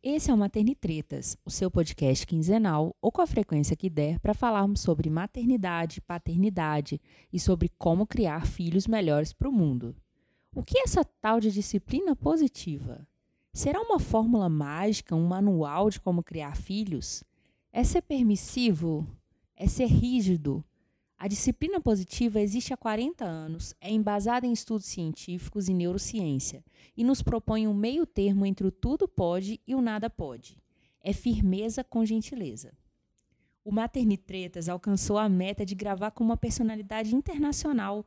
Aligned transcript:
Esse 0.00 0.30
é 0.30 0.34
o 0.34 0.38
Maternitretas, 0.38 1.36
o 1.44 1.50
seu 1.50 1.68
podcast 1.68 2.24
quinzenal 2.24 2.94
ou 3.02 3.10
com 3.10 3.20
a 3.20 3.26
frequência 3.26 3.74
que 3.74 3.90
der 3.90 4.20
para 4.20 4.32
falarmos 4.32 4.80
sobre 4.80 5.10
maternidade, 5.10 6.00
paternidade 6.00 7.00
e 7.32 7.40
sobre 7.40 7.68
como 7.76 8.06
criar 8.06 8.46
filhos 8.46 8.86
melhores 8.86 9.32
para 9.32 9.48
o 9.48 9.52
mundo. 9.52 9.96
O 10.54 10.62
que 10.62 10.78
é 10.78 10.82
essa 10.82 11.04
tal 11.04 11.40
de 11.40 11.50
disciplina 11.50 12.14
positiva? 12.14 13.04
Será 13.52 13.80
uma 13.80 13.98
fórmula 13.98 14.48
mágica, 14.48 15.16
um 15.16 15.26
manual 15.26 15.90
de 15.90 16.00
como 16.00 16.22
criar 16.22 16.56
filhos? 16.56 17.24
É 17.72 17.82
ser 17.82 18.02
permissivo? 18.02 19.04
É 19.56 19.66
ser 19.66 19.86
rígido? 19.86 20.64
A 21.20 21.26
disciplina 21.26 21.80
positiva 21.80 22.40
existe 22.40 22.72
há 22.72 22.76
40 22.76 23.24
anos, 23.24 23.74
é 23.80 23.90
embasada 23.90 24.46
em 24.46 24.52
estudos 24.52 24.86
científicos 24.86 25.68
e 25.68 25.74
neurociência 25.74 26.64
e 26.96 27.02
nos 27.02 27.22
propõe 27.22 27.66
um 27.66 27.74
meio 27.74 28.06
termo 28.06 28.46
entre 28.46 28.64
o 28.64 28.70
tudo 28.70 29.08
pode 29.08 29.60
e 29.66 29.74
o 29.74 29.80
nada 29.80 30.08
pode. 30.08 30.62
É 31.02 31.12
firmeza 31.12 31.82
com 31.82 32.04
gentileza. 32.04 32.72
O 33.64 33.72
Maternitretas 33.72 34.68
alcançou 34.68 35.18
a 35.18 35.28
meta 35.28 35.66
de 35.66 35.74
gravar 35.74 36.12
com 36.12 36.22
uma 36.22 36.36
personalidade 36.36 37.12
internacional. 37.12 38.06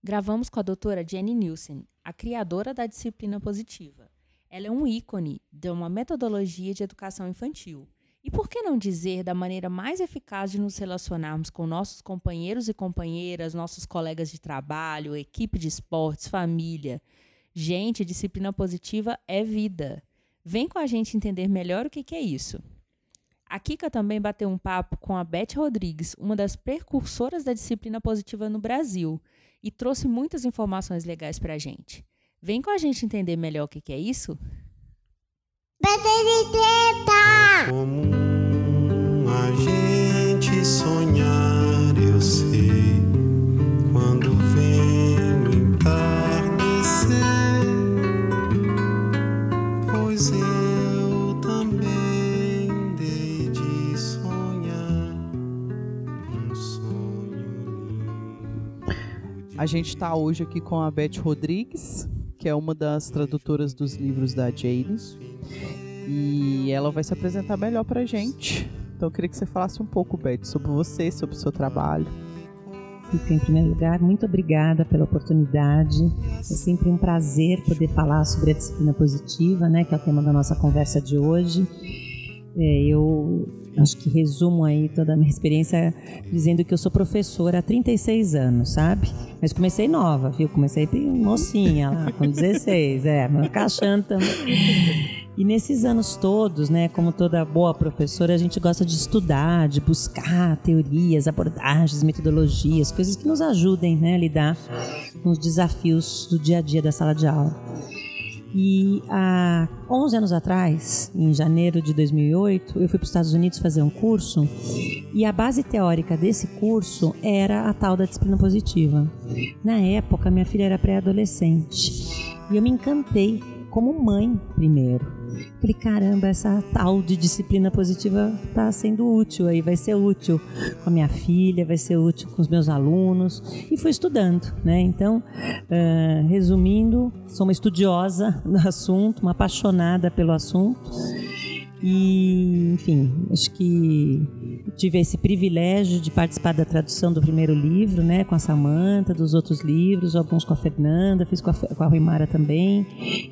Gravamos 0.00 0.48
com 0.48 0.60
a 0.60 0.62
doutora 0.62 1.04
Jenny 1.04 1.34
Nielsen, 1.34 1.84
a 2.04 2.12
criadora 2.12 2.72
da 2.72 2.86
disciplina 2.86 3.40
positiva. 3.40 4.08
Ela 4.48 4.68
é 4.68 4.70
um 4.70 4.86
ícone 4.86 5.42
de 5.52 5.70
uma 5.70 5.88
metodologia 5.88 6.72
de 6.72 6.84
educação 6.84 7.28
infantil 7.28 7.88
e 8.24 8.30
por 8.30 8.48
que 8.48 8.62
não 8.62 8.78
dizer 8.78 9.22
da 9.22 9.34
maneira 9.34 9.68
mais 9.68 10.00
eficaz 10.00 10.50
de 10.50 10.58
nos 10.58 10.78
relacionarmos 10.78 11.50
com 11.50 11.66
nossos 11.66 12.00
companheiros 12.00 12.70
e 12.70 12.74
companheiras, 12.74 13.52
nossos 13.52 13.84
colegas 13.84 14.30
de 14.30 14.40
trabalho, 14.40 15.14
equipe 15.14 15.58
de 15.58 15.68
esportes, 15.68 16.26
família? 16.26 17.02
Gente, 17.52 18.02
disciplina 18.02 18.50
positiva 18.50 19.18
é 19.28 19.44
vida. 19.44 20.02
Vem 20.42 20.66
com 20.66 20.78
a 20.78 20.86
gente 20.86 21.14
entender 21.14 21.48
melhor 21.48 21.84
o 21.84 21.90
que, 21.90 22.02
que 22.02 22.14
é 22.14 22.20
isso. 22.20 22.62
A 23.44 23.60
Kika 23.60 23.90
também 23.90 24.18
bateu 24.18 24.48
um 24.48 24.56
papo 24.56 24.96
com 24.96 25.14
a 25.14 25.22
Beth 25.22 25.54
Rodrigues, 25.56 26.16
uma 26.18 26.34
das 26.34 26.56
precursoras 26.56 27.44
da 27.44 27.52
disciplina 27.52 28.00
positiva 28.00 28.48
no 28.48 28.58
Brasil, 28.58 29.20
e 29.62 29.70
trouxe 29.70 30.08
muitas 30.08 30.46
informações 30.46 31.04
legais 31.04 31.38
para 31.38 31.54
a 31.54 31.58
gente. 31.58 32.02
Vem 32.40 32.62
com 32.62 32.70
a 32.70 32.78
gente 32.78 33.04
entender 33.04 33.36
melhor 33.36 33.64
o 33.64 33.68
que, 33.68 33.82
que 33.82 33.92
é 33.92 33.98
isso? 33.98 34.38
É 35.86 37.70
comum 37.70 39.24
a 39.28 39.52
gente 39.52 40.64
sonhar, 40.64 41.94
eu 41.98 42.20
sei, 42.20 43.02
quando 43.92 44.34
vem 44.54 45.18
o 45.46 45.54
entardecer, 45.72 47.18
pois 49.90 50.30
eu 50.30 51.38
também 51.42 52.94
dei 52.96 53.50
de 53.50 53.98
sonhar 53.98 55.14
um 56.30 56.54
sonho. 56.54 57.44
A 59.58 59.66
gente 59.66 59.88
está 59.88 60.14
hoje 60.14 60.44
aqui 60.44 60.60
com 60.60 60.80
a 60.80 60.90
Beth 60.90 61.18
Rodrigues, 61.22 62.08
que 62.38 62.48
é 62.48 62.54
uma 62.54 62.74
das 62.74 63.10
tradutoras 63.10 63.74
dos 63.74 63.96
livros 63.96 64.32
da 64.32 64.50
Jane. 64.50 64.96
E 66.06 66.70
ela 66.70 66.90
vai 66.90 67.02
se 67.02 67.12
apresentar 67.12 67.56
melhor 67.56 67.84
pra 67.84 68.04
gente. 68.04 68.68
Então 68.96 69.08
eu 69.08 69.12
queria 69.12 69.28
que 69.28 69.36
você 69.36 69.46
falasse 69.46 69.82
um 69.82 69.86
pouco, 69.86 70.16
Beth, 70.16 70.44
sobre 70.44 70.68
você, 70.68 71.10
sobre 71.10 71.34
o 71.34 71.38
seu 71.38 71.50
trabalho. 71.50 72.06
Fica, 73.10 73.34
em 73.34 73.38
primeiro 73.38 73.68
lugar, 73.68 74.00
muito 74.00 74.26
obrigada 74.26 74.84
pela 74.84 75.04
oportunidade. 75.04 75.98
É 76.38 76.42
sempre 76.42 76.88
um 76.88 76.96
prazer 76.96 77.62
poder 77.64 77.88
falar 77.88 78.24
sobre 78.24 78.52
a 78.52 78.54
disciplina 78.54 78.92
positiva, 78.92 79.68
né, 79.68 79.84
que 79.84 79.94
é 79.94 79.96
o 79.96 80.00
tema 80.00 80.22
da 80.22 80.32
nossa 80.32 80.56
conversa 80.56 81.00
de 81.00 81.18
hoje. 81.18 81.66
É, 82.56 82.84
eu 82.86 83.48
acho 83.78 83.96
que 83.98 84.08
resumo 84.08 84.64
aí 84.64 84.88
toda 84.88 85.14
a 85.14 85.16
minha 85.16 85.28
experiência 85.28 85.92
dizendo 86.32 86.64
que 86.64 86.72
eu 86.72 86.78
sou 86.78 86.90
professora 86.90 87.58
há 87.58 87.62
36 87.62 88.34
anos, 88.34 88.72
sabe? 88.72 89.08
Mas 89.42 89.52
comecei 89.52 89.88
nova, 89.88 90.30
viu? 90.30 90.48
Comecei 90.48 90.88
mocinha 90.94 91.90
lá, 91.90 92.12
com 92.12 92.28
16, 92.28 93.06
é, 93.06 93.28
mas 93.28 93.48
caixando 93.48 94.04
também. 94.04 95.13
E 95.36 95.44
nesses 95.44 95.84
anos 95.84 96.16
todos, 96.16 96.70
né, 96.70 96.88
como 96.88 97.12
toda 97.12 97.44
boa 97.44 97.74
professora, 97.74 98.34
a 98.34 98.38
gente 98.38 98.60
gosta 98.60 98.84
de 98.84 98.94
estudar, 98.94 99.68
de 99.68 99.80
buscar 99.80 100.56
teorias, 100.58 101.26
abordagens, 101.26 102.04
metodologias, 102.04 102.92
coisas 102.92 103.16
que 103.16 103.26
nos 103.26 103.40
ajudem 103.40 103.96
né, 103.96 104.14
a 104.14 104.18
lidar 104.18 104.56
com 105.22 105.30
os 105.30 105.38
desafios 105.38 106.28
do 106.30 106.38
dia 106.38 106.58
a 106.58 106.60
dia 106.60 106.80
da 106.80 106.92
sala 106.92 107.14
de 107.14 107.26
aula. 107.26 107.52
E 108.56 109.02
há 109.08 109.66
11 109.90 110.16
anos 110.16 110.32
atrás, 110.32 111.10
em 111.12 111.34
janeiro 111.34 111.82
de 111.82 111.92
2008, 111.92 112.80
eu 112.80 112.88
fui 112.88 113.00
para 113.00 113.02
os 113.02 113.08
Estados 113.08 113.34
Unidos 113.34 113.58
fazer 113.58 113.82
um 113.82 113.90
curso 113.90 114.48
e 115.12 115.24
a 115.24 115.32
base 115.32 115.64
teórica 115.64 116.16
desse 116.16 116.46
curso 116.46 117.12
era 117.20 117.68
a 117.68 117.74
tal 117.74 117.96
da 117.96 118.04
disciplina 118.04 118.36
positiva. 118.36 119.10
Na 119.64 119.80
época, 119.80 120.30
minha 120.30 120.46
filha 120.46 120.66
era 120.66 120.78
pré-adolescente 120.78 121.92
e 122.48 122.56
eu 122.56 122.62
me 122.62 122.70
encantei 122.70 123.42
como 123.74 123.92
mãe 123.92 124.40
primeiro 124.54 125.04
Falei, 125.60 125.74
caramba, 125.74 126.28
essa 126.28 126.62
tal 126.72 127.02
de 127.02 127.16
disciplina 127.16 127.68
positiva 127.68 128.32
está 128.44 128.70
sendo 128.70 129.04
útil 129.04 129.48
aí, 129.48 129.60
vai 129.60 129.76
ser 129.76 129.94
útil 129.94 130.40
com 130.82 130.90
a 130.90 130.92
minha 130.92 131.08
filha, 131.08 131.66
vai 131.66 131.76
ser 131.76 131.96
útil 131.96 132.28
com 132.30 132.40
os 132.40 132.48
meus 132.48 132.68
alunos. 132.68 133.42
E 133.70 133.76
fui 133.76 133.90
estudando, 133.90 134.54
né? 134.64 134.80
Então, 134.80 135.18
uh, 135.18 136.28
resumindo, 136.28 137.12
sou 137.26 137.46
uma 137.46 137.52
estudiosa 137.52 138.42
do 138.46 138.56
assunto, 138.56 139.22
uma 139.22 139.32
apaixonada 139.32 140.10
pelo 140.10 140.32
assunto. 140.32 140.90
E, 141.86 142.72
enfim, 142.72 143.12
acho 143.30 143.50
que 143.50 144.26
tive 144.74 144.98
esse 144.98 145.18
privilégio 145.18 146.00
de 146.00 146.10
participar 146.10 146.54
da 146.54 146.64
tradução 146.64 147.12
do 147.12 147.20
primeiro 147.20 147.52
livro, 147.52 148.02
né, 148.02 148.24
com 148.24 148.34
a 148.34 148.38
Samanta, 148.38 149.12
dos 149.12 149.34
outros 149.34 149.60
livros, 149.60 150.16
alguns 150.16 150.46
com 150.46 150.54
a 150.54 150.56
Fernanda, 150.56 151.26
fiz 151.26 151.42
com 151.42 151.50
a, 151.50 151.52
com 151.52 151.84
a 151.84 151.86
Ruimara 151.86 152.26
também. 152.26 152.86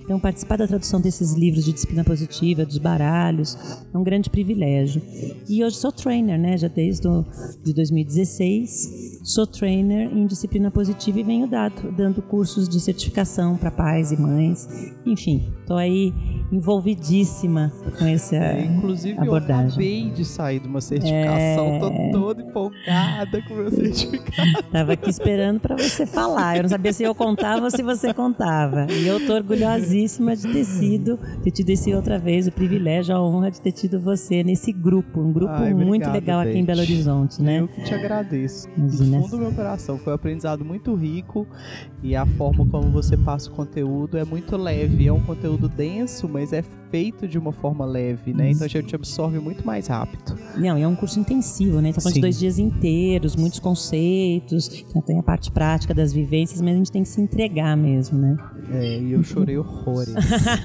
Então, 0.05 0.21
participar 0.21 0.59
da 0.59 0.67
tradução 0.67 1.01
desses 1.01 1.33
livros 1.33 1.65
de 1.65 1.73
disciplina 1.73 2.05
positiva, 2.05 2.67
dos 2.67 2.77
baralhos, 2.77 3.57
é 3.91 3.97
um 3.97 4.05
grande 4.05 4.29
privilégio. 4.29 5.01
E 5.49 5.65
hoje 5.65 5.77
sou 5.77 5.91
trainer, 5.91 6.39
né, 6.39 6.59
já 6.59 6.69
desde 6.69 7.01
do, 7.01 7.25
de 7.65 7.73
2016, 7.73 9.21
sou 9.25 9.47
trainer 9.47 10.15
em 10.15 10.27
disciplina 10.27 10.71
positiva 10.71 11.21
e 11.21 11.23
venho 11.23 11.47
dado, 11.47 11.91
dando 11.93 12.21
cursos 12.21 12.69
de 12.69 12.79
certificação 12.81 13.57
para 13.57 13.71
pais 13.71 14.13
e 14.13 14.21
mães. 14.21 14.69
Enfim, 15.07 15.43
estou 15.63 15.79
aí 15.79 16.13
envolvidíssima 16.53 17.73
com 17.99 18.05
essa 18.05 18.37
é, 18.37 18.65
inclusive, 18.65 19.19
abordagem. 19.19 19.65
eu 19.65 19.69
acabei 19.69 20.11
de 20.11 20.25
sair 20.25 20.61
de 20.61 20.69
uma 20.69 20.83
certificação, 20.83 21.67
é... 21.67 21.79
tô 21.79 21.91
toda 22.13 22.43
empolgada 22.43 23.43
com 23.49 23.55
o 23.55 23.57
meu 23.57 23.71
certificado. 23.71 24.63
Tava 24.71 24.93
aqui 24.93 25.09
esperando 25.09 25.61
para 25.61 25.77
você 25.77 26.05
falar. 26.05 26.59
Eu 26.59 26.65
não 26.65 26.69
sabia 26.69 26.93
se 26.93 27.03
eu 27.03 27.15
contava 27.15 27.65
ou 27.65 27.71
se 27.71 27.83
você 27.83 28.13
contava. 28.13 28.87
E 28.91 29.07
eu 29.07 29.27
tô 29.27 29.33
orgulhosíssima 29.35 30.37
de 30.37 30.53
ter 30.53 30.65
sido, 30.65 31.19
ter 31.43 31.51
tido 31.51 31.71
esse 31.71 31.95
outra 31.95 32.19
vez 32.19 32.47
o 32.47 32.53
privilégio, 32.53 33.17
a 33.17 33.23
honra 33.23 33.51
de 33.51 33.61
ter 33.61 33.73
tido 33.73 33.99
você 33.99 34.45
nesse 34.45 34.73
grupo, 34.73 35.21
um 35.21 35.33
grupo 35.33 35.53
Ai, 35.53 35.73
muito 35.73 36.07
obrigado, 36.07 36.15
legal 36.15 36.41
aqui 36.41 36.59
em 36.59 36.65
Belo 36.65 36.81
Horizonte, 36.81 37.43
né? 37.43 37.61
Eu 37.61 37.69
que 37.69 37.83
te 37.83 37.95
agradeço. 37.95 38.69
Imagina. 38.77 39.17
Do 39.17 39.23
fundo 39.23 39.37
do 39.37 39.39
meu 39.39 39.53
coração, 39.53 39.97
foi 39.97 40.13
um 40.13 40.17
aprendizado 40.17 40.65
muito 40.65 40.95
rico 40.95 41.47
e 42.03 42.15
a 42.15 42.27
forma 42.27 42.67
como 42.67 42.91
você 42.91 43.17
passa 43.17 43.51
o 43.51 43.55
conteúdo 43.55 44.19
é 44.19 44.25
muito 44.25 44.57
leve, 44.57 45.07
é 45.07 45.13
um 45.13 45.21
conteúdo 45.21 45.69
denso, 45.69 46.29
mas 46.29 46.42
é 46.51 46.82
feito 46.93 47.27
de 47.27 47.39
uma 47.39 47.53
forma 47.53 47.87
leve, 47.87 48.35
né? 48.35 48.51
Então 48.51 48.67
a 48.67 48.69
gente 48.69 48.95
absorve 48.95 49.39
muito 49.39 49.67
mais 49.67 49.87
rápido. 49.87 50.39
Não, 50.59 50.79
e 50.79 50.83
é 50.83 50.87
um 50.87 50.95
curso 50.95 51.19
intensivo, 51.19 51.81
né? 51.81 51.91
Falando 51.91 52.13
de 52.13 52.21
dois 52.21 52.39
dias 52.39 52.59
inteiros, 52.59 53.35
muitos 53.35 53.59
conceitos, 53.59 54.85
tem 55.07 55.19
a 55.19 55.23
parte 55.23 55.51
prática 55.51 55.95
das 55.95 56.13
vivências, 56.13 56.61
mas 56.61 56.75
a 56.75 56.77
gente 56.77 56.93
tem 56.93 57.03
que 57.03 57.09
se 57.09 57.19
entregar 57.19 57.75
mesmo, 57.79 58.19
né? 58.19 58.37
É, 58.71 58.99
e 58.99 59.13
eu 59.13 59.23
chorei 59.23 59.57
horrores. 59.57 60.15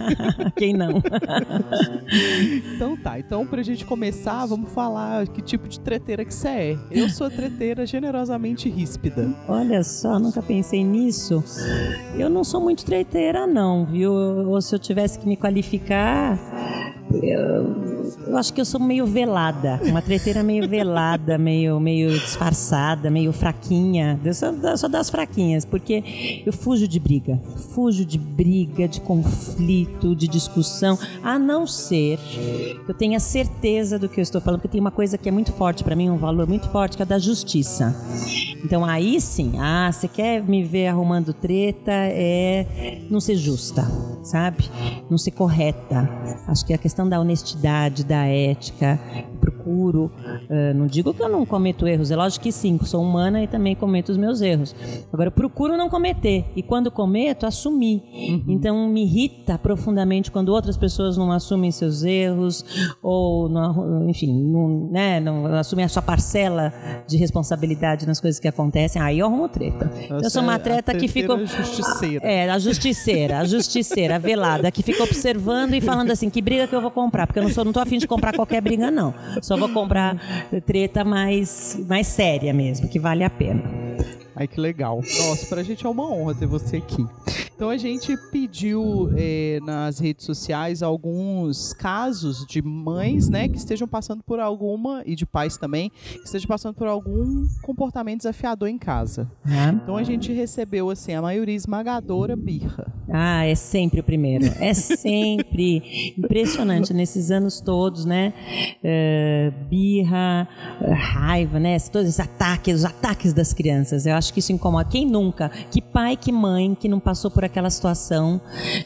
Quem 0.58 0.74
não? 0.74 1.02
então 2.76 2.98
tá, 2.98 3.18
então 3.18 3.48
pra 3.48 3.64
gente 3.64 3.86
começar, 3.86 4.46
vamos 4.46 4.70
falar 4.72 5.26
que 5.28 5.42
tipo 5.42 5.68
de 5.70 5.80
treteira 5.80 6.26
que 6.26 6.34
você 6.34 6.48
é. 6.48 6.78
Eu 6.92 7.08
sou 7.10 7.30
treteira 7.30 7.86
generosamente 7.86 8.70
ríspida. 8.70 9.34
Olha 9.48 9.82
só, 9.82 10.20
nunca 10.20 10.42
pensei 10.42 10.84
nisso. 10.84 11.42
Eu 12.18 12.30
não 12.30 12.44
sou 12.44 12.60
muito 12.60 12.84
treteira 12.84 13.48
não, 13.48 13.86
viu? 13.86 14.12
Ou 14.12 14.62
se 14.62 14.76
eu 14.76 14.80
tivesse 14.80 15.18
que 15.18 15.26
me 15.26 15.38
qualificar, 15.38 16.17
lá 16.18 16.97
eu 17.22 17.98
eu 18.26 18.38
acho 18.38 18.54
que 18.54 18.62
eu 18.62 18.66
sou 18.66 18.80
meio 18.80 19.06
velada, 19.06 19.80
uma 19.84 20.02
treteira 20.02 20.44
meio 20.44 20.68
velada, 20.68 21.38
meio, 21.40 21.80
meio 21.80 22.12
disfarçada, 22.12 23.10
meio 23.10 23.32
fraquinha. 23.32 24.20
Eu 24.24 24.34
sou, 24.34 24.50
eu 24.50 24.78
sou 24.78 24.90
das 24.90 25.10
fraquinhas, 25.10 25.66
porque 25.66 26.44
eu 26.46 26.54
fujo 26.54 26.88
de 26.88 27.00
briga. 27.00 27.40
Fujo 27.74 28.06
de 28.06 28.18
briga, 28.18 28.88
de 28.88 29.02
conflito, 29.02 30.16
de 30.16 30.28
discussão, 30.28 30.98
a 31.24 31.38
não 31.38 31.68
ser 31.68 32.18
que 32.18 32.82
eu 32.88 32.94
tenha 32.94 33.20
certeza 33.20 34.00
do 34.00 34.10
que 34.10 34.20
eu 34.20 34.24
estou 34.24 34.42
falando, 34.42 34.60
porque 34.60 34.74
tem 34.74 34.82
uma 34.82 34.92
coisa 34.92 35.18
que 35.18 35.28
é 35.28 35.32
muito 35.32 35.52
forte 35.54 35.84
para 35.84 35.96
mim, 35.96 36.10
um 36.10 36.18
valor 36.18 36.48
muito 36.48 36.70
forte, 36.70 36.98
que 36.98 37.04
é 37.04 37.06
da 37.06 37.20
justiça. 37.20 37.96
Então 38.64 38.84
aí 38.84 39.22
sim, 39.22 39.54
ah, 39.60 39.90
você 39.92 40.08
quer 40.08 40.44
me 40.44 40.64
ver 40.64 40.88
arrumando 40.88 41.34
treta, 41.34 41.92
é 41.92 43.00
não 43.10 43.20
ser 43.20 43.36
justa, 43.36 43.86
sabe? 44.24 44.70
Não 45.10 45.18
ser 45.18 45.32
correta. 45.32 46.10
Acho 46.48 46.66
que 46.66 46.74
a 46.74 46.78
questão 46.78 46.97
da 47.06 47.20
honestidade, 47.20 48.06
da 48.06 48.26
ética, 48.26 48.98
procuro, 49.42 50.12
uh, 50.50 50.74
não 50.74 50.88
digo 50.88 51.14
que 51.14 51.22
eu 51.22 51.28
não 51.28 51.46
cometo 51.46 51.86
erros, 51.86 52.12
é 52.12 52.16
lógico 52.16 52.44
que 52.44 52.52
sim, 52.52 52.80
sou 52.84 53.04
humana 53.04 53.44
e 53.44 53.48
também 53.48 53.76
cometo 53.76 54.10
os 54.10 54.18
meus 54.18 54.40
erros. 54.42 54.74
Agora, 55.12 55.30
procuro 55.30 55.76
não 55.76 55.90
cometer 55.90 56.46
e 56.56 56.64
quando 56.64 56.90
cometo, 56.90 57.46
assumir. 57.46 58.04
Uhum. 58.14 58.44
Então, 58.48 58.88
me 58.88 59.04
irrita 59.04 59.58
profundamente 59.58 60.32
quando 60.32 60.50
outras 60.50 60.78
pessoas 60.78 61.18
não 61.18 61.32
assumem 61.32 61.72
seus 61.72 62.04
erros 62.04 62.64
ou, 63.02 63.50
não, 63.50 64.10
enfim, 64.10 64.34
não, 64.34 64.90
né, 64.92 65.20
não 65.20 65.46
assumem 65.56 65.84
a 65.84 65.90
sua 65.90 66.02
parcela 66.02 66.74
de 67.08 67.18
responsabilidade 67.18 68.08
nas 68.08 68.20
coisas 68.20 68.40
que 68.40 68.48
acontecem. 68.48 69.02
Aí 69.02 69.20
eu 69.20 69.28
arrumo 69.28 69.50
treta. 69.50 69.92
Então, 70.04 70.20
eu 70.22 70.30
sou 70.30 70.42
uma 70.42 70.60
treta 70.60 70.94
que 70.94 71.08
fica. 71.08 71.38
Justiceira. 71.38 72.26
É, 72.26 72.50
a 72.50 72.60
justiceira, 72.60 73.40
a 73.40 73.46
justiceira, 73.46 74.16
a 74.16 74.20
velada, 74.20 74.72
que 74.72 74.84
fica 74.84 75.04
observando 75.04 75.74
e 75.74 75.82
falando 75.82 76.12
assim: 76.12 76.30
que 76.30 76.42
briga 76.42 76.68
que 76.68 76.76
eu 76.76 76.82
vou 76.82 76.87
comprar? 76.92 77.28
Porque 77.28 77.40
eu 77.40 77.44
não 77.44 77.50
sou, 77.50 77.64
não 77.66 77.74
tô 77.74 77.80
afim 77.80 77.98
de 77.98 78.08
comprar 78.08 78.34
qualquer 78.34 78.62
briga, 78.62 78.90
não. 78.92 79.14
Só 79.42 79.58
vou 79.58 79.70
comprar 79.70 80.18
treta 80.66 81.04
mais, 81.04 81.80
mais 81.88 82.08
séria 82.08 82.54
mesmo, 82.54 82.88
que 82.88 83.00
vale 83.00 83.24
a 83.24 83.30
pena. 83.30 83.64
Ai, 84.36 84.48
que 84.48 84.60
legal. 84.60 84.98
Nossa, 84.98 85.46
pra 85.48 85.64
gente 85.64 85.86
é 85.86 85.90
uma 85.90 86.10
honra 86.12 86.36
ter 86.36 86.46
você 86.46 86.78
aqui. 86.78 87.06
Então 87.58 87.72
a 87.72 87.78
gente 87.78 88.16
pediu 88.32 89.10
é, 89.18 89.60
nas 89.64 89.98
redes 89.98 90.24
sociais 90.28 90.84
alguns 90.84 91.74
casos 91.74 92.46
de 92.46 92.62
mães, 92.62 93.30
né, 93.30 93.48
que 93.48 93.58
estejam 93.58 93.88
passando 93.88 94.24
por 94.24 94.40
alguma, 94.40 95.02
e 95.08 95.16
de 95.16 95.26
pais 95.26 95.58
também, 95.58 95.90
que 95.90 96.24
estejam 96.24 96.48
passando 96.48 96.76
por 96.76 96.86
algum 96.86 97.48
comportamento 97.64 98.20
desafiador 98.20 98.70
em 98.70 98.78
casa. 98.78 99.28
Ah. 99.44 99.72
Então 99.74 99.98
a 99.98 100.04
gente 100.04 100.32
recebeu, 100.32 100.92
assim, 100.92 101.16
a 101.16 101.22
maioria 101.22 101.56
esmagadora 101.56 102.36
birra. 102.36 102.94
Ah, 103.10 103.44
é 103.44 103.56
sempre 103.56 104.02
o 104.02 104.04
primeiro. 104.04 104.46
É 104.60 104.74
sempre 104.74 106.14
impressionante 106.16 106.94
nesses 106.94 107.32
anos 107.32 107.62
todos, 107.62 108.06
né? 108.06 108.34
Uh, 108.84 109.66
birra, 109.70 110.48
raiva, 110.94 111.60
né? 111.60 111.80
Todos 111.80 112.10
esses 112.10 112.20
ataques, 112.20 112.76
os 112.76 112.86
ataques 112.86 113.34
das 113.34 113.54
crianças. 113.54 114.06
Eu 114.06 114.14
acho 114.14 114.34
que 114.34 114.40
isso 114.40 114.52
incomoda. 114.52 114.90
Quem 114.90 115.06
nunca? 115.06 115.50
Que 115.72 115.82
pai, 115.82 116.18
que 116.18 116.32
mãe 116.32 116.76
que 116.76 116.90
não 116.90 117.00
passou 117.00 117.32
por 117.32 117.47
aquela 117.48 117.70
situação 117.70 118.40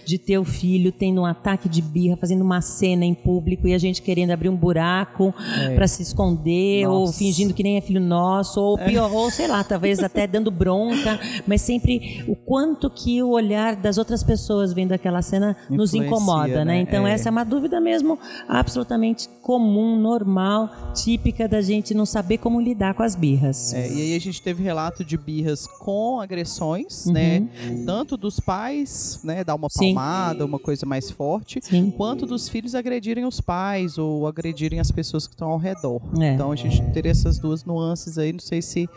de 0.05 0.17
ter 0.17 0.37
o 0.37 0.45
filho 0.45 0.91
tendo 0.91 1.21
um 1.21 1.25
ataque 1.25 1.67
de 1.67 1.81
birra, 1.81 2.15
fazendo 2.17 2.41
uma 2.41 2.61
cena 2.61 3.05
em 3.05 3.13
público 3.13 3.67
e 3.67 3.73
a 3.73 3.77
gente 3.77 4.01
querendo 4.01 4.31
abrir 4.31 4.49
um 4.49 4.55
buraco 4.55 5.33
é. 5.59 5.75
para 5.75 5.87
se 5.87 6.01
esconder 6.01 6.85
Nossa. 6.85 6.97
ou 6.97 7.13
fingindo 7.13 7.53
que 7.53 7.63
nem 7.63 7.77
é 7.77 7.81
filho 7.81 8.01
nosso 8.01 8.61
ou 8.61 8.77
pior, 8.77 9.09
é. 9.09 9.13
ou 9.13 9.29
sei 9.29 9.47
lá, 9.47 9.63
talvez 9.63 9.99
até 10.03 10.25
dando 10.25 10.49
bronca, 10.49 11.19
mas 11.45 11.61
sempre 11.61 12.23
o 12.27 12.35
quanto 12.35 12.89
que 12.89 13.21
o 13.21 13.29
olhar 13.29 13.75
das 13.75 13.97
outras 13.97 14.23
pessoas 14.23 14.73
vendo 14.73 14.93
aquela 14.93 15.21
cena 15.21 15.55
nos 15.69 15.93
incomoda, 15.93 16.65
né? 16.65 16.71
né? 16.71 16.81
Então 16.81 17.05
é. 17.05 17.13
essa 17.13 17.29
é 17.29 17.31
uma 17.31 17.43
dúvida 17.43 17.79
mesmo 17.79 18.17
absolutamente 18.47 19.27
comum, 19.41 19.99
normal, 19.99 20.69
típica 20.93 21.47
da 21.47 21.61
gente 21.61 21.93
não 21.93 22.05
saber 22.05 22.37
como 22.37 22.61
lidar 22.61 22.93
com 22.93 23.03
as 23.03 23.15
birras. 23.15 23.73
É, 23.73 23.91
e 23.91 24.01
aí 24.01 24.15
a 24.15 24.19
gente 24.19 24.41
teve 24.41 24.63
relato 24.63 25.03
de 25.03 25.17
birras 25.17 25.67
com 25.67 26.19
agressões, 26.21 27.05
né? 27.05 27.39
uhum. 27.39 27.45
né? 27.45 27.83
Tanto 27.85 28.15
dos 28.17 28.39
pais, 28.51 29.21
né, 29.23 29.45
dar 29.45 29.55
uma 29.55 29.69
palmada, 29.69 30.39
Sim. 30.39 30.45
uma 30.45 30.59
coisa 30.59 30.85
mais 30.85 31.09
forte, 31.09 31.61
Sim. 31.61 31.89
quanto 31.95 32.25
dos 32.25 32.49
filhos 32.49 32.75
agredirem 32.75 33.23
os 33.23 33.39
pais 33.39 33.97
ou 33.97 34.27
agredirem 34.27 34.77
as 34.77 34.91
pessoas 34.91 35.25
que 35.25 35.33
estão 35.33 35.47
ao 35.51 35.57
redor. 35.57 36.01
É. 36.19 36.33
Então 36.33 36.51
a 36.51 36.55
gente 36.57 36.81
teria 36.91 37.11
essas 37.11 37.39
duas 37.39 37.63
nuances 37.63 38.17
aí. 38.17 38.33
Não 38.33 38.41
sei 38.41 38.61
se, 38.61 38.89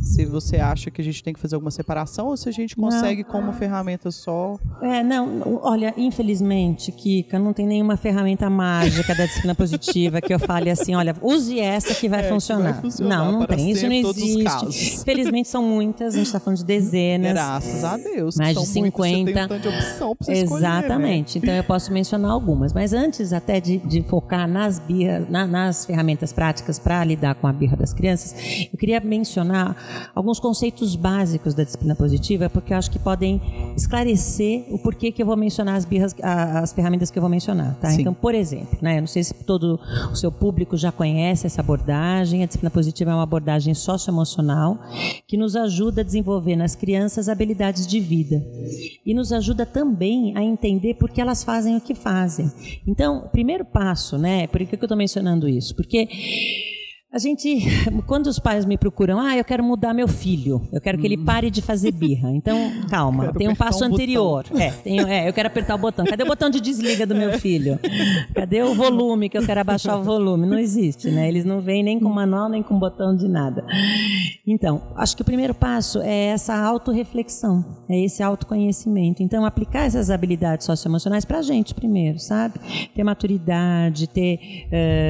se 0.00 0.24
você 0.24 0.58
acha 0.58 0.92
que 0.92 1.00
a 1.00 1.04
gente 1.04 1.24
tem 1.24 1.34
que 1.34 1.40
fazer 1.40 1.56
alguma 1.56 1.72
separação 1.72 2.28
ou 2.28 2.36
se 2.36 2.48
a 2.48 2.52
gente 2.52 2.76
consegue 2.76 3.24
não. 3.24 3.30
com 3.30 3.38
uma 3.40 3.52
ferramenta 3.52 4.12
só. 4.12 4.56
É, 4.80 5.02
não, 5.02 5.58
olha, 5.60 5.92
infelizmente, 5.96 6.92
Kika, 6.92 7.36
não 7.36 7.52
tem 7.52 7.66
nenhuma 7.66 7.96
ferramenta 7.96 8.48
mágica 8.48 9.12
da 9.12 9.26
disciplina 9.26 9.56
positiva 9.56 10.20
que 10.20 10.32
eu 10.32 10.38
fale 10.38 10.70
assim, 10.70 10.94
olha, 10.94 11.16
use 11.20 11.58
essa 11.58 11.96
que 11.96 12.08
vai, 12.08 12.20
é, 12.20 12.28
funcionar. 12.28 12.66
Que 12.66 12.72
vai 12.74 12.82
funcionar. 12.82 13.24
Não, 13.24 13.40
não 13.40 13.46
tem, 13.46 13.72
isso 13.72 13.86
não 13.88 13.92
existe. 13.92 15.04
Felizmente 15.04 15.48
são 15.48 15.64
muitas, 15.64 16.14
a 16.14 16.16
gente 16.16 16.26
está 16.26 16.38
falando 16.38 16.58
de 16.58 16.64
dezenas. 16.64 17.32
Graças 17.32 17.82
a 17.82 17.96
Deus. 17.96 18.36
Mais 18.36 18.56
de 18.56 18.64
50. 18.64 18.99
Muitas, 19.08 19.62
de 19.62 19.68
opção 19.68 20.16
pra 20.16 20.24
você 20.24 20.32
Exatamente. 20.32 21.36
Escolher, 21.36 21.46
né? 21.46 21.52
Então 21.52 21.54
eu 21.54 21.64
posso 21.64 21.92
mencionar 21.92 22.30
algumas. 22.30 22.72
Mas 22.72 22.92
antes 22.92 23.32
até 23.32 23.60
de, 23.60 23.78
de 23.78 24.02
focar 24.02 24.48
nas, 24.48 24.78
birra, 24.78 25.26
na, 25.28 25.46
nas 25.46 25.84
ferramentas 25.84 26.32
práticas 26.32 26.78
para 26.78 27.02
lidar 27.04 27.34
com 27.34 27.46
a 27.46 27.52
birra 27.52 27.76
das 27.76 27.92
crianças, 27.92 28.34
eu 28.72 28.78
queria 28.78 29.00
mencionar 29.00 30.10
alguns 30.14 30.38
conceitos 30.38 30.96
básicos 30.96 31.54
da 31.54 31.64
disciplina 31.64 31.94
positiva, 31.94 32.48
porque 32.48 32.72
eu 32.72 32.76
acho 32.76 32.90
que 32.90 32.98
podem 32.98 33.40
esclarecer 33.76 34.64
o 34.70 34.78
porquê 34.78 35.12
que 35.12 35.22
eu 35.22 35.26
vou 35.26 35.36
mencionar 35.36 35.76
as 35.76 35.84
birras, 35.84 36.14
as 36.22 36.72
ferramentas 36.72 37.10
que 37.10 37.18
eu 37.18 37.22
vou 37.22 37.30
mencionar. 37.30 37.74
Tá? 37.76 37.92
Então, 37.92 38.14
por 38.14 38.34
exemplo, 38.34 38.78
né, 38.80 38.98
eu 38.98 39.00
não 39.00 39.08
sei 39.08 39.24
se 39.24 39.34
todo 39.34 39.80
o 40.10 40.16
seu 40.16 40.30
público 40.30 40.76
já 40.76 40.92
conhece 40.92 41.46
essa 41.46 41.60
abordagem. 41.60 42.42
A 42.42 42.46
disciplina 42.46 42.70
positiva 42.70 43.10
é 43.10 43.14
uma 43.14 43.22
abordagem 43.22 43.74
socioemocional 43.74 44.78
que 45.26 45.36
nos 45.36 45.56
ajuda 45.56 46.00
a 46.00 46.04
desenvolver 46.04 46.56
nas 46.56 46.74
crianças 46.74 47.28
habilidades 47.28 47.86
de 47.86 48.00
vida 48.00 48.44
e 49.04 49.14
nos 49.14 49.32
ajuda 49.32 49.64
também 49.64 50.36
a 50.36 50.42
entender 50.42 50.94
por 50.94 51.10
que 51.10 51.20
elas 51.20 51.44
fazem 51.44 51.76
o 51.76 51.80
que 51.80 51.94
fazem. 51.94 52.50
Então, 52.86 53.28
primeiro 53.32 53.64
passo, 53.64 54.18
né? 54.18 54.46
Por 54.46 54.64
que 54.64 54.74
eu 54.74 54.78
estou 54.82 54.96
mencionando 54.96 55.48
isso? 55.48 55.74
Porque 55.74 56.08
a 57.12 57.18
gente, 57.18 57.58
quando 58.06 58.28
os 58.28 58.38
pais 58.38 58.64
me 58.64 58.78
procuram, 58.78 59.18
ah, 59.18 59.36
eu 59.36 59.44
quero 59.44 59.64
mudar 59.64 59.92
meu 59.92 60.06
filho, 60.06 60.62
eu 60.72 60.80
quero 60.80 60.96
que 60.96 61.06
ele 61.06 61.18
hum. 61.18 61.24
pare 61.24 61.50
de 61.50 61.60
fazer 61.60 61.90
birra. 61.90 62.30
Então, 62.30 62.56
calma, 62.88 63.32
tem 63.32 63.48
um 63.48 63.54
passo 63.54 63.82
um 63.82 63.88
anterior. 63.88 64.44
É, 64.54 64.72
é, 64.86 65.28
eu 65.28 65.32
quero 65.32 65.48
apertar 65.48 65.74
o 65.74 65.78
botão. 65.78 66.04
Cadê 66.04 66.22
o 66.22 66.26
botão 66.26 66.48
de 66.48 66.60
desliga 66.60 67.04
do 67.04 67.14
meu 67.14 67.38
filho? 67.38 67.78
Cadê 68.34 68.62
o 68.62 68.74
volume 68.74 69.28
que 69.28 69.36
eu 69.36 69.44
quero 69.44 69.60
abaixar 69.60 69.98
o 69.98 70.04
volume? 70.04 70.46
Não 70.46 70.58
existe, 70.58 71.10
né? 71.10 71.28
Eles 71.28 71.44
não 71.44 71.60
vêm 71.60 71.82
nem 71.82 71.98
com 71.98 72.08
manual, 72.08 72.48
nem 72.48 72.62
com 72.62 72.78
botão 72.78 73.16
de 73.16 73.26
nada. 73.26 73.66
Então, 74.46 74.82
acho 74.96 75.16
que 75.16 75.22
o 75.22 75.24
primeiro 75.24 75.54
passo 75.54 76.00
é 76.00 76.26
essa 76.26 76.54
autorreflexão, 76.54 77.64
é 77.88 78.04
esse 78.04 78.22
autoconhecimento. 78.22 79.22
Então, 79.22 79.44
aplicar 79.44 79.86
essas 79.86 80.10
habilidades 80.10 80.64
socioemocionais 80.66 81.24
para 81.24 81.38
a 81.38 81.42
gente 81.42 81.74
primeiro, 81.74 82.20
sabe? 82.20 82.54
Ter 82.94 83.02
maturidade, 83.02 84.06
ter. 84.06 84.38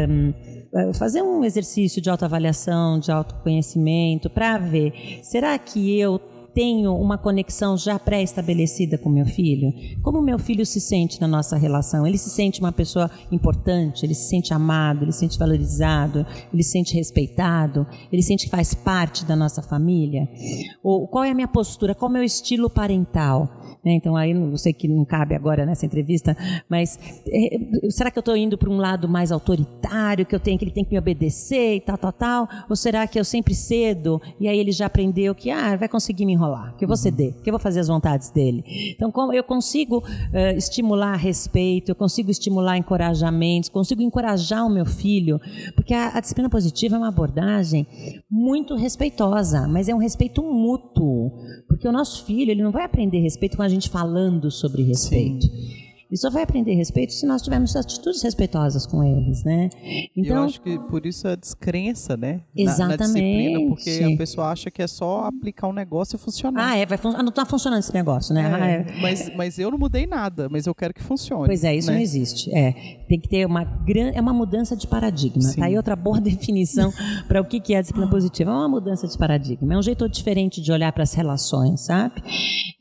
Um, 0.09 0.33
eh, 0.41 0.60
fazer 0.95 1.23
um 1.23 1.45
exercício 1.45 2.01
de 2.01 2.09
autoavaliação, 2.09 2.99
de 2.99 3.11
autoconhecimento, 3.11 4.31
para 4.31 4.59
ver, 4.59 5.21
será 5.23 5.59
que 5.59 5.99
eu 5.99 6.21
tenho 6.55 6.95
uma 6.95 7.17
conexão 7.17 7.77
já 7.77 7.99
pré-estabelecida 7.99 8.99
com 8.99 9.09
meu 9.09 9.27
filho? 9.27 9.73
Como 10.03 10.21
meu 10.21 10.39
filho 10.39 10.67
se 10.67 10.81
sente 10.81 11.21
na 11.21 11.29
nossa 11.29 11.57
relação? 11.57 12.07
Ele 12.07 12.19
se 12.19 12.31
sente 12.31 12.61
uma 12.61 12.73
pessoa 12.73 13.11
importante, 13.31 14.05
ele 14.05 14.15
se 14.15 14.29
sente 14.29 14.53
amado, 14.53 15.05
ele 15.05 15.13
se 15.13 15.21
sente 15.21 15.39
valorizado, 15.39 16.27
ele 16.53 16.63
se 16.63 16.73
sente 16.73 16.95
respeitado, 16.95 17.87
ele 18.13 18.23
sente 18.23 18.45
que 18.45 18.51
faz 18.51 18.75
parte 18.75 19.25
da 19.25 19.37
nossa 19.37 19.63
família? 19.63 20.29
Ou 20.83 21.07
qual 21.07 21.25
é 21.25 21.31
a 21.31 21.35
minha 21.35 21.49
postura? 21.49 21.95
Qual 21.95 22.09
é 22.09 22.11
o 22.11 22.15
meu 22.15 22.25
estilo 22.25 22.69
parental? 22.69 23.49
Né? 23.85 23.93
Então, 23.93 24.17
aí 24.17 24.33
eu 24.33 24.59
sei 24.59 24.73
que 24.73 24.87
não 24.89 25.05
cabe 25.05 25.35
agora 25.35 25.65
nessa 25.65 25.87
entrevista, 25.87 26.37
mas 26.69 26.99
é, 27.27 27.91
será 27.91 28.11
que 28.11 28.19
eu 28.19 28.21
estou 28.21 28.37
indo 28.37 28.59
para 28.59 28.71
um 28.71 28.77
lado 28.77 29.09
mais 29.09 29.33
autoritário, 29.33 30.27
que 30.27 30.35
eu 30.35 30.41
tenho 30.41 30.59
que 30.59 30.65
ele 30.65 30.73
tem 30.73 30.85
que 30.85 30.91
me 30.91 30.99
obedecer 30.99 31.77
e 31.77 31.81
tal, 31.81 31.97
tal, 31.97 32.13
tal? 32.13 32.49
Ou 32.69 32.77
será 32.77 33.07
que 33.07 33.19
eu 33.19 33.25
sempre 33.25 33.55
cedo 33.55 34.21
e 34.39 34.49
aí 34.49 34.59
ele 34.59 34.73
já 34.73 34.87
aprendeu 34.87 35.35
que 35.35 35.51
ah, 35.51 35.77
vai 35.77 35.89
conseguir 35.89 36.27
me 36.27 36.35
enrolar, 36.41 36.75
que 36.77 36.85
eu 36.85 36.89
vou 36.89 36.97
ceder, 36.97 37.35
que 37.43 37.51
eu 37.51 37.53
vou 37.53 37.61
fazer 37.61 37.81
as 37.81 37.89
vontades 37.89 38.31
dele? 38.31 38.65
Então, 38.95 39.11
como 39.11 39.33
eu 39.33 39.45
consigo 39.45 39.99
uh, 39.99 40.57
estimular 40.57 41.15
respeito, 41.17 41.91
eu 41.91 41.95
consigo 41.95 42.31
estimular 42.31 42.77
encorajamentos, 42.77 43.69
consigo 43.69 44.03
encorajar 44.03 44.67
o 44.67 44.71
meu 44.71 44.87
filho, 44.87 45.41
porque 45.75 45.95
a, 45.95 46.17
a 46.17 46.21
disciplina 46.21 46.49
positiva 46.49 46.97
é 46.97 46.99
uma 46.99 47.09
abordagem 47.09 47.87
muito 48.31 48.75
respeitosa, 48.75 49.69
mas 49.69 49.89
é 49.89 49.95
um 49.95 49.99
respeito 49.99 50.43
mútuo, 50.43 51.33
porque 51.69 51.87
o 51.87 51.93
nosso 51.93 52.25
filho 52.25 52.51
ele 52.51 52.63
não 52.63 52.71
vai 52.71 52.85
aprender 52.85 53.21
respeito 53.21 53.57
com 53.57 53.63
a 53.63 53.69
gente 53.69 53.89
falando 53.89 54.51
sobre 54.51 54.83
respeito. 54.83 55.47
Sim. 55.47 55.80
E 56.13 56.17
só 56.17 56.29
vai 56.31 56.43
aprender 56.43 56.75
respeito 56.75 57.13
se 57.13 57.25
nós 57.27 57.41
tivermos 57.43 57.77
atitudes 57.77 58.23
respeitosas 58.23 58.85
com 58.87 59.03
eles, 59.05 59.45
né? 59.45 59.71
eu 60.17 60.25
Então, 60.25 60.45
acho 60.45 60.61
que 60.61 60.79
por 60.91 61.07
isso 61.07 61.29
a 61.29 61.37
descrença, 61.37 62.17
né? 62.17 62.41
Na- 62.57 62.65
Na, 62.65 62.73
Exatamente. 62.73 62.99
disciplina, 63.05 63.69
porque 63.69 64.01
a 64.15 64.17
pessoa 64.17 64.47
acha 64.49 64.71
que 64.71 64.83
é 64.83 64.87
só 64.87 65.25
aplicar 65.27 65.69
um 65.69 65.73
negócio 65.73 66.17
e 66.17 66.19
funcionar. 66.19 66.71
ah, 66.73 66.77
é, 66.77 66.85
vai 66.87 66.99
fun- 66.99 67.15
ah, 67.17 67.23
não 67.23 67.29
está 67.31 67.45
funcionando 67.47 67.81
esse 67.81 67.95
negócio, 67.95 68.35
né? 68.35 68.51
Ah, 68.53 68.67
É, 68.69 68.73
é. 68.75 69.01
mas, 69.01 69.31
mas 69.37 69.59
eu 69.59 69.71
não 69.71 69.79
mudei 69.79 70.07
nada, 70.07 70.49
mas 70.49 70.67
eu 70.67 70.75
quero 70.75 70.93
que 70.93 71.03
funcione. 71.03 71.47
Pois 71.47 71.63
é, 71.65 71.75
isso 71.77 71.89
né? 71.89 71.95
não 71.95 72.03
existe. 72.03 72.51
É, 72.55 72.73
tem 73.09 73.21
que 73.21 73.29
ter 73.29 73.47
uma 73.47 73.63
grande, 73.65 74.17
é 74.17 74.21
uma 74.21 74.35
mudança 74.35 74.75
de 74.77 74.87
paradigma. 74.87 75.43
Sim. 75.43 75.61
Tá 75.61 75.67
aí 75.67 75.77
outra 75.77 75.95
boa 75.95 76.21
definição 76.21 76.93
para 77.29 77.41
o 77.41 77.45
que 77.45 77.61
que 77.61 77.75
é 77.75 77.79
a 77.79 77.81
disciplina 77.81 78.09
positiva. 78.11 78.51
É 78.51 78.55
uma 78.55 78.69
mudança 78.69 79.07
de 79.07 79.17
paradigma. 79.17 79.75
É 79.75 79.79
um 79.79 79.83
jeito 79.83 80.09
diferente 80.09 80.61
de 80.61 80.73
olhar 80.73 80.93
para 80.93 81.03
as 81.05 81.15
relações, 81.15 81.83
sabe? 81.83 82.23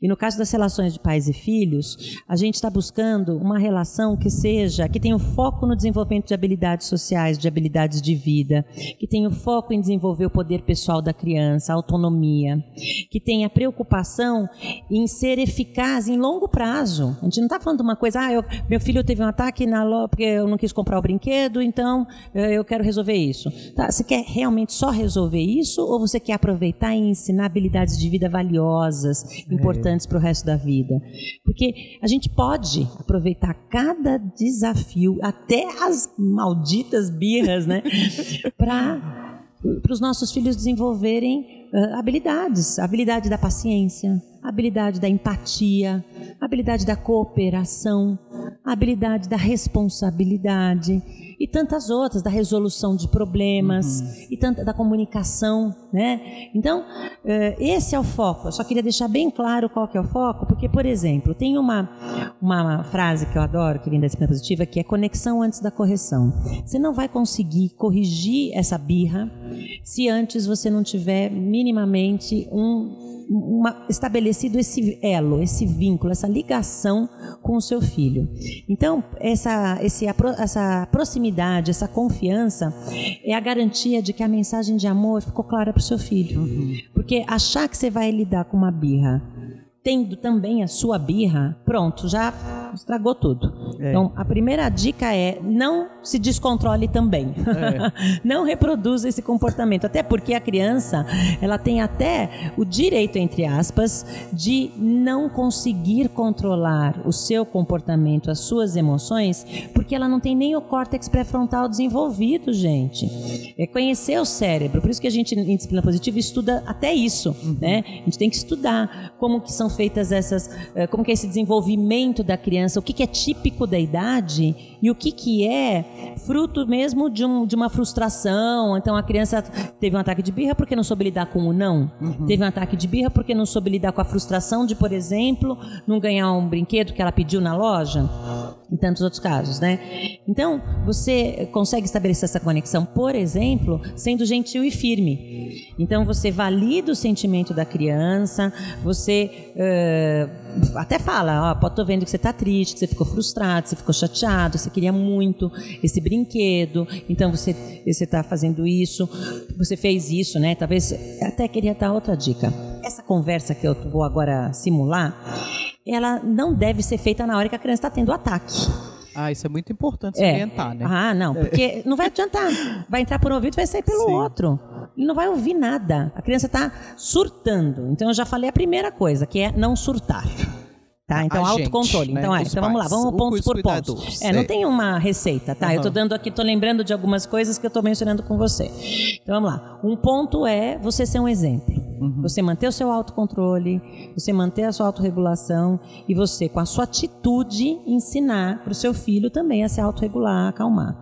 E 0.02 0.08
no 0.08 0.16
caso 0.16 0.38
das 0.38 0.50
relações 0.50 0.92
de 0.94 0.98
pais 1.00 1.28
e 1.28 1.32
filhos, 1.32 1.96
a 2.28 2.34
gente 2.34 2.54
está 2.54 2.70
buscando 2.70 3.19
uma 3.28 3.58
relação 3.58 4.16
que 4.16 4.30
seja, 4.30 4.88
que 4.88 4.98
tenha 5.00 5.16
o 5.16 5.18
foco 5.18 5.66
no 5.66 5.76
desenvolvimento 5.76 6.28
de 6.28 6.34
habilidades 6.34 6.86
sociais, 6.86 7.38
de 7.38 7.46
habilidades 7.48 8.00
de 8.00 8.14
vida, 8.14 8.64
que 8.98 9.06
tenha 9.06 9.28
o 9.28 9.32
foco 9.32 9.72
em 9.72 9.80
desenvolver 9.80 10.26
o 10.26 10.30
poder 10.30 10.62
pessoal 10.62 11.00
da 11.02 11.12
criança, 11.12 11.72
a 11.72 11.76
autonomia, 11.76 12.62
que 13.10 13.20
tenha 13.20 13.48
preocupação 13.48 14.48
em 14.90 15.06
ser 15.06 15.38
eficaz 15.38 16.08
em 16.08 16.16
longo 16.16 16.48
prazo. 16.48 17.16
A 17.20 17.24
gente 17.24 17.38
não 17.38 17.46
está 17.46 17.60
falando 17.60 17.78
de 17.78 17.84
uma 17.84 17.96
coisa, 17.96 18.20
ah, 18.20 18.32
eu- 18.32 18.44
meu 18.68 18.80
filho 18.80 19.02
teve 19.04 19.22
um 19.22 19.26
ataque 19.26 19.66
na 19.66 19.82
loja 19.84 20.08
porque 20.08 20.22
eu 20.24 20.48
não 20.48 20.56
quis 20.58 20.72
comprar 20.72 20.98
o 20.98 21.02
brinquedo, 21.02 21.60
então 21.62 22.06
eh, 22.34 22.54
eu 22.54 22.64
quero 22.64 22.82
resolver 22.82 23.14
isso. 23.14 23.50
Tá, 23.74 23.90
você 23.90 24.02
quer 24.04 24.24
realmente 24.26 24.72
só 24.72 24.90
resolver 24.90 25.40
isso 25.40 25.82
ou 25.82 26.00
você 26.00 26.18
quer 26.18 26.32
aproveitar 26.34 26.94
e 26.94 26.98
ensinar 26.98 27.46
habilidades 27.46 27.98
de 27.98 28.08
vida 28.08 28.28
valiosas, 28.28 29.24
importantes 29.50 30.06
para 30.06 30.18
o 30.18 30.20
resto 30.20 30.46
da 30.46 30.56
vida? 30.56 31.00
Porque 31.44 31.98
a 32.02 32.06
gente 32.06 32.28
pode 32.28 32.88
aproveitar 33.10 33.54
cada 33.68 34.16
desafio, 34.18 35.18
até 35.20 35.64
as 35.84 36.08
malditas 36.16 37.10
birras, 37.10 37.66
né? 37.66 37.82
para 38.56 39.42
os 39.90 40.00
nossos 40.00 40.30
filhos 40.30 40.54
desenvolverem 40.54 41.68
ah, 41.74 41.98
habilidades, 41.98 42.78
a 42.78 42.84
habilidade 42.84 43.28
da 43.28 43.36
paciência, 43.36 44.22
a 44.40 44.48
habilidade 44.48 45.00
da 45.00 45.08
empatia, 45.08 46.04
a 46.40 46.44
habilidade 46.44 46.86
da 46.86 46.94
cooperação, 46.94 48.16
a 48.64 48.72
habilidade 48.72 49.28
da 49.28 49.36
responsabilidade 49.36 51.02
e 51.38 51.46
tantas 51.46 51.88
outras, 51.88 52.22
da 52.22 52.28
resolução 52.30 52.94
de 52.94 53.08
problemas 53.08 54.28
e 54.30 54.36
tanta 54.36 54.62
da 54.64 54.74
comunicação, 54.74 55.74
né? 55.92 56.20
Então, 56.54 56.84
eh, 57.24 57.56
esse 57.58 57.94
é 57.94 57.98
o 57.98 58.04
foco. 58.04 58.48
Eu 58.48 58.52
só 58.52 58.62
queria 58.62 58.82
deixar 58.82 59.08
bem 59.08 59.30
claro 59.30 59.70
qual 59.70 59.88
que 59.88 59.96
é 59.96 60.00
o 60.00 60.04
foco, 60.04 60.44
porque, 60.46 60.68
por 60.68 60.84
exemplo, 60.84 61.34
tem 61.34 61.56
uma, 61.56 61.88
uma 62.42 62.84
frase 62.84 63.24
que 63.26 63.38
eu 63.38 63.42
adoro, 63.42 63.80
que 63.80 63.88
vem 63.88 63.98
da 64.00 64.06
disciplina 64.06 64.28
positiva, 64.28 64.66
que 64.66 64.80
é 64.80 64.84
conexão 64.84 65.40
antes 65.40 65.60
da 65.60 65.70
correção. 65.70 66.30
Você 66.64 66.78
não 66.78 66.92
vai 66.92 67.08
conseguir 67.08 67.70
corrigir 67.70 68.52
essa 68.54 68.76
birra 68.76 69.30
se 69.82 70.08
antes 70.08 70.46
você 70.46 70.68
não 70.68 70.82
tiver 70.82 71.30
minimamente 71.30 72.46
um 72.52 73.08
uma- 73.32 73.86
estabelecido 73.88 74.58
esse 74.58 74.98
elo, 75.00 75.40
esse 75.40 75.64
vínculo, 75.64 76.10
essa 76.10 76.26
ligação 76.26 77.08
com 77.40 77.54
o 77.56 77.60
seu 77.60 77.80
filho. 77.80 78.28
Então, 78.68 79.02
essa, 79.18 79.78
esse, 79.82 80.06
essa 80.38 80.86
proximidade, 80.90 81.70
essa 81.70 81.88
confiança 81.88 82.74
é 83.24 83.34
a 83.34 83.40
garantia 83.40 84.02
de 84.02 84.12
que 84.12 84.22
a 84.22 84.28
mensagem 84.28 84.76
de 84.76 84.86
amor 84.86 85.22
ficou 85.22 85.44
clara 85.44 85.72
para 85.72 85.80
o 85.80 85.82
seu 85.82 85.98
filho. 85.98 86.46
Porque 86.94 87.24
achar 87.26 87.68
que 87.68 87.76
você 87.76 87.90
vai 87.90 88.10
lidar 88.10 88.44
com 88.44 88.56
uma 88.56 88.70
birra 88.70 89.22
tendo 89.82 90.14
também 90.16 90.62
a 90.62 90.68
sua 90.68 90.98
birra, 90.98 91.56
pronto, 91.64 92.06
já 92.06 92.34
estragou 92.74 93.14
tudo. 93.14 93.74
É. 93.80 93.88
Então, 93.88 94.12
a 94.14 94.24
primeira 94.24 94.68
dica 94.68 95.14
é 95.14 95.40
não 95.42 95.88
se 96.02 96.18
descontrole 96.18 96.86
também. 96.86 97.34
não 98.22 98.44
reproduza 98.44 99.08
esse 99.08 99.22
comportamento, 99.22 99.86
até 99.86 100.02
porque 100.02 100.34
a 100.34 100.40
criança, 100.40 101.06
ela 101.40 101.58
tem 101.58 101.80
até 101.80 102.52
o 102.58 102.64
direito, 102.64 103.16
entre 103.16 103.46
aspas, 103.46 104.04
de 104.32 104.70
não 104.76 105.28
conseguir 105.30 106.10
controlar 106.10 107.00
o 107.06 107.12
seu 107.12 107.46
comportamento, 107.46 108.30
as 108.30 108.40
suas 108.40 108.76
emoções, 108.76 109.46
porque 109.72 109.94
ela 109.94 110.08
não 110.08 110.20
tem 110.20 110.36
nem 110.36 110.54
o 110.54 110.60
córtex 110.60 111.08
pré-frontal 111.08 111.68
desenvolvido, 111.68 112.52
gente. 112.52 113.54
É 113.58 113.66
conhecer 113.66 114.20
o 114.20 114.26
cérebro. 114.26 114.82
Por 114.82 114.90
isso 114.90 115.00
que 115.00 115.06
a 115.06 115.10
gente 115.10 115.34
em 115.34 115.56
disciplina 115.56 115.82
positiva 115.82 116.18
estuda 116.18 116.62
até 116.66 116.92
isso, 116.92 117.34
né? 117.58 117.82
A 117.86 118.04
gente 118.04 118.18
tem 118.18 118.28
que 118.28 118.36
estudar 118.36 119.14
como 119.18 119.40
que 119.40 119.52
são 119.52 119.69
feitas 119.76 120.12
essas, 120.12 120.50
eh, 120.74 120.86
como 120.86 121.04
que 121.04 121.10
é 121.10 121.14
esse 121.14 121.26
desenvolvimento 121.26 122.22
da 122.22 122.36
criança, 122.36 122.78
o 122.78 122.82
que, 122.82 122.92
que 122.92 123.02
é 123.02 123.06
típico 123.06 123.66
da 123.66 123.78
idade 123.78 124.78
e 124.82 124.90
o 124.90 124.94
que, 124.94 125.12
que 125.12 125.46
é 125.46 126.14
fruto 126.26 126.66
mesmo 126.66 127.10
de, 127.10 127.24
um, 127.24 127.46
de 127.46 127.54
uma 127.54 127.68
frustração. 127.68 128.76
Então 128.76 128.96
a 128.96 129.02
criança 129.02 129.42
teve 129.80 129.96
um 129.96 129.98
ataque 129.98 130.22
de 130.22 130.32
birra 130.32 130.54
porque 130.54 130.76
não 130.76 130.84
soube 130.84 131.04
lidar 131.04 131.26
com 131.26 131.40
o 131.40 131.52
não. 131.52 131.90
Teve 132.26 132.42
um 132.42 132.46
ataque 132.46 132.76
de 132.76 132.86
birra 132.86 133.10
porque 133.10 133.34
não 133.34 133.46
soube 133.46 133.70
lidar 133.70 133.92
com 133.92 134.00
a 134.00 134.04
frustração 134.04 134.66
de, 134.66 134.74
por 134.74 134.92
exemplo, 134.92 135.58
não 135.86 135.98
ganhar 135.98 136.32
um 136.32 136.48
brinquedo 136.48 136.92
que 136.92 137.00
ela 137.00 137.12
pediu 137.12 137.40
na 137.40 137.56
loja. 137.56 138.08
E 138.70 138.76
tantos 138.76 139.02
outros 139.02 139.20
casos, 139.20 139.58
né? 139.58 140.18
Então, 140.28 140.62
você 140.86 141.48
consegue 141.52 141.86
estabelecer 141.86 142.28
essa 142.28 142.38
conexão, 142.38 142.84
por 142.84 143.14
exemplo, 143.14 143.80
sendo 143.96 144.24
gentil 144.24 144.62
e 144.62 144.70
firme. 144.70 145.74
Então, 145.78 146.04
você 146.04 146.30
valida 146.30 146.92
o 146.92 146.94
sentimento 146.94 147.52
da 147.52 147.64
criança, 147.64 148.52
você 148.82 149.50
eh, 149.56 150.28
até 150.76 150.98
fala, 150.98 151.50
ó, 151.50 151.54
pô, 151.54 151.68
tô 151.68 151.84
vendo 151.84 152.04
que 152.04 152.10
você 152.10 152.18
tá 152.18 152.32
triste, 152.32 152.74
que 152.74 152.78
você 152.80 152.86
ficou 152.86 153.06
frustrado, 153.06 153.64
que 153.64 153.70
você 153.70 153.76
ficou 153.76 153.94
chateado, 153.94 154.56
você 154.56 154.70
queria 154.70 154.92
muito 154.92 155.50
esse 155.82 156.00
brinquedo, 156.00 156.86
então 157.08 157.30
você 157.30 157.54
você 157.86 158.06
tá 158.06 158.22
fazendo 158.22 158.66
isso, 158.66 159.08
você 159.56 159.76
fez 159.76 160.10
isso, 160.10 160.38
né? 160.38 160.54
Talvez 160.54 160.92
até 161.22 161.48
queria 161.48 161.74
dar 161.74 161.92
outra 161.92 162.16
dica. 162.16 162.52
Essa 162.84 163.02
conversa 163.02 163.54
que 163.54 163.66
eu 163.66 163.74
vou 163.90 164.02
agora 164.02 164.52
simular, 164.52 165.14
ela 165.86 166.20
não 166.22 166.52
deve 166.54 166.82
ser 166.82 166.98
feita 166.98 167.26
na 167.26 167.36
hora 167.36 167.48
que 167.48 167.54
a 167.56 167.58
criança 167.58 167.80
está 167.86 167.90
tendo 167.90 168.10
o 168.10 168.12
ataque. 168.12 168.54
Ah, 169.14 169.32
isso 169.32 169.44
é 169.44 169.50
muito 169.50 169.72
importante 169.72 170.18
se 170.18 170.24
É. 170.24 170.32
orientar, 170.32 170.74
né? 170.74 170.84
Ah, 170.88 171.12
não, 171.12 171.34
porque 171.34 171.82
não 171.84 171.96
vai 171.96 172.06
adiantar. 172.06 172.48
Vai 172.88 173.00
entrar 173.02 173.18
por 173.18 173.32
um 173.32 173.34
ouvido 173.34 173.54
e 173.54 173.56
vai 173.56 173.66
sair 173.66 173.82
pelo 173.82 174.06
Sim. 174.06 174.12
outro. 174.12 174.58
E 174.96 175.04
não 175.04 175.14
vai 175.14 175.28
ouvir 175.28 175.54
nada. 175.54 176.12
A 176.14 176.22
criança 176.22 176.46
está 176.46 176.70
surtando. 176.96 177.88
Então 177.90 178.08
eu 178.08 178.14
já 178.14 178.24
falei 178.24 178.48
a 178.48 178.52
primeira 178.52 178.92
coisa, 178.92 179.26
que 179.26 179.40
é 179.40 179.52
não 179.52 179.74
surtar. 179.74 180.24
Tá? 181.08 181.24
Então, 181.24 181.44
A 181.44 181.48
gente, 181.50 181.62
autocontrole. 181.62 182.12
né? 182.12 182.20
Então, 182.20 182.36
é, 182.36 182.42
então 182.42 182.62
vamos 182.62 182.80
lá, 182.80 182.86
vamos 182.86 183.10
pontos 183.16 183.40
os 183.40 183.44
por 183.44 183.60
pontos. 183.60 183.94
cuidadores, 183.94 184.22
É, 184.22 184.32
não 184.32 184.42
é. 184.42 184.44
tem 184.44 184.64
uma 184.64 184.96
receita, 184.96 185.56
tá? 185.56 185.74
Eu 185.74 185.80
tô 185.80 185.88
Aham. 185.88 185.94
dando 185.94 186.12
aqui, 186.14 186.30
tô 186.30 186.40
lembrando 186.40 186.84
de 186.84 186.92
algumas 186.92 187.26
coisas 187.26 187.58
que 187.58 187.66
eu 187.66 187.70
tô 187.70 187.82
mencionando 187.82 188.22
com 188.22 188.38
você. 188.38 188.70
Então 189.20 189.34
vamos 189.34 189.50
lá. 189.50 189.80
Um 189.82 189.96
ponto 189.96 190.46
é 190.46 190.78
você 190.78 191.04
ser 191.04 191.18
um 191.18 191.26
exemplo. 191.26 191.79
Uhum. 192.00 192.22
Você 192.22 192.40
manter 192.40 192.66
o 192.66 192.72
seu 192.72 192.90
autocontrole, 192.90 193.80
você 194.16 194.32
manter 194.32 194.64
a 194.64 194.72
sua 194.72 194.86
autorregulação 194.86 195.78
e 196.08 196.14
você, 196.14 196.48
com 196.48 196.58
a 196.60 196.64
sua 196.64 196.84
atitude, 196.84 197.78
ensinar 197.86 198.62
para 198.62 198.72
o 198.72 198.74
seu 198.74 198.94
filho 198.94 199.28
também 199.30 199.62
a 199.64 199.68
se 199.68 199.80
autorregular, 199.80 200.46
a 200.46 200.48
acalmar. 200.48 200.96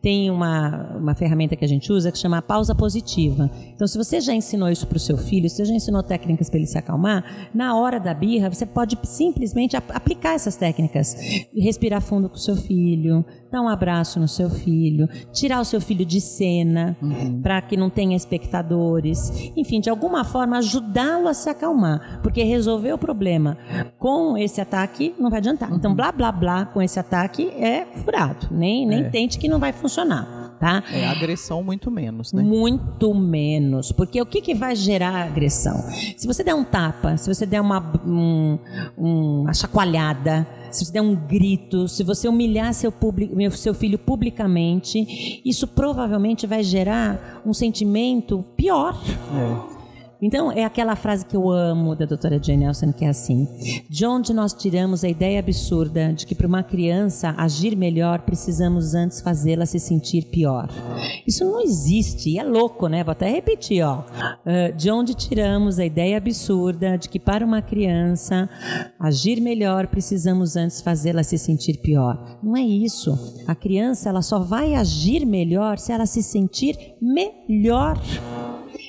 Tem 0.00 0.30
uma, 0.30 0.96
uma 0.98 1.14
ferramenta 1.14 1.56
que 1.56 1.64
a 1.64 1.68
gente 1.68 1.92
usa 1.92 2.12
que 2.12 2.18
chama 2.18 2.40
pausa 2.42 2.74
positiva. 2.74 3.50
Então, 3.74 3.86
se 3.86 3.96
você 3.98 4.20
já 4.20 4.34
ensinou 4.34 4.68
isso 4.68 4.86
para 4.86 4.96
o 4.96 5.00
seu 5.00 5.16
filho, 5.16 5.48
se 5.48 5.56
você 5.56 5.64
já 5.64 5.74
ensinou 5.74 6.02
técnicas 6.02 6.48
para 6.48 6.58
ele 6.58 6.66
se 6.66 6.78
acalmar, 6.78 7.24
na 7.54 7.74
hora 7.76 7.98
da 7.98 8.12
birra, 8.14 8.48
você 8.52 8.66
pode 8.66 8.98
simplesmente 9.04 9.76
ap- 9.76 9.90
aplicar 9.94 10.34
essas 10.34 10.56
técnicas. 10.56 11.16
Respirar 11.56 12.00
fundo 12.02 12.28
com 12.28 12.36
o 12.36 12.38
seu 12.38 12.54
filho, 12.56 13.24
dar 13.50 13.60
um 13.62 13.68
abraço 13.68 14.20
no 14.20 14.28
seu 14.28 14.50
filho, 14.50 15.08
tirar 15.32 15.60
o 15.60 15.64
seu 15.64 15.80
filho 15.80 16.04
de 16.04 16.20
cena 16.20 16.96
para 17.42 17.60
que 17.62 17.76
não 17.76 17.88
tenha 17.88 18.14
espectadores, 18.16 19.30
enfim, 19.56 19.80
de 19.80 19.88
alguma 19.88 20.22
forma 20.24 20.43
ajudá-lo 20.52 21.28
a 21.28 21.34
se 21.34 21.48
acalmar, 21.48 22.20
porque 22.22 22.42
resolver 22.42 22.92
o 22.92 22.98
problema 22.98 23.56
com 23.98 24.36
esse 24.36 24.60
ataque 24.60 25.14
não 25.18 25.30
vai 25.30 25.38
adiantar. 25.38 25.72
Então, 25.72 25.94
blá 25.94 26.12
blá 26.12 26.30
blá 26.30 26.66
com 26.66 26.80
esse 26.82 26.98
ataque 26.98 27.48
é 27.48 27.86
furado, 28.04 28.48
nem 28.50 28.86
nem 28.86 29.04
É. 29.04 29.08
tente 29.10 29.38
que 29.38 29.48
não 29.48 29.58
vai 29.58 29.72
funcionar, 29.72 30.56
tá? 30.60 30.82
É, 30.92 31.06
agressão 31.06 31.62
muito 31.62 31.90
menos, 31.90 32.32
né? 32.32 32.42
Muito 32.42 33.14
menos. 33.14 33.90
Porque 33.92 34.20
o 34.20 34.26
que, 34.26 34.40
que 34.40 34.54
vai 34.54 34.74
gerar 34.76 35.24
agressão? 35.24 35.76
Se 36.16 36.26
você 36.26 36.42
der 36.44 36.54
um 36.54 36.64
tapa, 36.64 37.16
se 37.16 37.32
você 37.32 37.46
der 37.46 37.60
uma, 37.60 37.78
um- 38.06 38.58
uma 38.96 39.52
chacoalhada, 39.54 40.46
se 40.70 40.84
você 40.84 40.92
der 40.92 41.00
um 41.02 41.14
grito, 41.14 41.86
se 41.86 42.02
você 42.02 42.28
humilhar 42.28 42.74
seu, 42.74 42.92
seu 43.52 43.72
filho 43.74 43.96
publicamente, 43.98 45.40
isso 45.44 45.66
provavelmente 45.68 46.46
vai 46.46 46.62
gerar 46.64 47.40
um 47.46 47.52
sentimento 47.54 48.44
pior. 48.56 49.00
É. 49.70 49.73
Então, 50.24 50.50
é 50.50 50.64
aquela 50.64 50.96
frase 50.96 51.26
que 51.26 51.36
eu 51.36 51.50
amo 51.50 51.94
da 51.94 52.06
doutora 52.06 52.42
Jane 52.42 52.64
Nelson, 52.64 52.90
que 52.94 53.04
é 53.04 53.10
assim: 53.10 53.46
De 53.90 54.06
onde 54.06 54.32
nós 54.32 54.54
tiramos 54.54 55.04
a 55.04 55.08
ideia 55.08 55.38
absurda 55.38 56.14
de 56.14 56.26
que 56.26 56.34
para 56.34 56.46
uma 56.46 56.62
criança 56.62 57.34
agir 57.36 57.76
melhor, 57.76 58.20
precisamos 58.22 58.94
antes 58.94 59.20
fazê-la 59.20 59.66
se 59.66 59.78
sentir 59.78 60.24
pior? 60.30 60.70
Isso 61.26 61.44
não 61.44 61.60
existe, 61.60 62.30
e 62.30 62.38
é 62.38 62.42
louco, 62.42 62.88
né? 62.88 63.04
Vou 63.04 63.12
até 63.12 63.28
repetir, 63.28 63.84
ó. 63.84 63.98
Uh, 63.98 64.74
de 64.74 64.90
onde 64.90 65.12
tiramos 65.12 65.78
a 65.78 65.84
ideia 65.84 66.16
absurda 66.16 66.96
de 66.96 67.10
que 67.10 67.20
para 67.20 67.44
uma 67.44 67.60
criança 67.60 68.48
agir 68.98 69.42
melhor, 69.42 69.88
precisamos 69.88 70.56
antes 70.56 70.80
fazê-la 70.80 71.22
se 71.22 71.36
sentir 71.36 71.82
pior? 71.82 72.38
Não 72.42 72.56
é 72.56 72.62
isso. 72.62 73.42
A 73.46 73.54
criança, 73.54 74.08
ela 74.08 74.22
só 74.22 74.38
vai 74.38 74.74
agir 74.74 75.26
melhor 75.26 75.76
se 75.76 75.92
ela 75.92 76.06
se 76.06 76.22
sentir 76.22 76.94
melhor. 76.98 78.00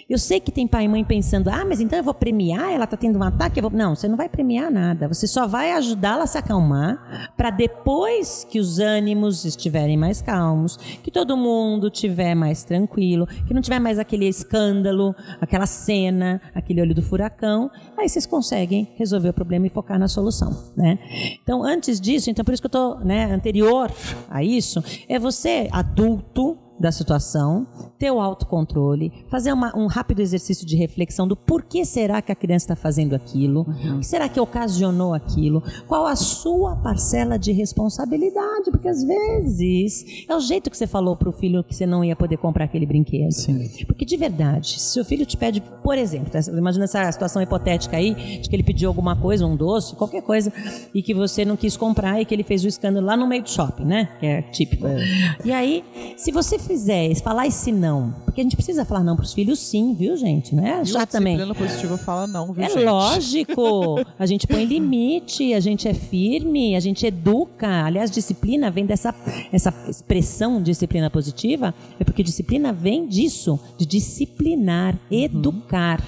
Eu 0.08 0.20
sei 0.20 0.40
que 0.40 0.52
tem 0.52 0.68
pai 0.68 0.86
e 0.86 0.88
mãe 0.88 1.04
pensando, 1.04 1.50
ah, 1.50 1.66
mas 1.66 1.82
então 1.82 1.98
eu 1.98 2.04
vou 2.04 2.14
premiar, 2.14 2.72
ela 2.72 2.84
está 2.84 2.96
tendo 2.96 3.18
um 3.18 3.24
ataque. 3.24 3.60
Não, 3.74 3.96
você 3.96 4.08
não 4.08 4.16
vai 4.16 4.30
premiar 4.30 4.72
nada. 4.72 5.08
Você 5.08 5.26
só 5.26 5.48
vai 5.48 5.72
ajudá-la 5.72 6.26
a 6.26 6.28
se 6.28 6.38
acalmar 6.38 7.32
para 7.36 7.50
depois 7.50 8.46
que 8.48 8.60
os 8.60 8.78
ânimos 8.78 9.46
estiverem 9.46 9.98
mais 9.98 10.22
calmos, 10.22 10.78
que 10.78 11.10
todo 11.10 11.36
mundo 11.36 11.88
estiver 11.88 12.36
mais 12.36 12.64
tranquilo, 12.64 13.26
que 13.48 13.54
não 13.54 13.62
tiver 13.62 13.80
mais 13.80 13.98
aquele 13.98 14.28
escândalo, 14.28 15.16
aquela 15.42 15.66
cena, 15.66 16.40
aquele 16.54 16.82
olho 16.82 16.94
do 16.94 17.02
furacão, 17.02 17.72
aí 17.98 18.08
vocês 18.08 18.28
conseguem 18.28 18.88
resolver 18.98 19.30
o 19.30 19.34
problema 19.34 19.66
e 19.66 19.72
focar 19.72 19.98
na 19.98 20.08
solução, 20.08 20.56
né? 20.78 21.00
Então, 21.42 21.64
antes 21.64 22.00
disso, 22.00 22.30
então 22.30 22.46
por 22.46 22.54
isso 22.54 22.62
que 22.62 22.68
eu 22.68 22.70
estou, 22.70 23.00
né, 23.00 23.34
anterior 23.34 23.92
a 24.30 24.44
isso, 24.44 24.84
é 25.10 25.18
você 25.18 25.68
adulto 25.72 26.60
da 26.80 26.92
situação, 26.92 27.66
ter 27.98 28.12
o 28.12 28.20
autocontrole, 28.20 29.12
fazer 29.30 29.54
uma, 29.54 29.76
um 29.78 29.88
rápido 29.88 30.22
exercício 30.22 30.66
de 30.66 30.76
reflexão 30.76 31.28
do 31.28 31.36
porquê 31.36 31.86
será 31.86 32.22
que 32.22 32.32
a 32.32 32.36
criança 32.36 32.66
está 32.66 32.76
fazendo 32.76 33.16
aquilo, 33.16 33.66
uhum. 33.68 33.98
o 33.98 34.00
que 34.00 34.06
será 34.06 34.28
que 34.28 34.40
ocasionou 34.40 35.14
aquilo, 35.14 35.64
qual 35.88 36.06
a 36.06 36.16
sua 36.16 36.76
parcela 36.76 37.40
de 37.40 37.52
responsabilidade, 37.52 38.72
porque 38.72 38.88
às 38.88 39.04
vezes 39.04 40.26
é 40.28 40.36
o 40.36 40.40
jeito 40.40 40.70
que 40.70 40.78
você 40.78 40.88
falou 40.88 41.16
para 41.16 41.30
o 41.30 41.32
filho 41.32 41.64
que 41.64 41.74
você 41.74 41.86
não 41.86 42.04
ia 42.04 42.16
poder 42.16 42.38
comprar 42.38 42.66
aquele 42.66 42.86
brinquedo. 42.86 43.32
Sim. 43.32 43.70
Porque 43.86 44.04
de 44.04 44.18
verdade, 44.18 44.80
se 44.80 45.00
o 45.00 45.06
filho 45.06 45.26
te 45.26 45.38
pede, 45.38 45.62
por 45.84 45.98
exemplo, 45.98 46.30
tá, 46.30 46.40
imagina 46.52 46.86
essa 46.86 47.12
situação 47.12 47.42
hipotética 47.42 47.98
aí, 47.98 48.14
de 48.42 48.50
que 48.50 48.56
ele 48.56 48.64
pediu 48.64 48.90
alguma 48.90 49.16
coisa, 49.16 49.46
um 49.46 49.56
doce, 49.56 49.96
qualquer 49.96 50.22
coisa, 50.22 50.52
e 50.94 51.02
que 51.02 51.14
você 51.14 51.46
não 51.46 51.56
quis 51.56 51.78
comprar 51.78 52.22
e 52.22 52.26
que 52.26 52.34
ele 52.34 52.44
fez 52.44 52.64
o 52.64 52.68
escândalo 52.68 53.06
lá 53.06 53.16
no 53.16 53.28
meio 53.28 53.44
do 53.44 53.50
shopping, 53.50 53.86
né? 53.86 54.10
Que 54.20 54.26
é 54.26 54.42
típico. 54.42 54.88
É. 54.88 55.06
E 55.44 55.52
aí, 55.52 55.84
se 56.18 56.32
você 56.32 56.58
fizer, 56.66 57.14
falar 57.22 57.48
esse 57.48 57.72
não, 57.72 58.14
porque 58.26 58.42
a 58.42 58.44
gente 58.44 58.56
precisa 58.56 58.84
falar 58.84 59.04
não 59.04 59.16
para 59.16 59.24
os 59.24 59.34
filhos, 59.34 59.60
sim, 59.60 59.94
viu, 59.94 60.18
gente? 60.18 60.54
Não 60.54 60.66
é 60.66 60.84
já 60.84 61.06
também. 61.06 61.42
A 61.42 61.56
positiva 61.56 61.98
fala 61.98 62.28
não, 62.28 62.52
viu, 62.52 62.66
é 62.66 62.70
gente? 62.70 62.84
lógico. 62.84 63.96
A 64.20 64.26
gente 64.26 64.48
põe 64.48 64.66
limite, 64.66 65.54
a 65.54 65.60
gente 65.60 65.88
é 65.88 65.94
firme, 65.94 66.76
a 66.76 66.80
gente 66.80 67.06
educa. 67.06 67.84
Aliás, 67.86 68.10
disciplina 68.10 68.72
vem 68.72 68.86
dessa 68.86 69.14
essa 69.52 69.74
expressão 69.90 70.62
disciplina 70.62 71.10
positiva, 71.10 71.74
é 72.00 72.04
porque 72.04 72.24
disciplina 72.24 72.72
vem 72.72 73.08
disso, 73.08 73.60
de 73.78 73.86
disciplinar, 73.86 74.98
educar. 75.12 76.02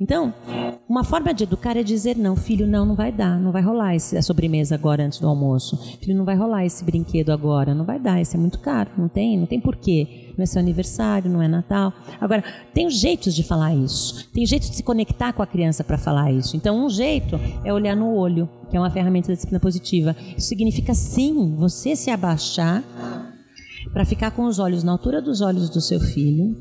Então, 0.00 0.34
uma 0.88 1.04
forma 1.04 1.32
de 1.32 1.44
educar 1.44 1.76
é 1.76 1.82
dizer 1.82 2.16
não, 2.16 2.34
filho, 2.34 2.66
não, 2.66 2.84
não 2.84 2.94
vai 2.94 3.12
dar, 3.12 3.38
não 3.38 3.52
vai 3.52 3.62
rolar 3.62 3.94
esse, 3.94 4.16
a 4.16 4.22
sobremesa 4.22 4.74
agora 4.74 5.04
antes 5.04 5.20
do 5.20 5.28
almoço. 5.28 5.76
Filho, 6.00 6.16
não 6.16 6.24
vai 6.24 6.36
rolar 6.36 6.64
esse 6.64 6.84
brinquedo 6.84 7.30
agora, 7.30 7.74
não 7.74 7.84
vai 7.84 8.00
dar, 8.00 8.20
esse 8.20 8.36
é 8.36 8.38
muito 8.38 8.58
caro, 8.58 8.90
não 8.98 9.08
tem, 9.08 9.38
não 9.38 9.46
tem 9.46 9.60
porquê. 9.60 9.81
Não 10.36 10.42
é 10.42 10.46
seu 10.46 10.60
aniversário, 10.60 11.30
não 11.30 11.42
é 11.42 11.48
Natal. 11.48 11.92
Agora, 12.20 12.42
tem 12.72 12.88
jeitos 12.88 13.34
de 13.34 13.42
falar 13.42 13.74
isso. 13.74 14.28
Tem 14.32 14.46
jeitos 14.46 14.70
de 14.70 14.76
se 14.76 14.82
conectar 14.82 15.32
com 15.32 15.42
a 15.42 15.46
criança 15.46 15.84
para 15.84 15.98
falar 15.98 16.32
isso. 16.32 16.56
Então, 16.56 16.84
um 16.84 16.88
jeito 16.88 17.38
é 17.64 17.72
olhar 17.72 17.94
no 17.94 18.14
olho, 18.14 18.48
que 18.70 18.76
é 18.76 18.80
uma 18.80 18.90
ferramenta 18.90 19.28
da 19.28 19.34
disciplina 19.34 19.60
positiva. 19.60 20.16
Isso 20.36 20.48
significa 20.48 20.94
sim, 20.94 21.54
você 21.56 21.94
se 21.94 22.10
abaixar 22.10 22.82
para 23.92 24.04
ficar 24.04 24.30
com 24.30 24.44
os 24.44 24.58
olhos 24.58 24.82
na 24.82 24.92
altura 24.92 25.20
dos 25.20 25.40
olhos 25.40 25.70
do 25.70 25.80
seu 25.80 26.00
filho, 26.00 26.54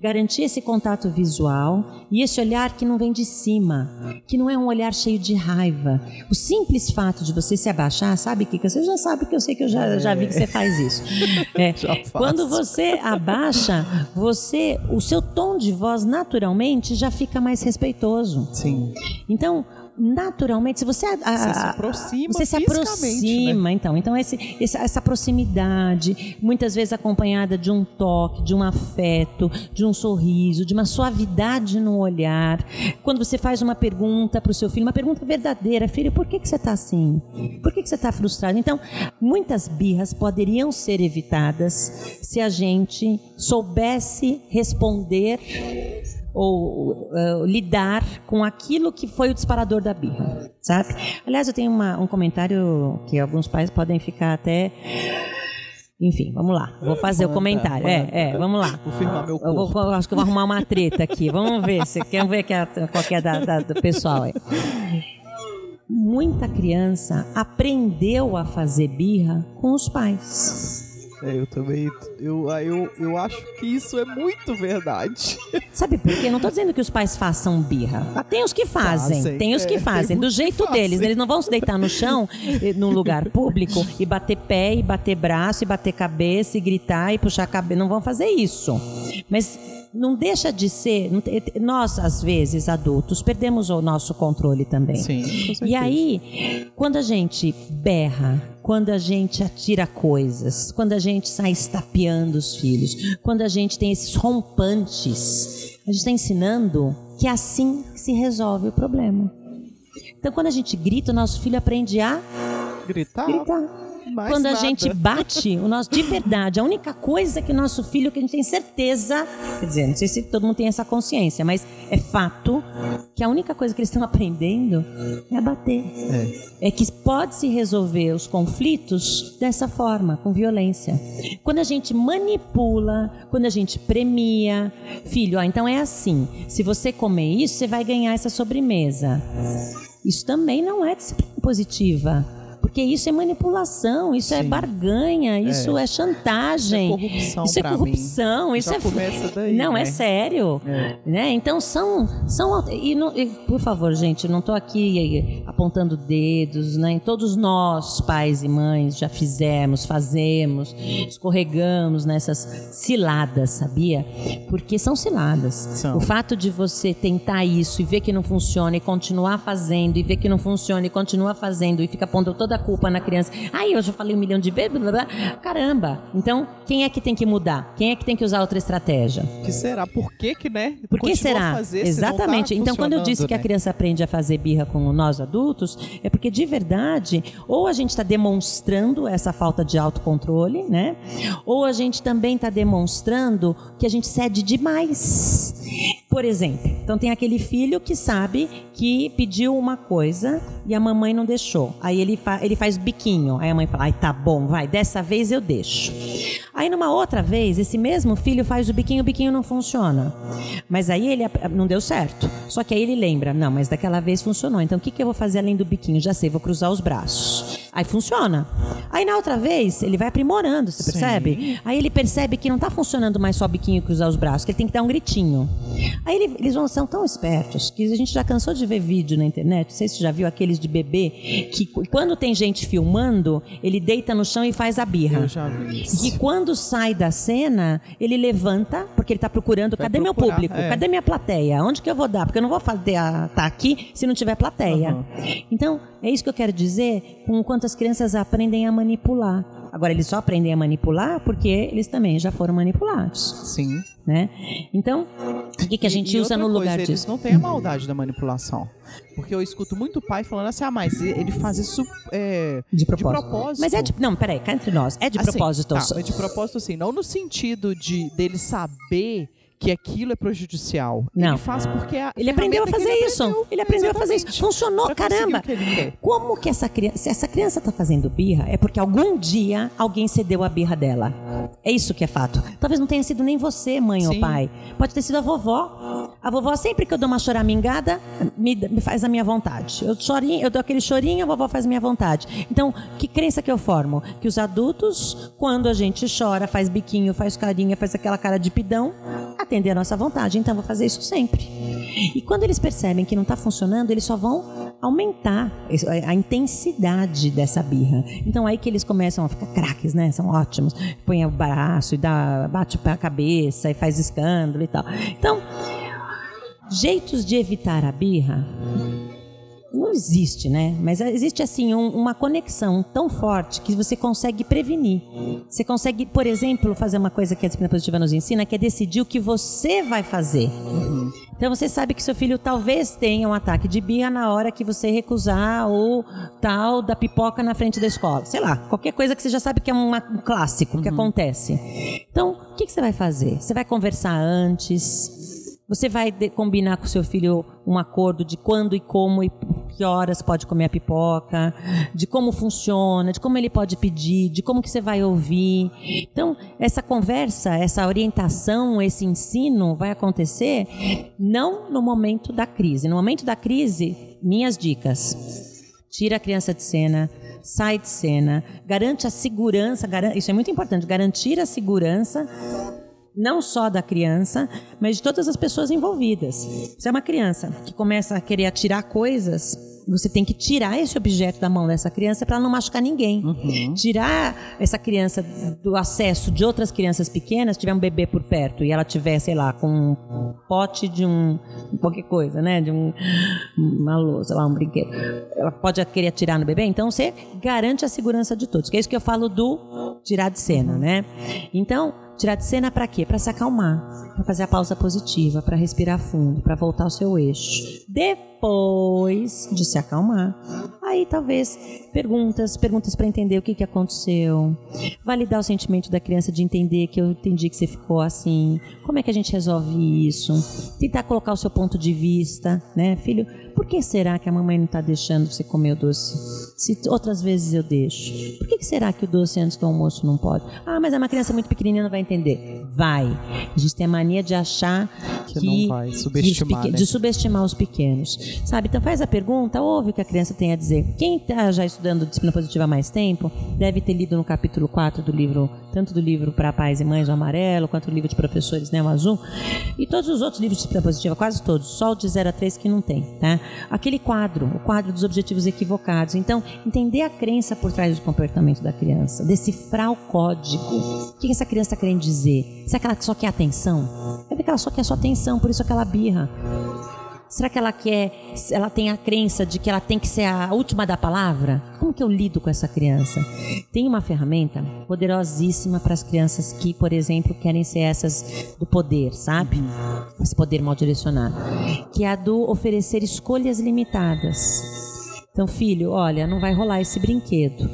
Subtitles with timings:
[0.00, 3.90] garantir esse contato visual e esse olhar que não vem de cima,
[4.26, 6.00] que não é um olhar cheio de raiva.
[6.30, 9.54] O simples fato de você se abaixar, sabe que você já sabe que eu sei
[9.54, 11.02] que eu já, já vi que você faz isso.
[11.56, 11.72] É,
[12.12, 18.48] quando você abaixa, você, o seu tom de voz naturalmente já fica mais respeitoso.
[18.52, 18.92] Sim.
[19.28, 19.64] Então
[19.96, 23.72] naturalmente, se você, a, você se aproxima, você se aproxima, né?
[23.72, 29.50] então, então esse, esse, essa proximidade, muitas vezes acompanhada de um toque, de um afeto,
[29.72, 32.64] de um sorriso, de uma suavidade no olhar.
[33.02, 36.40] Quando você faz uma pergunta para o seu filho, uma pergunta verdadeira, filho, por que,
[36.40, 37.20] que você está assim?
[37.62, 38.58] Por que, que você está frustrado?
[38.58, 38.80] Então,
[39.20, 45.38] muitas birras poderiam ser evitadas se a gente soubesse responder
[46.34, 50.88] ou uh, lidar com aquilo que foi o disparador da birra, sabe?
[51.24, 54.72] Aliás, eu tenho uma, um comentário que alguns pais podem ficar até
[56.00, 56.76] enfim, vamos lá.
[56.82, 57.86] Vou fazer o comentário.
[57.86, 58.78] É, é, vamos lá.
[58.84, 59.60] Vou firmar meu corpo.
[59.60, 61.30] Eu vou, acho que eu vou arrumar uma treta aqui.
[61.30, 61.86] Vamos ver.
[61.86, 64.34] Você quer ver que é, qual que é da, da, do pessoal aí.
[65.88, 70.73] Muita criança aprendeu a fazer birra com os pais.
[71.24, 71.90] É, eu também.
[72.20, 75.38] Eu, eu, eu acho que isso é muito verdade.
[75.72, 76.30] Sabe por quê?
[76.30, 78.24] Não tô dizendo que os pais façam birra.
[78.28, 79.16] Tem os que fazem.
[79.16, 80.18] fazem tem os que é, fazem.
[80.18, 81.00] Do jeito deles.
[81.00, 82.28] Eles não vão se deitar no chão,
[82.76, 87.18] num lugar público, e bater pé, e bater braço, e bater cabeça, e gritar, e
[87.18, 87.78] puxar a cabeça.
[87.78, 88.78] Não vão fazer isso.
[89.28, 89.58] Mas
[89.94, 91.10] não deixa de ser.
[91.60, 94.96] Nós, às vezes, adultos, perdemos o nosso controle também.
[94.96, 95.54] Sim.
[95.64, 101.50] E aí, quando a gente berra, quando a gente atira coisas, quando a gente sai
[101.50, 107.84] estapeando os filhos, quando a gente tem esses rompantes, a gente está ensinando que assim
[107.94, 109.30] se resolve o problema.
[110.18, 112.18] Então, quando a gente grita, o nosso filho aprende a
[112.88, 113.26] gritar.
[113.26, 113.83] gritar.
[114.12, 114.58] Mais Quando nada.
[114.58, 118.18] a gente bate, o nosso de verdade, a única coisa que o nosso filho, que
[118.18, 119.26] a gente tem certeza,
[119.60, 122.62] quer dizer, não sei se todo mundo tem essa consciência, mas é fato
[123.14, 124.84] que a única coisa que eles estão aprendendo
[125.30, 125.84] é a bater.
[126.60, 126.68] É.
[126.68, 130.98] é que pode se resolver os conflitos dessa forma, com violência.
[131.42, 134.72] Quando a gente manipula, quando a gente premia,
[135.06, 139.22] filho, ó, então é assim, se você comer isso, você vai ganhar essa sobremesa.
[140.04, 144.48] Isso também não é disciplina positiva Porque isso é manipulação, isso é Sim.
[144.48, 146.96] barganha, isso é, chantagem.
[146.96, 149.84] Isso é corrupção Isso é corrupção, isso Já é começa daí, Não, é né?
[149.84, 150.62] sério.
[150.66, 150.96] É.
[151.04, 151.30] Né?
[151.32, 156.98] Então são são e, não- e, por favor, gente, não estou aqui apontando dedos, né?
[157.04, 160.74] Todos nós, pais e mães, já fizemos, fazemos,
[161.06, 162.38] escorregamos nessas
[162.72, 164.06] ciladas, sabia?
[164.48, 165.54] Porque são ciladas.
[165.54, 165.98] São.
[165.98, 170.02] O fato de você tentar isso e ver que não funciona e continuar fazendo e
[170.02, 173.32] ver que não funciona e continuar fazendo e fica pondo toda a culpa na criança.
[173.52, 175.36] Ai, eu já falei um milhão de vezes, blá, blá, blá.
[175.42, 176.02] caramba.
[176.14, 177.74] Então, quem é que tem que mudar?
[177.76, 179.24] Quem é que tem que usar outra estratégia?
[179.44, 179.86] que será?
[179.86, 180.78] Por que que, né?
[180.88, 181.54] Por que será?
[181.54, 182.54] fazer se Exatamente.
[182.54, 183.42] não tá então, quando eu disse funcionando, que a né?
[183.42, 187.90] criança aprende a fazer birra com nós adultos, é porque de verdade, ou a gente
[187.90, 190.96] está demonstrando essa falta de autocontrole, né?
[191.44, 195.63] Ou a gente também está demonstrando que a gente cede demais.
[196.08, 201.12] Por exemplo, então tem aquele filho que sabe que pediu uma coisa e a mamãe
[201.12, 201.74] não deixou.
[201.80, 203.38] Aí ele, fa ele faz biquinho.
[203.40, 205.92] Aí a mãe fala: ai, tá bom, vai, dessa vez eu deixo.
[206.54, 210.14] Aí numa outra vez, esse mesmo filho faz o biquinho, o biquinho não funciona.
[210.68, 212.30] Mas aí ele não deu certo.
[212.48, 214.60] Só que aí ele lembra: não, mas daquela vez funcionou.
[214.60, 216.00] Então o que, que eu vou fazer além do biquinho?
[216.00, 217.64] Já sei, vou cruzar os braços.
[217.72, 218.46] Aí funciona.
[218.90, 220.92] Aí na outra vez, ele vai aprimorando, você Sim.
[220.92, 221.60] percebe?
[221.64, 224.52] Aí ele percebe que não tá funcionando mais só biquinho e cruzar os braços, que
[224.52, 225.48] ele tem que dar um gritinho.
[226.04, 229.16] Aí ele- eles vão, são tão espertos que a gente já cansou de ver vídeo
[229.16, 229.68] na internet.
[229.70, 233.80] Não sei se você já viu aqueles de bebê que quando tem gente filmando, ele
[233.80, 235.20] deita no chão e faz a birra.
[235.20, 236.06] Eu já vi isso.
[236.06, 240.34] E quando sai da cena, ele levanta, porque ele está procurando, Vai cadê meu procurar,
[240.36, 240.54] público?
[240.56, 240.68] é.
[240.68, 241.62] Cadê minha plateia?
[241.64, 242.26] Onde que eu vou dar?
[242.26, 244.90] Porque eu não vou fazer a, tá aqui se não tiver plateia.
[244.90, 245.04] Aham.
[245.50, 249.44] Então, é isso que eu quero dizer com o quanto as crianças aprendem a manipular.
[249.74, 253.82] Agora, eles só aprendem a manipular porque eles também já foram manipulados, Sim.
[254.06, 254.30] né?
[254.72, 255.04] Então,
[255.60, 256.92] o que, que a gente E- e usa no outra lugar coisa, disso?
[256.92, 258.68] Eles não têm a maldade da manipulação.
[259.16, 261.82] Porque eu escuto muito pai falando assim, ah, mas ele faz isso
[262.12, 263.20] é, De de propósito.
[263.28, 263.60] propósito.
[263.60, 263.92] Mas é de.
[263.98, 264.96] Não, peraí, cá entre nós.
[265.00, 265.74] É de Assim, propósito.
[265.74, 269.28] Tá, é de propósito, assim, não no sentido de dele saber
[269.64, 271.06] que aquilo é prejudicial.
[271.14, 271.28] Não.
[271.30, 273.22] Ele faz porque a Ele aprendeu a fazer ele isso.
[273.22, 273.46] aprendeu.
[273.50, 274.26] Ele aprendeu a fazer isso.
[274.26, 274.40] Exatamente.
[274.44, 275.40] Funcionou, Pra caramba.
[275.40, 275.92] que.
[276.00, 280.06] Como que essa criança, se essa criança está fazendo birra, é porque algum dia alguém
[280.06, 281.14] cedeu a birra dela.
[281.64, 282.42] É isso que é fato.
[282.60, 284.20] Talvez não tenha sido nem você, mãe ou Sim.
[284.20, 284.50] pai.
[284.76, 286.10] Pode ter sido a vovó.
[286.22, 288.00] A vovó, sempre que eu dou uma choramingada,
[288.36, 289.84] me, me faz a minha vontade.
[289.84, 292.46] Eu, chorinho, eu dou aquele chorinho, a vovó faz a minha vontade.
[292.50, 294.02] Então, que crença que eu formo?
[294.20, 298.50] Que os adultos, quando a gente chora, faz biquinho, faz carinha, faz aquela cara de
[298.50, 298.92] pidão,
[299.54, 300.38] atender a nossa vontade.
[300.38, 301.48] Então, vou fazer isso sempre.
[302.14, 305.50] E quando eles percebem que não está funcionando, eles só vão aumentar
[306.06, 308.04] a intensidade dessa birra.
[308.26, 310.10] Então aí que eles começam a ficar craques, né?
[310.10, 310.74] São ótimos.
[311.06, 314.84] Põe o braço e dá, bate a cabeça e faz escândalo e tal.
[315.16, 315.40] Então,
[316.70, 318.44] jeitos de evitar a birra
[319.74, 320.74] não existe, né?
[320.80, 325.02] Mas existe assim um- uma conexão tão forte que você consegue prevenir.
[325.48, 328.58] Você consegue, por exemplo, fazer uma coisa que a disciplina positiva nos ensina, que é
[328.58, 330.50] decidir o que você vai fazer.
[331.36, 334.62] Então você sabe que seu filho talvez tenha um ataque de birra na hora que
[334.64, 336.04] você recusar o
[336.40, 338.24] tal da pipoca na frente da escola.
[338.24, 341.58] Sei lá, qualquer coisa que você já sabe que é uma- um clássico que acontece.
[342.10, 343.40] Então, o que, que você vai fazer?
[343.40, 345.33] Você vai conversar antes?
[345.66, 349.30] Você vai de- combinar com seu filho um acordo de quando e como e
[349.76, 351.54] que horas pode comer a pipoca,
[351.94, 355.70] de como funciona, de como ele pode pedir, de como que você vai ouvir.
[356.12, 360.66] Então, essa conversa, essa orientação, esse ensino vai acontecer
[361.18, 362.86] não no momento da crise.
[362.86, 365.16] No momento da crise, minhas dicas.
[365.90, 367.08] Tira a criança de cena,
[367.42, 372.28] sai de cena, garante a segurança, isso é muito importante, garantir a segurança
[373.16, 374.48] não só da criança,
[374.80, 376.34] mas de todas as pessoas envolvidas.
[376.78, 380.96] Se é uma criança que começa a querer atirar coisas, você tem que tirar esse
[380.96, 383.22] objeto da mão dessa criança para não machucar ninguém.
[383.74, 385.22] Tirar essa criança
[385.62, 389.18] do acesso de outras crianças pequenas, se tiver um bebê por perto e ela tiver,
[389.18, 391.38] sei lá, com um pote de um
[391.80, 392.92] qualquer coisa, né, de um
[393.56, 394.90] uma louça, sei lá, um brinquedo.
[395.36, 398.70] Ela pode querer atirar no bebê, então você garante a segurança de todos.
[398.70, 401.04] Que é isso que eu falo do tirar de cena, né?
[401.52, 403.04] Então, Tirar de cena para quê?
[403.04, 407.18] Para se acalmar, para fazer a pausa positiva, para respirar fundo, para voltar ao seu
[407.18, 407.84] eixo.
[407.88, 410.38] Depois de se acalmar,
[410.82, 411.58] aí talvez
[411.92, 414.56] perguntas, perguntas para entender o que, que aconteceu,
[415.04, 418.98] validar o sentimento da criança de entender que eu entendi que você ficou assim, como
[418.98, 423.26] é que a gente resolve isso, tentar colocar o seu ponto de vista, né, filho?
[423.54, 426.53] Por que será que a mamãe não está deixando você comer o doce?
[426.56, 428.12] Se outras vezes eu deixo.
[428.38, 430.44] Por que, que será que o doce antes do almoço não pode?
[430.66, 432.66] Ah, mas é uma criança muito pequenininha, não vai entender.
[432.74, 433.06] Vai.
[433.54, 434.88] A gente tem a mania de achar
[435.26, 436.70] Que que, não vai subestimar, né?
[436.70, 438.42] de subestimar os pequenos.
[438.44, 438.68] Sabe?
[438.68, 441.52] Então faz a pergunta, ouve o que a criança tem a dizer dizer, quem está
[441.52, 445.48] já estudando disciplina positiva há mais tempo deve ter lido no capítulo 4 do livro,
[445.74, 448.80] tanto do livro para pais e mães, o amarelo, quanto do livro de professores, né,
[448.80, 449.18] o azul,
[449.76, 452.32] e todos os outros livros de disciplina positiva, quase todos, só o de 0 a
[452.32, 453.40] 3 que não tem, tá?
[453.68, 456.14] Aquele quadro, o quadro dos objetivos equivocados.
[456.14, 460.62] Então, entender a crença por trás do comportamento da criança, decifrar o código.
[460.62, 462.64] O que essa criança está querendo dizer?
[462.68, 464.24] Será que ela só quer atenção?
[464.30, 466.30] É que ela só quer sua atenção, por isso aquela birra.
[467.34, 468.12] Será que ela quer,
[468.52, 471.60] ela tem a crença de que ela tem que ser a última da palavra?
[471.80, 473.20] Como que eu lido com essa criança?
[473.72, 479.12] Tem uma ferramenta poderosíssima para as crianças que, por exemplo, querem ser essas do poder,
[479.12, 479.60] sabe?
[480.20, 481.34] Esse poder mal direcionado,
[481.92, 484.62] que é a do oferecer escolhas limitadas.
[485.32, 487.68] Então, filho, olha, não vai rolar esse brinquedo,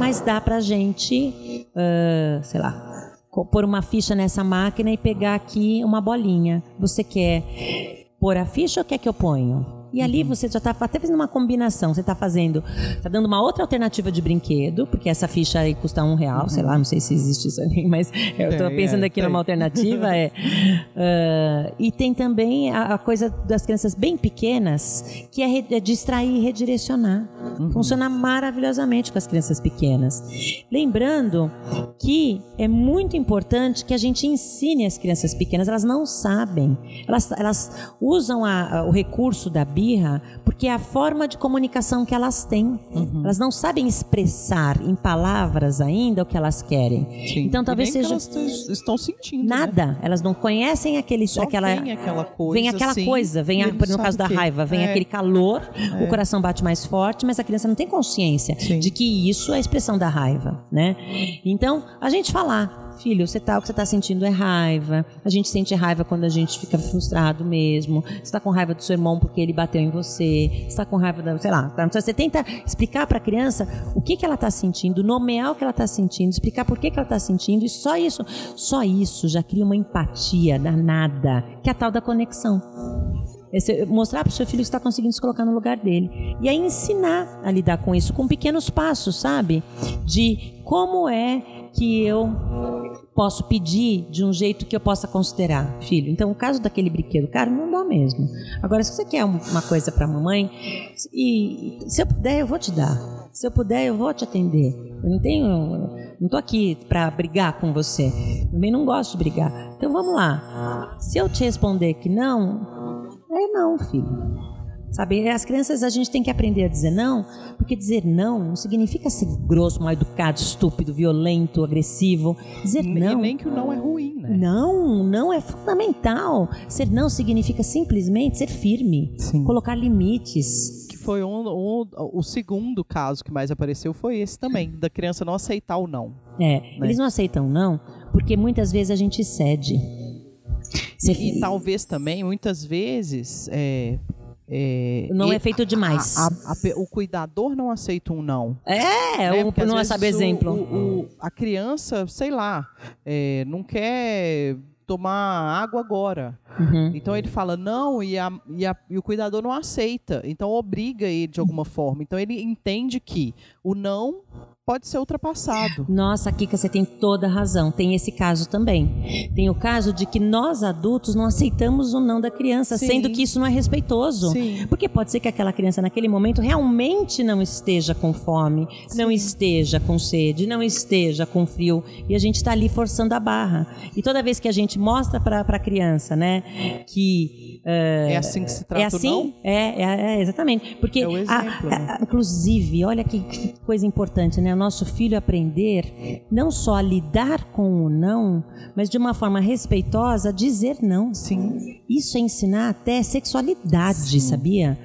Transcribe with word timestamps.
mas 0.00 0.22
dá 0.22 0.40
pra 0.40 0.58
gente, 0.58 1.68
uh, 1.76 2.42
sei 2.42 2.58
lá, 2.58 3.12
pôr 3.50 3.62
uma 3.62 3.82
ficha 3.82 4.14
nessa 4.14 4.42
máquina 4.42 4.90
e 4.90 4.96
pegar 4.96 5.34
aqui 5.34 5.84
uma 5.84 6.00
bolinha. 6.00 6.62
Você 6.78 7.04
quer 7.04 8.01
pôr 8.22 8.36
a 8.36 8.46
ficha 8.46 8.78
ou 8.78 8.84
quer 8.84 8.98
que 8.98 9.08
eu 9.08 9.12
ponho? 9.12 9.81
E 9.92 10.00
ali 10.00 10.22
você 10.22 10.48
já 10.48 10.58
está 10.58 10.70
até 10.70 10.98
fazendo 10.98 11.16
uma 11.16 11.28
combinação. 11.28 11.92
Você 11.92 12.00
está 12.00 12.14
fazendo, 12.14 12.64
está 12.96 13.08
dando 13.08 13.26
uma 13.26 13.42
outra 13.42 13.62
alternativa 13.62 14.10
de 14.10 14.22
brinquedo, 14.22 14.86
porque 14.86 15.08
essa 15.08 15.28
ficha 15.28 15.60
aí 15.60 15.74
custa 15.74 16.02
um 16.02 16.14
real, 16.14 16.44
uhum. 16.44 16.48
sei 16.48 16.62
lá, 16.62 16.78
não 16.78 16.84
sei 16.84 16.98
se 17.00 17.12
existe 17.12 17.48
isso 17.48 17.60
ali, 17.60 17.86
mas 17.86 18.10
eu 18.38 18.50
estou 18.50 18.70
pensando 18.70 19.02
é, 19.02 19.06
aqui 19.06 19.20
numa 19.20 19.38
alternativa. 19.38 20.16
é, 20.16 20.30
uh, 20.96 21.74
e 21.78 21.92
tem 21.92 22.14
também 22.14 22.70
a, 22.70 22.94
a, 22.94 22.98
coisa 22.98 23.28
das 23.46 23.66
crianças 23.66 23.94
bem 23.94 24.16
pequenas, 24.16 25.26
que 25.30 25.42
é, 25.42 25.46
re, 25.46 25.66
é 25.70 25.80
distrair 25.80 26.30
e 26.30 26.40
redirecionar. 26.40 27.28
Uhum. 27.58 27.70
Funciona 27.70 28.08
maravilhosamente 28.08 29.12
com 29.12 29.18
as 29.18 29.26
crianças 29.26 29.60
pequenas. 29.60 30.22
Lembrando 30.70 31.50
que 31.98 32.40
é 32.56 32.66
muito 32.66 33.16
importante 33.16 33.84
que 33.84 33.92
a 33.92 33.98
gente 33.98 34.26
ensine 34.26 34.86
as 34.86 34.96
crianças 34.96 35.34
pequenas, 35.34 35.68
elas 35.68 35.84
não 35.84 36.06
sabem, 36.06 36.76
elas, 37.06 37.30
elas 37.32 37.92
usam 38.00 38.44
a, 38.44 38.78
a, 38.78 38.84
o 38.84 38.90
recurso 38.90 39.50
da 39.50 39.64
Bíblia 39.64 39.81
birra 39.82 40.22
porque 40.44 40.68
é 40.68 40.72
a 40.72 40.78
forma 40.78 41.26
de 41.26 41.36
comunicação 41.36 42.04
que 42.04 42.14
elas 42.14 42.44
têm. 42.44 42.78
Uhum. 42.94 43.22
Elas 43.24 43.38
não 43.38 43.50
sabem 43.50 43.88
expressar 43.88 44.80
em 44.80 44.94
palavras 44.94 45.80
ainda 45.80 46.22
o 46.22 46.26
que 46.26 46.36
elas 46.36 46.62
querem. 46.62 47.06
Sim. 47.26 47.40
Então 47.40 47.64
talvez 47.64 47.90
seja. 47.90 48.10
elas 48.10 48.28
estão 48.68 48.96
sentindo. 48.96 49.42
Né? 49.42 49.56
Nada. 49.56 49.86
Né? 49.86 49.98
Elas 50.02 50.22
não 50.22 50.32
conhecem 50.34 50.98
aquele. 50.98 51.26
Só 51.26 51.42
aquela, 51.42 51.74
vem 51.74 51.92
aquela 51.92 52.24
coisa. 52.24 52.60
Vem 52.60 52.68
aquela 52.68 52.92
assim, 52.92 53.04
coisa. 53.04 53.42
Vem 53.42 53.64
a, 53.64 53.72
no 53.72 53.98
caso 53.98 54.16
da 54.16 54.26
raiva, 54.26 54.64
vem 54.64 54.82
é. 54.82 54.90
aquele 54.90 55.04
calor, 55.04 55.62
é. 55.74 56.04
o 56.04 56.08
coração 56.08 56.40
bate 56.40 56.62
mais 56.62 56.84
forte, 56.84 57.26
mas 57.26 57.38
a 57.38 57.44
criança 57.44 57.66
não 57.66 57.74
tem 57.74 57.86
consciência 57.86 58.58
Sim. 58.58 58.78
de 58.78 58.90
que 58.90 59.28
isso 59.28 59.52
é 59.52 59.56
a 59.56 59.60
expressão 59.60 59.98
da 59.98 60.08
raiva, 60.08 60.64
né? 60.70 60.96
Então, 61.44 61.82
a 62.00 62.10
gente 62.10 62.30
falar 62.30 62.81
filho, 63.02 63.26
você 63.26 63.40
tá, 63.40 63.58
o 63.58 63.60
que 63.60 63.66
você 63.66 63.72
está 63.72 63.84
sentindo 63.84 64.24
é 64.24 64.28
raiva. 64.28 65.04
A 65.24 65.28
gente 65.28 65.48
sente 65.48 65.74
raiva 65.74 66.04
quando 66.04 66.24
a 66.24 66.28
gente 66.28 66.58
fica 66.58 66.78
frustrado 66.78 67.44
mesmo. 67.44 68.02
Você 68.02 68.22
está 68.22 68.40
com 68.40 68.50
raiva 68.50 68.74
do 68.74 68.82
seu 68.82 68.94
irmão 68.94 69.18
porque 69.18 69.40
ele 69.40 69.52
bateu 69.52 69.80
em 69.80 69.90
você. 69.90 70.50
Você 70.52 70.66
está 70.68 70.84
com 70.84 70.96
raiva 70.96 71.22
da, 71.22 71.36
sei 71.38 71.50
lá. 71.50 71.74
Você 71.92 72.14
tenta 72.14 72.44
explicar 72.64 73.06
para 73.06 73.18
a 73.18 73.20
criança 73.20 73.66
o 73.94 74.00
que, 74.00 74.16
que 74.16 74.24
ela 74.24 74.34
está 74.34 74.50
sentindo, 74.50 75.02
nomear 75.02 75.50
o 75.50 75.54
que 75.54 75.64
ela 75.64 75.72
está 75.72 75.86
sentindo, 75.86 76.30
explicar 76.30 76.64
por 76.64 76.78
que, 76.78 76.90
que 76.90 76.98
ela 76.98 77.06
está 77.06 77.18
sentindo. 77.18 77.64
E 77.64 77.68
só 77.68 77.96
isso, 77.96 78.24
só 78.56 78.82
isso 78.82 79.28
já 79.28 79.42
cria 79.42 79.64
uma 79.64 79.76
empatia 79.76 80.58
danada, 80.58 81.44
que 81.62 81.68
é 81.68 81.72
a 81.72 81.74
tal 81.74 81.90
da 81.90 82.00
conexão. 82.00 82.62
Esse, 83.52 83.84
mostrar 83.84 84.24
para 84.24 84.30
o 84.30 84.32
seu 84.32 84.46
filho 84.46 84.60
que 84.60 84.62
está 84.62 84.80
conseguindo 84.80 85.12
se 85.12 85.20
colocar 85.20 85.44
no 85.44 85.52
lugar 85.52 85.76
dele. 85.76 86.36
E 86.40 86.48
aí 86.48 86.56
ensinar 86.56 87.40
a 87.44 87.50
lidar 87.50 87.78
com 87.78 87.94
isso 87.94 88.14
com 88.14 88.26
pequenos 88.26 88.70
passos, 88.70 89.20
sabe? 89.20 89.62
De 90.06 90.54
como 90.64 91.08
é 91.08 91.42
que 91.74 92.02
eu 92.04 92.81
posso 93.14 93.44
pedir 93.44 94.08
de 94.10 94.24
um 94.24 94.32
jeito 94.32 94.66
que 94.66 94.74
eu 94.74 94.80
possa 94.80 95.06
considerar, 95.06 95.78
filho. 95.82 96.10
Então, 96.10 96.30
o 96.30 96.34
caso 96.34 96.60
daquele 96.60 96.90
brinquedo 96.90 97.28
cara 97.28 97.50
não 97.50 97.70
dá 97.70 97.84
mesmo. 97.84 98.28
Agora, 98.62 98.82
se 98.82 98.92
você 98.92 99.04
quer 99.04 99.24
uma 99.24 99.62
coisa 99.62 99.92
para 99.92 100.06
mamãe, 100.06 100.50
e 101.12 101.78
se 101.86 102.02
eu 102.02 102.06
puder, 102.06 102.40
eu 102.40 102.46
vou 102.46 102.58
te 102.58 102.72
dar. 102.72 102.96
Se 103.32 103.46
eu 103.46 103.50
puder, 103.50 103.86
eu 103.86 103.96
vou 103.96 104.12
te 104.12 104.24
atender. 104.24 104.74
Eu 105.02 105.10
não 105.10 105.20
tenho, 105.20 105.90
não 106.20 106.28
tô 106.28 106.36
aqui 106.36 106.78
para 106.88 107.10
brigar 107.10 107.60
com 107.60 107.72
você. 107.72 108.10
Também 108.50 108.70
não 108.70 108.84
gosto 108.84 109.12
de 109.12 109.18
brigar. 109.18 109.74
Então, 109.76 109.92
vamos 109.92 110.14
lá. 110.14 110.96
Se 110.98 111.18
eu 111.18 111.28
te 111.28 111.44
responder 111.44 111.94
que 111.94 112.08
não, 112.08 113.08
é 113.30 113.46
não, 113.48 113.78
filho. 113.78 114.51
Sabe, 114.92 115.28
as 115.28 115.44
crianças 115.44 115.82
a 115.82 115.88
gente 115.88 116.10
tem 116.10 116.22
que 116.22 116.30
aprender 116.30 116.64
a 116.64 116.68
dizer 116.68 116.90
não, 116.90 117.24
porque 117.56 117.74
dizer 117.74 118.04
não 118.04 118.38
não 118.38 118.56
significa 118.56 119.08
ser 119.08 119.26
grosso, 119.46 119.80
mal 119.82 119.92
educado, 119.92 120.38
estúpido, 120.38 120.92
violento, 120.92 121.64
agressivo. 121.64 122.36
Dizer 122.62 122.82
não. 122.82 123.18
E 123.18 123.22
nem 123.22 123.36
que 123.36 123.48
o 123.48 123.50
não 123.50 123.72
é 123.72 123.76
ruim, 123.76 124.16
né? 124.20 124.36
Não, 124.36 125.02
não 125.02 125.32
é 125.32 125.40
fundamental. 125.40 126.48
Ser 126.68 126.90
não 126.90 127.08
significa 127.08 127.62
simplesmente 127.62 128.38
ser 128.38 128.48
firme, 128.48 129.14
Sim. 129.18 129.44
colocar 129.44 129.74
limites. 129.74 130.86
Que 130.88 130.96
foi 130.96 131.24
um, 131.24 131.48
um, 131.48 131.86
o 132.12 132.22
segundo 132.22 132.84
caso 132.84 133.24
que 133.24 133.32
mais 133.32 133.50
apareceu 133.50 133.92
foi 133.92 134.18
esse 134.18 134.38
também, 134.38 134.70
da 134.70 134.90
criança 134.90 135.24
não 135.24 135.34
aceitar 135.34 135.78
o 135.78 135.86
não. 135.86 136.14
É, 136.38 136.60
né? 136.60 136.78
eles 136.82 136.98
não 136.98 137.06
aceitam 137.06 137.48
não 137.48 137.80
porque 138.12 138.36
muitas 138.36 138.70
vezes 138.70 138.90
a 138.90 138.96
gente 138.96 139.24
cede. 139.24 139.74
E, 141.04 141.10
e, 141.10 141.40
talvez 141.40 141.84
também, 141.84 142.22
muitas 142.22 142.64
vezes, 142.64 143.48
é, 143.50 143.98
é, 144.54 145.08
não 145.10 145.32
é 145.32 145.38
feito 145.38 145.64
demais. 145.64 146.18
A, 146.18 146.26
a, 146.26 146.52
a, 146.52 146.78
o 146.78 146.86
cuidador 146.86 147.56
não 147.56 147.70
aceita 147.70 148.12
um 148.12 148.20
não. 148.20 148.58
É, 148.66 149.30
né? 149.30 149.44
o, 149.44 149.66
não 149.66 149.78
é 149.78 149.84
saber 149.84 150.08
exemplo. 150.08 150.52
O, 150.52 151.00
o, 151.04 151.08
a 151.18 151.30
criança, 151.30 152.06
sei 152.06 152.30
lá, 152.30 152.68
é, 153.02 153.46
não 153.46 153.62
quer 153.62 154.56
tomar 154.86 155.62
água 155.62 155.80
agora. 155.80 156.38
Uhum. 156.60 156.92
Então 156.94 157.16
ele 157.16 157.28
fala 157.28 157.56
não 157.56 158.02
e, 158.02 158.18
a, 158.18 158.30
e, 158.50 158.66
a, 158.66 158.76
e, 158.90 158.98
o 158.98 159.02
cuidador 159.02 159.40
não 159.40 159.52
aceita. 159.52 160.20
Então 160.22 160.50
obriga 160.50 161.06
ele 161.06 161.28
de 161.28 161.40
alguma 161.40 161.64
forma. 161.64 162.02
Então 162.02 162.18
ele 162.18 162.42
entende 162.42 163.00
que 163.00 163.34
o 163.64 163.74
não 163.74 164.20
pode 164.64 164.86
ser 164.86 164.98
ultrapassado. 164.98 165.84
Nossa, 165.88 166.30
Kika, 166.30 166.56
você 166.56 166.68
tem 166.68 166.84
toda 166.84 167.26
a 167.26 167.30
razão. 167.30 167.72
Tem 167.72 167.94
esse 167.94 168.12
caso 168.12 168.48
também. 168.48 169.30
Tem 169.34 169.50
o 169.50 169.54
caso 169.54 169.92
de 169.92 170.06
que 170.06 170.20
nós 170.20 170.62
adultos 170.62 171.16
não 171.16 171.24
aceitamos 171.24 171.94
o 171.94 172.00
não 172.00 172.20
da 172.20 172.30
criança, 172.30 172.78
Sim. 172.78 172.86
sendo 172.86 173.10
que 173.10 173.22
isso 173.22 173.40
não 173.40 173.46
é 173.46 173.50
respeitoso. 173.50 174.30
Sim. 174.30 174.64
Porque 174.68 174.88
pode 174.88 175.10
ser 175.10 175.18
que 175.18 175.26
aquela 175.26 175.52
criança 175.52 175.82
naquele 175.82 176.06
momento 176.06 176.40
realmente 176.40 177.24
não 177.24 177.42
esteja 177.42 177.94
com 177.94 178.12
fome, 178.12 178.68
Sim. 178.86 178.98
não 178.98 179.10
esteja 179.10 179.80
com 179.80 179.98
sede, 179.98 180.46
não 180.46 180.62
esteja 180.62 181.26
com 181.26 181.44
frio 181.44 181.82
e 182.08 182.14
a 182.14 182.18
gente 182.18 182.36
está 182.36 182.52
ali 182.52 182.68
forçando 182.68 183.14
a 183.14 183.20
barra. 183.20 183.66
E 183.96 184.02
toda 184.02 184.22
vez 184.22 184.38
que 184.38 184.46
a 184.46 184.52
gente 184.52 184.78
mostra 184.78 185.18
para 185.18 185.40
a 185.40 185.58
criança, 185.58 186.14
né, 186.14 186.84
que 186.86 187.60
uh, 187.64 188.10
é 188.10 188.16
assim 188.16 188.44
que 188.44 188.50
se 188.50 188.64
trata 188.64 188.82
é 188.82 188.86
assim, 188.86 189.10
não? 189.10 189.34
É, 189.42 189.82
é, 189.82 190.16
é 190.16 190.22
exatamente. 190.22 190.76
Porque, 190.76 191.00
é 191.00 191.08
o 191.08 191.16
exemplo, 191.16 191.66
a, 191.66 191.78
né? 191.78 191.96
a, 191.98 192.02
inclusive, 192.02 192.84
olha 192.84 193.02
que, 193.02 193.20
que 193.20 193.54
coisa 193.66 193.84
importante, 193.84 194.40
né? 194.40 194.51
O 194.54 194.56
nosso 194.56 194.84
filho 194.84 195.16
aprender 195.16 196.24
não 196.30 196.50
só 196.50 196.76
a 196.76 196.82
lidar 196.82 197.44
com 197.52 197.84
o 197.84 197.88
não, 197.88 198.44
mas 198.76 198.88
de 198.88 198.98
uma 198.98 199.14
forma 199.14 199.40
respeitosa 199.40 200.30
a 200.30 200.32
dizer 200.32 200.78
não. 200.82 201.14
Sim. 201.14 201.80
Isso 201.88 202.16
é 202.16 202.20
ensinar 202.20 202.70
até 202.70 203.02
sexualidade, 203.02 203.98
Sim. 203.98 204.20
sabia? 204.20 204.78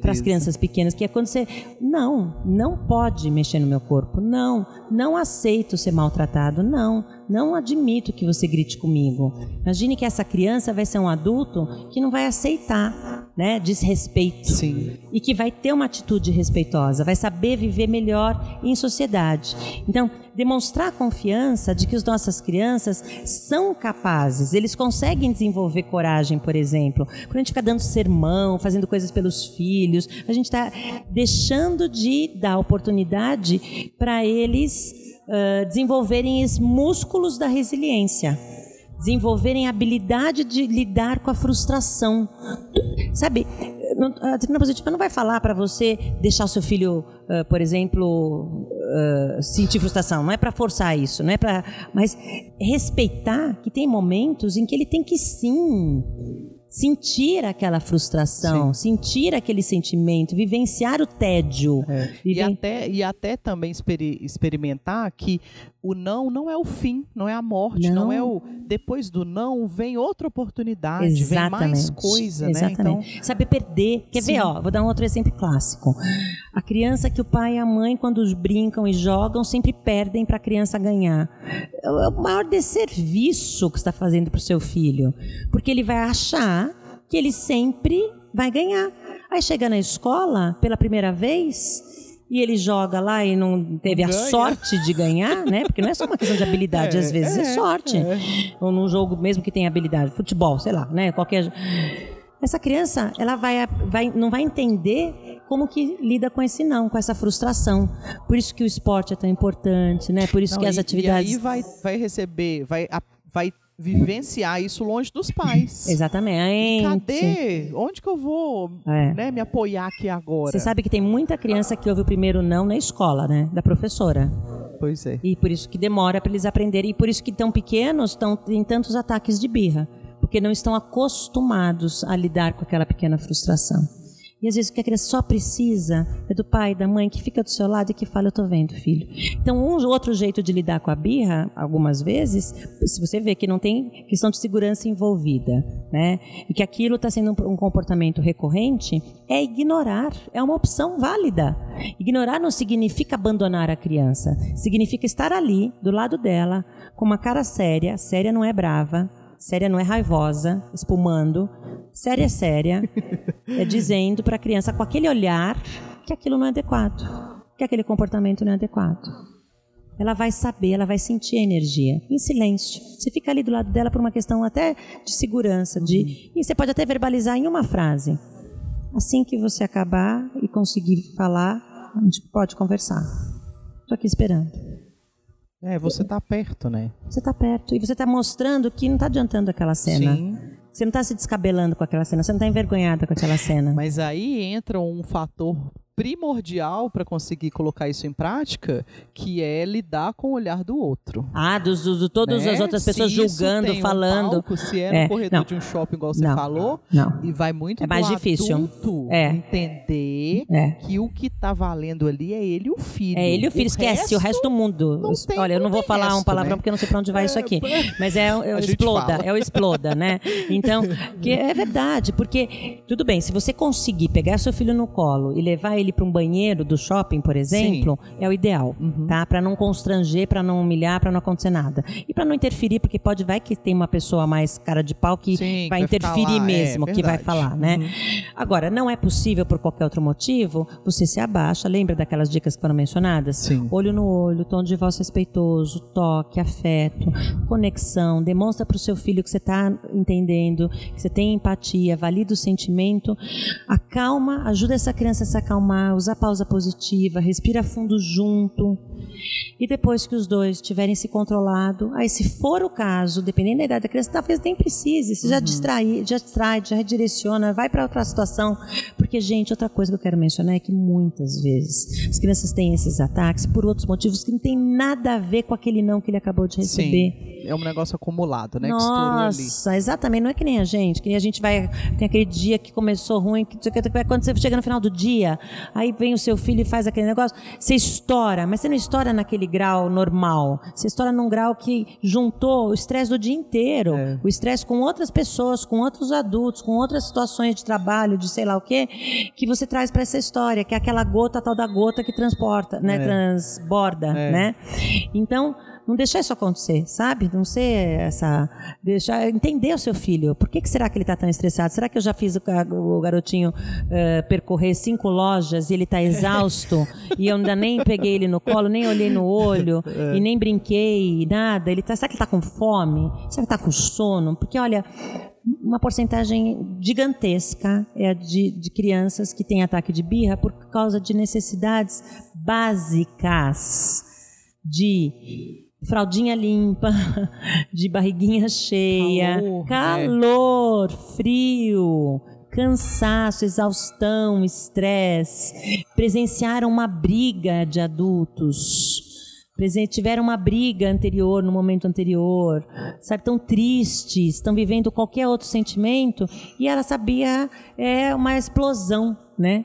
Para 0.00 0.12
as 0.12 0.20
crianças 0.20 0.56
pequenas, 0.56 0.94
que 0.94 1.04
é 1.04 1.08
quando 1.08 1.26
você 1.26 1.46
não, 1.80 2.42
não 2.44 2.76
pode 2.76 3.30
mexer 3.30 3.58
no 3.58 3.66
meu 3.66 3.80
corpo, 3.80 4.20
não, 4.20 4.66
não 4.90 5.16
aceito 5.16 5.76
ser 5.76 5.92
maltratado, 5.92 6.62
não, 6.62 7.04
não 7.28 7.54
admito 7.54 8.12
que 8.12 8.24
você 8.24 8.46
grite 8.46 8.78
comigo. 8.78 9.32
Imagine 9.62 9.96
que 9.96 10.04
essa 10.04 10.24
criança 10.24 10.72
vai 10.72 10.86
ser 10.86 10.98
um 10.98 11.08
adulto 11.08 11.88
que 11.92 12.00
não 12.00 12.10
vai 12.10 12.26
aceitar, 12.26 13.30
né, 13.36 13.60
desrespeito. 13.60 14.50
Sim. 14.50 14.96
E 15.12 15.20
que 15.20 15.34
vai 15.34 15.50
ter 15.50 15.72
uma 15.72 15.84
atitude 15.84 16.30
respeitosa, 16.30 17.04
vai 17.04 17.14
saber 17.14 17.56
viver 17.56 17.86
melhor 17.86 18.60
em 18.62 18.74
sociedade. 18.74 19.56
Então, 19.88 20.10
demonstrar 20.34 20.92
confiança 20.92 21.74
de 21.74 21.86
que 21.86 21.96
as 21.96 22.04
nossas 22.04 22.40
crianças 22.40 23.02
são 23.24 23.74
capazes, 23.74 24.54
eles 24.54 24.74
conseguem 24.74 25.32
desenvolver 25.32 25.82
coragem, 25.84 26.38
por 26.38 26.54
exemplo. 26.54 27.06
Quando 27.06 27.36
a 27.36 27.38
gente 27.38 27.48
fica 27.48 27.60
dando 27.60 27.80
sermão, 27.80 28.58
fazendo 28.58 28.86
coisas 28.86 29.10
pelos 29.10 29.46
filhos, 29.56 30.08
a 30.28 30.32
gente 30.32 30.46
está 30.46 30.72
deixando 31.10 31.88
de 31.88 32.30
dar 32.36 32.58
oportunidade 32.58 33.92
para 33.98 34.24
eles 34.24 35.07
uh, 35.28 35.66
desenvolverem 35.66 36.44
os 36.44 36.58
músculos 36.58 37.38
da 37.38 37.46
resiliência 37.46 38.38
desenvolverem 38.98 39.66
a 39.66 39.70
habilidade 39.70 40.42
de 40.42 40.66
lidar 40.66 41.20
com 41.20 41.30
a 41.30 41.34
frustração. 41.34 42.28
Sabe, 43.14 43.46
a 44.20 44.36
disciplina 44.36 44.58
positiva 44.58 44.90
não 44.90 44.98
vai 44.98 45.08
falar 45.08 45.40
para 45.40 45.54
você 45.54 45.96
deixar 46.20 46.46
seu 46.46 46.60
filho, 46.60 47.04
ah, 47.28 47.44
por 47.44 47.60
exemplo, 47.60 48.68
ah, 48.82 49.42
sentir 49.42 49.78
frustração. 49.78 50.22
Não 50.22 50.32
é 50.32 50.36
para 50.36 50.52
forçar 50.52 50.98
isso, 50.98 51.22
não 51.22 51.32
é 51.32 51.36
para, 51.36 51.64
mas 51.94 52.16
respeitar 52.60 53.54
que 53.62 53.70
tem 53.70 53.86
momentos 53.86 54.56
em 54.56 54.66
que 54.66 54.74
ele 54.74 54.86
tem 54.86 55.02
que 55.02 55.16
sim 55.16 56.02
sentir 56.68 57.44
aquela 57.44 57.80
frustração, 57.80 58.72
sentir 58.74 59.34
aquele 59.34 59.62
sentimento, 59.62 60.36
vivenciar 60.36 61.00
o 61.00 61.06
tédio. 61.06 61.84
E 62.24 62.34
Viven- 62.34 62.52
até, 62.54 62.88
e 62.88 63.02
até 63.02 63.36
também 63.36 63.70
experi- 63.70 64.18
experimentar 64.22 65.10
que 65.12 65.40
o 65.80 65.94
não 65.94 66.28
não 66.28 66.50
é 66.50 66.56
o 66.56 66.64
fim, 66.64 67.04
não 67.14 67.28
é 67.28 67.32
a 67.34 67.40
morte, 67.40 67.88
não, 67.88 68.06
Não. 68.06 68.12
é 68.12 68.22
o. 68.22 68.42
Depois 68.66 69.08
do 69.08 69.24
não 69.24 69.66
vem 69.66 69.96
outra 69.96 70.28
oportunidade, 70.28 71.24
vem 71.24 71.48
mais 71.50 71.88
coisa, 71.88 72.46
né? 72.46 72.52
Então, 72.52 72.68
Exatamente. 73.00 73.24
Saber 73.26 73.46
perder. 73.46 74.06
Quer 74.10 74.20
ver, 74.20 74.32
Sim. 74.34 74.38
ó, 74.40 74.60
vou 74.60 74.70
dar 74.70 74.82
um 74.82 74.86
outro 74.86 75.04
exemplo 75.04 75.32
clássico. 75.32 75.94
A 76.52 76.60
criança 76.60 77.08
que 77.08 77.20
o 77.20 77.24
pai 77.24 77.54
e 77.54 77.58
a 77.58 77.64
mãe, 77.64 77.96
quando 77.96 78.22
brincam 78.36 78.86
e 78.86 78.92
jogam, 78.92 79.42
sempre 79.44 79.72
perdem 79.72 80.26
para 80.26 80.36
a 80.36 80.40
criança 80.40 80.76
ganhar. 80.78 81.30
É 81.82 81.90
o 81.90 81.98
é 82.02 82.08
o 82.08 82.22
maior 82.22 82.44
desserviço 82.44 83.70
que 83.70 83.78
você 83.78 83.82
está 83.88 83.92
fazendo 83.92 84.30
para 84.30 84.38
o 84.38 84.40
seu 84.40 84.58
filho. 84.60 85.14
Porque 85.50 85.70
ele 85.70 85.82
vai 85.84 85.96
achar 85.98 86.67
que 87.08 87.16
ele 87.16 87.32
sempre 87.32 88.00
vai 88.34 88.50
ganhar. 88.50 88.90
Aí 89.30 89.42
chega 89.42 89.68
na 89.68 89.78
escola, 89.78 90.56
pela 90.60 90.76
primeira 90.76 91.12
vez, 91.12 92.18
e 92.30 92.40
ele 92.40 92.56
joga 92.56 93.00
lá 93.00 93.24
e 93.24 93.34
não 93.36 93.78
teve 93.78 94.02
a 94.02 94.08
Ganha. 94.08 94.26
sorte 94.30 94.78
de 94.84 94.92
ganhar, 94.92 95.44
né? 95.46 95.62
Porque 95.64 95.80
não 95.80 95.88
é 95.88 95.94
só 95.94 96.04
uma 96.04 96.16
questão 96.16 96.36
de 96.36 96.42
habilidade, 96.42 96.96
É, 96.96 97.00
às 97.00 97.10
vezes 97.10 97.38
é, 97.38 97.40
é, 97.40 97.54
sorte. 97.54 97.96
é. 97.96 98.18
Ou 98.60 98.70
num 98.70 98.86
jogo 98.88 99.16
mesmo 99.16 99.42
que 99.42 99.50
tenha 99.50 99.66
habilidade, 99.68 100.10
futebol, 100.10 100.58
sei 100.58 100.72
lá, 100.72 100.86
né? 100.86 101.10
Qualquer. 101.12 101.50
Essa 102.40 102.58
criança, 102.58 103.12
ela 103.18 103.34
vai, 103.34 103.66
vai, 103.86 104.10
não 104.14 104.30
vai 104.30 104.42
entender 104.42 105.40
como 105.48 105.66
que 105.66 105.96
lida 106.00 106.30
com 106.30 106.40
esse 106.40 106.62
não, 106.62 106.88
com 106.88 106.96
essa 106.96 107.14
frustração. 107.14 107.88
Por 108.28 108.36
isso 108.36 108.54
que 108.54 108.62
o 108.62 108.66
esporte 108.66 109.12
é 109.12 109.16
tão 109.16 109.28
importante, 109.28 110.12
né? 110.12 110.26
Por 110.28 110.40
isso 110.42 110.54
Não, 110.54 110.60
que 110.60 110.66
as 110.68 110.76
e- 110.76 110.80
atividades. 110.80 111.32
E 111.32 111.34
aí 111.34 111.40
vai, 111.40 111.62
vai 111.82 111.96
receber, 111.96 112.64
vai, 112.64 112.86
a- 112.92 113.02
vai 113.32 113.52
vivenciar 113.78 114.60
isso 114.60 114.82
longe 114.82 115.12
dos 115.12 115.30
pais. 115.30 115.88
Exatamente. 115.88 116.82
Cadê? 116.82 117.70
Onde 117.74 118.02
que 118.02 118.08
eu 118.08 118.16
vou 118.16 118.70
É. 118.86 119.14
né, 119.14 119.30
me 119.30 119.40
apoiar 119.40 119.86
aqui 119.86 120.08
agora? 120.08 120.50
Você 120.50 120.58
sabe 120.58 120.82
que 120.82 120.90
tem 120.90 121.00
muita 121.00 121.38
criança 121.38 121.76
que 121.76 121.88
ouve 121.88 122.02
o 122.02 122.04
primeiro 122.04 122.42
não 122.42 122.64
na 122.66 122.76
escola, 122.76 123.28
né? 123.28 123.48
Da 123.52 123.62
professora. 123.62 124.32
Pois 124.80 125.06
é. 125.06 125.18
E 125.22 125.36
por 125.36 125.50
isso 125.50 125.68
que 125.68 125.78
demora 125.78 126.20
para 126.20 126.30
eles 126.32 126.44
aprenderem. 126.44 126.90
E 126.90 126.94
por 126.94 127.08
isso 127.08 127.22
que 127.22 127.32
tão 127.32 127.50
pequenos 127.52 128.10
estão 128.10 128.36
tem 128.36 128.62
tantos 128.64 128.96
ataques 128.96 129.38
de 129.38 129.46
birra. 129.46 129.88
Porque 130.20 130.40
não 130.40 130.50
estão 130.50 130.74
acostumados 130.74 132.02
a 132.04 132.16
lidar 132.16 132.54
com 132.54 132.62
aquela 132.62 132.84
pequena 132.84 133.16
frustração. 133.16 133.80
E 134.40 134.46
às 134.46 134.54
vezes 134.54 134.70
o 134.70 134.74
que 134.74 134.80
a 134.80 134.84
criança 134.84 135.08
só 135.08 135.20
precisa 135.20 136.06
é 136.28 136.34
do 136.34 136.44
pai, 136.44 136.72
da 136.72 136.86
mãe, 136.86 137.08
que 137.08 137.20
fica 137.20 137.42
do 137.42 137.50
seu 137.50 137.66
lado 137.66 137.90
e 137.90 137.94
que 137.94 138.06
fala, 138.06 138.28
eu 138.28 138.32
tô 138.32 138.46
vendo, 138.46 138.72
filho. 138.72 139.08
Então, 139.40 139.58
um 139.58 139.84
outro 139.86 140.14
jeito 140.14 140.40
de 140.42 140.52
lidar 140.52 140.78
com 140.78 140.92
a 140.92 140.94
birra, 140.94 141.50
algumas 141.56 142.00
vezes, 142.00 142.54
se 142.86 143.00
você 143.00 143.18
vê 143.18 143.34
que 143.34 143.48
não 143.48 143.58
tem 143.58 144.04
questão 144.08 144.30
de 144.30 144.38
segurança 144.38 144.88
envolvida, 144.88 145.64
né? 145.92 146.20
E 146.48 146.54
que 146.54 146.62
aquilo 146.62 146.94
está 146.96 147.10
sendo 147.10 147.32
um, 147.32 147.52
um 147.52 147.56
comportamento 147.56 148.20
recorrente, 148.20 149.02
é 149.28 149.42
ignorar. 149.42 150.12
É 150.32 150.40
uma 150.40 150.54
opção 150.54 150.98
válida. 150.98 151.56
Ignorar 151.98 152.38
não 152.38 152.50
significa 152.50 153.16
abandonar 153.16 153.70
a 153.70 153.76
criança. 153.76 154.36
Significa 154.54 155.04
estar 155.04 155.32
ali, 155.32 155.72
do 155.82 155.90
lado 155.90 156.16
dela, 156.16 156.64
com 156.94 157.04
uma 157.04 157.18
cara 157.18 157.42
séria. 157.42 157.96
Séria 157.98 158.32
não 158.32 158.44
é 158.44 158.52
brava. 158.52 159.10
Séria 159.38 159.68
não 159.68 159.78
é 159.78 159.82
raivosa, 159.82 160.62
espumando. 160.74 161.48
Séria 161.92 162.24
é 162.24 162.28
séria. 162.28 162.82
É 163.46 163.64
dizendo 163.66 164.22
para 164.22 164.36
a 164.36 164.38
criança 164.38 164.72
com 164.72 164.82
aquele 164.82 165.08
olhar 165.08 165.56
que 166.04 166.12
aquilo 166.12 166.36
não 166.36 166.46
é 166.46 166.48
adequado. 166.48 167.02
Que 167.56 167.62
aquele 167.62 167.84
comportamento 167.84 168.44
não 168.44 168.52
é 168.52 168.54
adequado. 168.56 169.06
Ela 169.98 170.14
vai 170.14 170.30
saber, 170.30 170.72
ela 170.72 170.84
vai 170.84 170.98
sentir 170.98 171.38
a 171.38 171.42
energia, 171.42 172.00
em 172.08 172.18
silêncio. 172.18 172.80
Você 172.98 173.10
fica 173.10 173.30
ali 173.30 173.42
do 173.42 173.50
lado 173.50 173.70
dela 173.70 173.90
por 173.90 174.00
uma 174.00 174.12
questão 174.12 174.44
até 174.44 174.76
de 175.04 175.12
segurança, 175.12 175.80
de 175.80 176.30
e 176.36 176.44
você 176.44 176.54
pode 176.54 176.70
até 176.70 176.86
verbalizar 176.86 177.36
em 177.36 177.48
uma 177.48 177.64
frase. 177.64 178.16
Assim 178.94 179.24
que 179.24 179.38
você 179.38 179.64
acabar 179.64 180.30
e 180.40 180.46
conseguir 180.46 181.14
falar, 181.16 181.92
a 181.96 182.00
gente 182.04 182.22
pode 182.32 182.54
conversar. 182.54 183.02
Estou 183.82 183.94
aqui 183.94 184.06
esperando. 184.06 184.67
É, 185.62 185.78
você 185.78 186.04
tá 186.04 186.20
perto, 186.20 186.70
né? 186.70 186.90
Você 187.08 187.18
está 187.18 187.34
perto 187.34 187.74
e 187.74 187.80
você 187.80 187.92
está 187.92 188.06
mostrando 188.06 188.70
que 188.70 188.88
não 188.88 188.94
está 188.94 189.06
adiantando 189.06 189.50
aquela 189.50 189.74
cena. 189.74 190.14
Sim. 190.14 190.38
Você 190.72 190.84
não 190.84 190.90
está 190.90 191.02
se 191.02 191.14
descabelando 191.14 191.74
com 191.74 191.82
aquela 191.82 192.04
cena, 192.04 192.22
você 192.22 192.30
não 192.30 192.36
está 192.36 192.46
envergonhada 192.46 193.06
com 193.06 193.12
aquela 193.12 193.36
cena. 193.36 193.72
Mas 193.74 193.98
aí 193.98 194.42
entra 194.42 194.78
um 194.78 195.02
fator 195.02 195.56
primordial 195.98 196.88
para 196.90 197.04
conseguir 197.04 197.50
colocar 197.50 197.88
isso 197.88 198.06
em 198.06 198.12
prática, 198.12 198.86
que 199.12 199.42
é 199.42 199.64
lidar 199.64 200.12
com 200.14 200.28
o 200.28 200.32
olhar 200.34 200.62
do 200.62 200.78
outro. 200.78 201.28
Ah, 201.34 201.58
dos, 201.58 201.84
todas 202.10 202.44
né? 202.44 202.52
as 202.52 202.60
outras 202.60 202.82
Se 202.84 202.90
pessoas 202.92 203.10
isso 203.12 203.28
julgando, 203.38 203.72
um 203.72 203.80
falando. 203.80 204.30
palco, 204.30 204.56
se 204.56 204.80
é 204.80 204.90
no 204.92 204.96
É, 204.98 205.08
corredor 205.08 205.38
não. 205.40 205.44
de 205.44 205.54
um 205.54 205.60
shopping, 205.60 205.96
igual 205.96 206.14
você 206.14 206.24
Não. 206.24 206.34
falou, 206.36 206.80
Não. 206.92 207.18
e 207.22 207.32
vai 207.32 207.52
muito 207.52 207.82
É 207.82 207.86
mais 207.86 208.06
difícil. 208.08 208.54
adulto 208.56 209.08
É. 209.10 209.28
entender 209.28 210.44
É. 210.50 210.70
que 210.72 210.98
o 210.98 211.08
que 211.08 211.28
tá 211.28 211.52
valendo 211.52 212.06
ali 212.06 212.32
é 212.32 212.44
ele 212.44 212.68
e 212.68 212.70
o 212.70 212.78
filho. 212.78 213.18
É 213.18 213.28
ele 213.30 213.44
e 213.44 213.48
o 213.48 213.50
filho, 213.50 213.66
esquece 213.66 214.14
o 214.14 214.18
resto 214.18 214.42
do 214.42 214.50
mundo. 214.50 215.02
tem- 215.26 215.38
Olha, 215.38 215.54
eu 215.54 215.60
não 215.60 215.70
vou 215.70 215.82
falar 215.82 216.06
um 216.08 216.14
resto, 216.14 216.24
palavrão 216.24 216.50
né? 216.50 216.56
porque 216.56 216.68
eu 216.68 216.72
não 216.72 216.78
sei 216.78 216.88
pra 216.88 216.98
onde 217.00 217.12
vai 217.12 217.24
isso 217.24 217.38
aqui. 217.38 217.60
É, 217.68 217.92
Mas 217.98 218.16
é, 218.16 218.34
o- 218.34 218.42
é 218.42 218.54
o 218.54 218.58
exploda, 218.58 219.06
fala. 219.18 219.24
é 219.24 219.32
o 219.32 219.36
exploda, 219.36 219.94
né? 219.94 220.20
Então, 220.50 220.82
que 221.20 221.30
é 221.30 221.52
verdade, 221.54 222.12
porque 222.12 222.78
tudo 222.86 223.04
bem, 223.04 223.20
se 223.20 223.30
você 223.32 223.52
conseguir 223.52 224.08
pegar 224.08 224.38
seu 224.38 224.52
filho 224.52 224.72
no 224.74 224.86
colo 224.86 225.36
e 225.36 225.42
levar 225.42 225.76
ele 225.78 225.87
para 225.92 226.04
um 226.04 226.10
banheiro 226.10 226.64
do 226.64 226.76
shopping, 226.76 227.20
por 227.20 227.36
exemplo, 227.36 227.98
é 228.20 228.28
o 228.28 228.32
ideal, 228.32 228.74
Uhum. 228.78 229.06
tá? 229.06 229.24
Para 229.26 229.40
não 229.40 229.54
constranger, 229.56 230.26
para 230.28 230.42
não 230.42 230.60
humilhar, 230.60 231.00
para 231.00 231.10
não 231.10 231.18
acontecer 231.18 231.50
nada. 231.50 231.84
E 232.08 232.14
para 232.14 232.24
não 232.24 232.34
interferir, 232.34 232.80
porque 232.80 232.98
pode 232.98 233.24
vai 233.24 233.40
que 233.40 233.54
tem 233.56 233.74
uma 233.74 233.88
pessoa 233.88 234.26
mais 234.26 234.58
cara 234.58 234.82
de 234.82 234.94
pau 234.94 235.16
que 235.16 235.36
Sim, 235.36 235.68
vai 235.68 235.80
interferir 235.82 236.24
lá, 236.24 236.36
é, 236.36 236.40
mesmo, 236.40 236.86
que 236.86 237.02
vai 237.02 237.16
verdade. 237.18 237.24
falar, 237.24 237.56
né? 237.56 237.76
Uhum. 237.78 237.86
Agora, 238.36 238.70
não 238.70 238.88
é 238.90 238.96
possível 238.96 239.44
por 239.46 239.58
qualquer 239.58 239.84
outro 239.84 240.00
motivo, 240.02 240.66
você 240.84 241.06
se 241.06 241.20
abaixa, 241.20 241.68
lembra 241.68 241.94
daquelas 241.96 242.28
dicas 242.28 242.54
que 242.56 242.60
foram 242.60 242.74
mencionadas? 242.74 243.36
Sim. 243.38 243.66
Olho 243.70 243.92
no 243.92 244.04
olho, 244.06 244.44
tom 244.44 244.62
de 244.62 244.76
voz 244.76 244.96
respeitoso, 244.98 245.80
toque, 245.94 246.40
afeto, 246.40 247.10
conexão, 247.46 248.22
demonstra 248.22 248.64
para 248.66 248.76
o 248.76 248.78
seu 248.78 248.94
filho 248.96 249.22
que 249.22 249.30
você 249.30 249.38
está 249.38 249.72
entendendo, 249.92 250.68
que 250.68 251.00
você 251.00 251.08
tem 251.08 251.34
empatia, 251.34 251.96
valida 251.96 252.32
o 252.34 252.36
sentimento, 252.36 253.16
acalma, 253.66 254.42
ajuda 254.48 254.74
essa 254.74 254.92
criança 254.92 255.24
a 255.24 255.26
se 255.26 255.36
acalmar, 255.36 255.77
usa 255.94 256.14
pausa 256.16 256.44
positiva, 256.44 257.20
respira 257.20 257.62
fundo 257.62 257.98
junto. 257.98 258.76
E 259.58 259.66
depois 259.66 260.06
que 260.06 260.14
os 260.14 260.26
dois 260.26 260.60
tiverem 260.60 260.94
se 260.94 261.08
controlado, 261.08 261.90
aí 261.94 262.08
se 262.08 262.28
for 262.38 262.62
o 262.62 262.70
caso, 262.70 263.20
dependendo 263.20 263.58
da 263.58 263.64
idade 263.64 263.82
da 263.82 263.88
criança, 263.88 264.10
talvez 264.12 264.40
nem 264.40 264.54
precise, 264.54 265.16
você 265.16 265.28
já 265.28 265.40
distrai, 265.40 266.04
já 266.06 266.16
distrai, 266.18 266.62
já 266.64 266.76
redireciona, 266.76 267.52
vai 267.52 267.68
para 267.68 267.82
outra 267.82 268.04
situação. 268.04 268.56
Porque, 268.96 269.20
gente, 269.20 269.52
outra 269.52 269.68
coisa 269.68 269.90
que 269.90 269.96
eu 269.96 269.98
quero 270.02 270.16
mencionar 270.16 270.54
é 270.54 270.60
que 270.60 270.70
muitas 270.72 271.42
vezes 271.42 272.08
as 272.08 272.18
crianças 272.18 272.52
têm 272.52 272.72
esses 272.74 273.00
ataques 273.00 273.46
por 273.46 273.66
outros 273.66 273.86
motivos 273.86 274.22
que 274.22 274.30
não 274.30 274.38
tem 274.38 274.56
nada 274.56 275.14
a 275.14 275.18
ver 275.18 275.42
com 275.42 275.54
aquele 275.54 275.82
não 275.82 276.00
que 276.00 276.10
ele 276.10 276.16
acabou 276.18 276.46
de 276.46 276.58
receber. 276.58 277.12
Sim. 277.12 277.28
É 277.48 277.54
um 277.54 277.64
negócio 277.64 277.96
acumulado, 277.96 278.60
né? 278.60 278.68
Nossa, 279.48 279.76
exatamente. 279.76 280.22
Não 280.22 280.30
é 280.30 280.34
que 280.34 280.44
nem 280.44 280.58
a 280.58 280.64
gente, 280.64 281.00
que 281.00 281.08
nem 281.08 281.16
a 281.16 281.20
gente 281.20 281.40
vai. 281.40 281.68
Tem 281.96 282.06
aquele 282.06 282.24
dia 282.24 282.58
que 282.58 282.72
começou 282.72 283.18
ruim, 283.20 283.44
que- 283.44 283.56
quando 284.06 284.22
você 284.24 284.34
chega 284.36 284.56
no 284.56 284.62
final 284.62 284.78
do 284.80 284.90
dia, 284.90 285.38
aí 285.74 285.92
vem 285.92 286.14
o 286.14 286.18
seu 286.18 286.36
filho 286.36 286.62
e 286.62 286.64
faz 286.64 286.86
aquele 286.86 287.06
negócio, 287.06 287.36
você 287.58 287.74
estoura, 287.74 288.46
mas 288.46 288.60
você 288.60 288.68
não 288.68 288.76
estoura 288.76 289.12
naquele 289.12 289.46
grau 289.46 289.88
normal. 289.88 290.60
Você 290.74 290.86
estoura 290.86 291.12
num 291.12 291.28
grau 291.28 291.54
que 291.54 291.86
juntou 292.02 292.68
o 292.68 292.74
estresse 292.74 293.10
do 293.10 293.18
dia 293.18 293.34
inteiro. 293.34 293.94
É. 293.94 294.18
O 294.22 294.28
estresse 294.28 294.64
com 294.64 294.80
outras 294.80 295.10
pessoas, 295.10 295.64
com 295.64 295.80
outros 295.80 296.12
adultos, 296.12 296.62
com 296.62 296.72
outras 296.72 297.06
situações 297.06 297.54
de 297.54 297.64
trabalho, 297.64 298.18
de 298.18 298.28
sei 298.28 298.44
lá 298.44 298.56
o 298.56 298.60
quê, 298.60 298.88
que 299.34 299.46
você 299.46 299.66
traz 299.66 299.90
para 299.90 300.02
essa 300.02 300.18
história, 300.18 300.64
que 300.64 300.74
é 300.74 300.76
aquela 300.78 301.04
gota, 301.04 301.40
tal 301.40 301.54
da 301.54 301.66
gota 301.66 302.02
que 302.04 302.14
transporta, 302.14 302.80
né? 302.80 302.96
É. 302.96 303.04
Transborda, 303.04 304.06
É. 304.08 304.30
né? 304.30 304.54
Então, 305.14 305.54
não 305.88 305.96
deixar 305.96 306.20
isso 306.20 306.34
acontecer, 306.34 306.86
sabe? 306.86 307.30
Não 307.32 307.46
ser 307.46 307.98
essa. 308.00 308.46
Deixar, 308.84 309.26
entender 309.26 309.72
o 309.72 309.78
seu 309.78 309.94
filho. 309.94 310.34
Por 310.34 310.46
que, 310.46 310.60
que 310.60 310.68
será 310.68 310.86
que 310.90 310.98
ele 310.98 311.02
está 311.02 311.16
tão 311.16 311.30
estressado? 311.30 311.72
Será 311.72 311.88
que 311.88 311.96
eu 311.96 312.02
já 312.02 312.12
fiz 312.12 312.36
o, 312.36 312.42
o 312.74 313.00
garotinho 313.00 313.54
eh, 313.90 314.20
percorrer 314.20 314.74
cinco 314.74 315.08
lojas 315.08 315.70
e 315.70 315.74
ele 315.74 315.84
está 315.84 316.02
exausto 316.02 316.86
e 317.16 317.28
eu 317.28 317.36
ainda 317.36 317.56
nem 317.56 317.82
peguei 317.82 318.16
ele 318.16 318.28
no 318.28 318.38
colo, 318.38 318.68
nem 318.68 318.86
olhei 318.86 319.08
no 319.08 319.24
olho 319.24 319.82
e 320.14 320.20
nem 320.20 320.38
brinquei, 320.38 321.26
nada? 321.26 321.70
Ele 321.70 321.80
tá, 321.80 321.96
será 321.96 322.06
que 322.06 322.16
ele 322.16 322.22
está 322.22 322.26
com 322.26 322.42
fome? 322.42 323.10
Será 323.30 323.46
que 323.46 323.54
está 323.54 323.56
com 323.56 323.72
sono? 323.72 324.36
Porque, 324.36 324.58
olha. 324.58 324.84
Uma 325.62 325.80
porcentagem 325.80 326.76
gigantesca 326.78 327.86
é 327.96 328.10
a 328.10 328.12
de, 328.12 328.50
de 328.50 328.70
crianças 328.70 329.32
que 329.32 329.42
têm 329.42 329.62
ataque 329.62 329.90
de 329.90 330.02
birra 330.02 330.36
por 330.36 330.52
causa 330.68 331.00
de 331.00 331.14
necessidades 331.14 332.04
básicas 332.34 334.02
de 334.62 335.67
fraldinha 335.86 336.34
limpa, 336.34 336.90
de 337.72 337.88
barriguinha 337.88 338.48
cheia, 338.48 339.36
Calor, 339.36 339.66
calor, 339.66 340.90
frio, 341.16 342.20
cansaço, 342.50 343.44
exaustão, 343.44 344.44
estresse, 344.44 345.84
presenciaram 345.94 346.68
uma 346.68 346.86
briga 346.86 347.64
de 347.64 347.80
adultos, 347.80 349.02
tiveram 349.90 350.22
uma 350.22 350.36
briga 350.36 350.88
anterior, 350.88 351.42
no 351.42 351.50
momento 351.50 351.86
anterior, 351.86 352.64
sabe, 353.00 353.24
tão 353.24 353.38
tristes, 353.38 354.36
estão 354.36 354.54
vivendo 354.54 354.90
qualquer 354.90 355.26
outro 355.26 355.46
sentimento, 355.46 356.26
e 356.60 356.68
ela 356.68 356.82
sabia 356.82 357.50
é 357.76 358.14
uma 358.14 358.36
explosão, 358.38 359.16
né? 359.36 359.64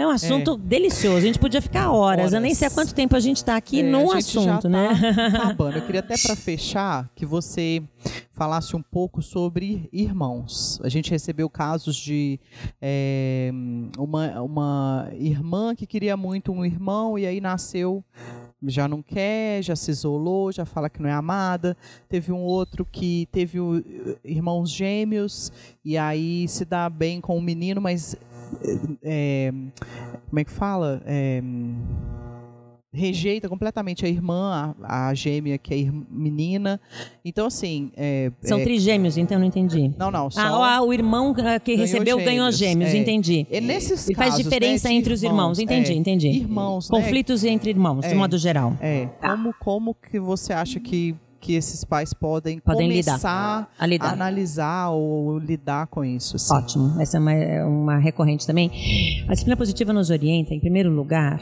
É 0.00 0.06
um 0.06 0.10
assunto 0.10 0.56
delicioso. 0.56 1.18
A 1.18 1.20
gente 1.20 1.38
podia 1.38 1.60
ficar 1.60 1.90
horas. 1.92 2.32
Eu 2.32 2.40
nem 2.40 2.54
sei 2.54 2.66
há 2.66 2.70
Horas. 2.70 2.74
quanto 2.74 2.94
tempo 2.94 3.14
a 3.14 3.20
gente 3.20 3.36
está 3.36 3.54
aqui 3.56 3.80
É, 3.80 3.82
num 3.82 4.10
assunto, 4.10 4.62
tá 4.62 4.68
né? 4.68 4.88
Acabando. 5.34 5.76
Eu 5.76 5.82
queria 5.82 6.00
até 6.00 6.14
para 6.16 6.34
fechar 6.34 7.10
que 7.14 7.26
você 7.26 7.82
falasse 8.32 8.74
um 8.74 8.80
pouco 8.82 9.20
sobre 9.20 9.90
irmãos. 9.92 10.80
A 10.82 10.88
gente 10.88 11.10
recebeu 11.10 11.50
casos 11.50 11.94
de 11.96 12.40
é, 12.80 13.50
uma, 13.98 14.40
uma 14.40 15.08
irmã 15.12 15.74
que 15.74 15.86
queria 15.86 16.16
muito 16.16 16.50
um 16.50 16.64
irmão 16.64 17.18
e 17.18 17.26
aí 17.26 17.38
nasceu, 17.38 18.02
já 18.62 18.88
não 18.88 19.02
quer, 19.02 19.62
já 19.62 19.76
se 19.76 19.90
isolou, 19.90 20.50
já 20.50 20.64
fala 20.64 20.88
que 20.88 21.02
não 21.02 21.10
é 21.10 21.12
amada. 21.12 21.76
Teve 22.08 22.32
um 22.32 22.40
outro 22.40 22.86
que 22.90 23.28
teve 23.30 23.58
irmãos 24.24 24.70
gêmeos 24.70 25.52
e 25.84 25.98
aí 25.98 26.48
se 26.48 26.64
dá 26.64 26.88
bem 26.88 27.20
com 27.20 27.36
o 27.36 27.42
menino, 27.42 27.78
mas 27.82 28.16
é, 29.02 29.52
como 30.28 30.38
é 30.40 30.44
que 30.44 30.50
fala? 30.50 31.02
É, 31.06 31.42
rejeita 32.92 33.48
completamente 33.48 34.04
a 34.04 34.08
irmã, 34.08 34.74
a, 34.82 35.10
a 35.10 35.14
gêmea 35.14 35.56
que 35.58 35.72
é 35.72 35.78
ir- 35.78 35.92
menina. 36.10 36.80
Então, 37.24 37.46
assim. 37.46 37.92
É, 37.96 38.32
São 38.42 38.58
é- 38.58 38.64
trigêmeos, 38.64 39.16
então 39.16 39.38
não 39.38 39.46
entendi. 39.46 39.92
Não, 39.96 40.10
não. 40.10 40.28
Só, 40.28 40.40
Ah, 40.40 40.76
ah, 40.76 40.82
o 40.82 40.92
irmão 40.92 41.32
ah, 41.38 41.60
que 41.60 41.70
Ganhou 41.76 41.86
recebeu 41.86 42.16
ganhou 42.18 42.50
gêmeos, 42.50 42.56
gêmeos, 42.58 42.90
é. 42.94 42.96
entendi. 42.98 43.46
é 43.48 43.60
nesses 43.60 44.08
E 44.08 44.14
faz 44.14 44.30
casos, 44.30 44.44
diferença 44.44 44.88
né, 44.88 44.94
entre 44.94 45.12
os 45.12 45.22
irmãos, 45.22 45.60
entendi, 45.60 45.92
é, 45.92 45.94
entendi. 45.94 46.28
Irmãos, 46.30 46.90
né? 46.90 46.98
Conflitos 47.00 47.44
entre 47.44 47.70
irmãos, 47.70 48.00
de 48.04 48.12
É. 48.12 48.14
modo 48.14 48.36
geral. 48.36 48.76
É. 48.80 49.06
Como, 49.20 49.54
como 49.60 49.94
que 49.94 50.18
você 50.18 50.52
acha 50.52 50.80
que, 50.80 51.14
que 51.40 51.54
esses 51.54 51.84
pais 51.84 52.12
podem, 52.12 52.58
Podem 52.60 52.88
lidar. 52.88 53.12
começar 53.12 53.70
A 53.78 53.86
lidar. 53.86 54.08
a 54.08 54.12
analisar 54.12 54.90
ou 54.90 55.38
lidar 55.38 55.86
com 55.86 56.04
isso? 56.04 56.36
Ótimo, 56.52 57.00
essa 57.00 57.16
é 57.16 57.20
uma, 57.20 57.32
é 57.32 57.64
uma 57.64 57.98
recorrente 57.98 58.46
também. 58.46 58.70
A 59.26 59.32
disciplina 59.32 59.56
positiva 59.56 59.92
nos 59.92 60.10
orienta, 60.10 60.52
em 60.54 60.60
primeiro 60.60 60.90
lugar, 60.90 61.40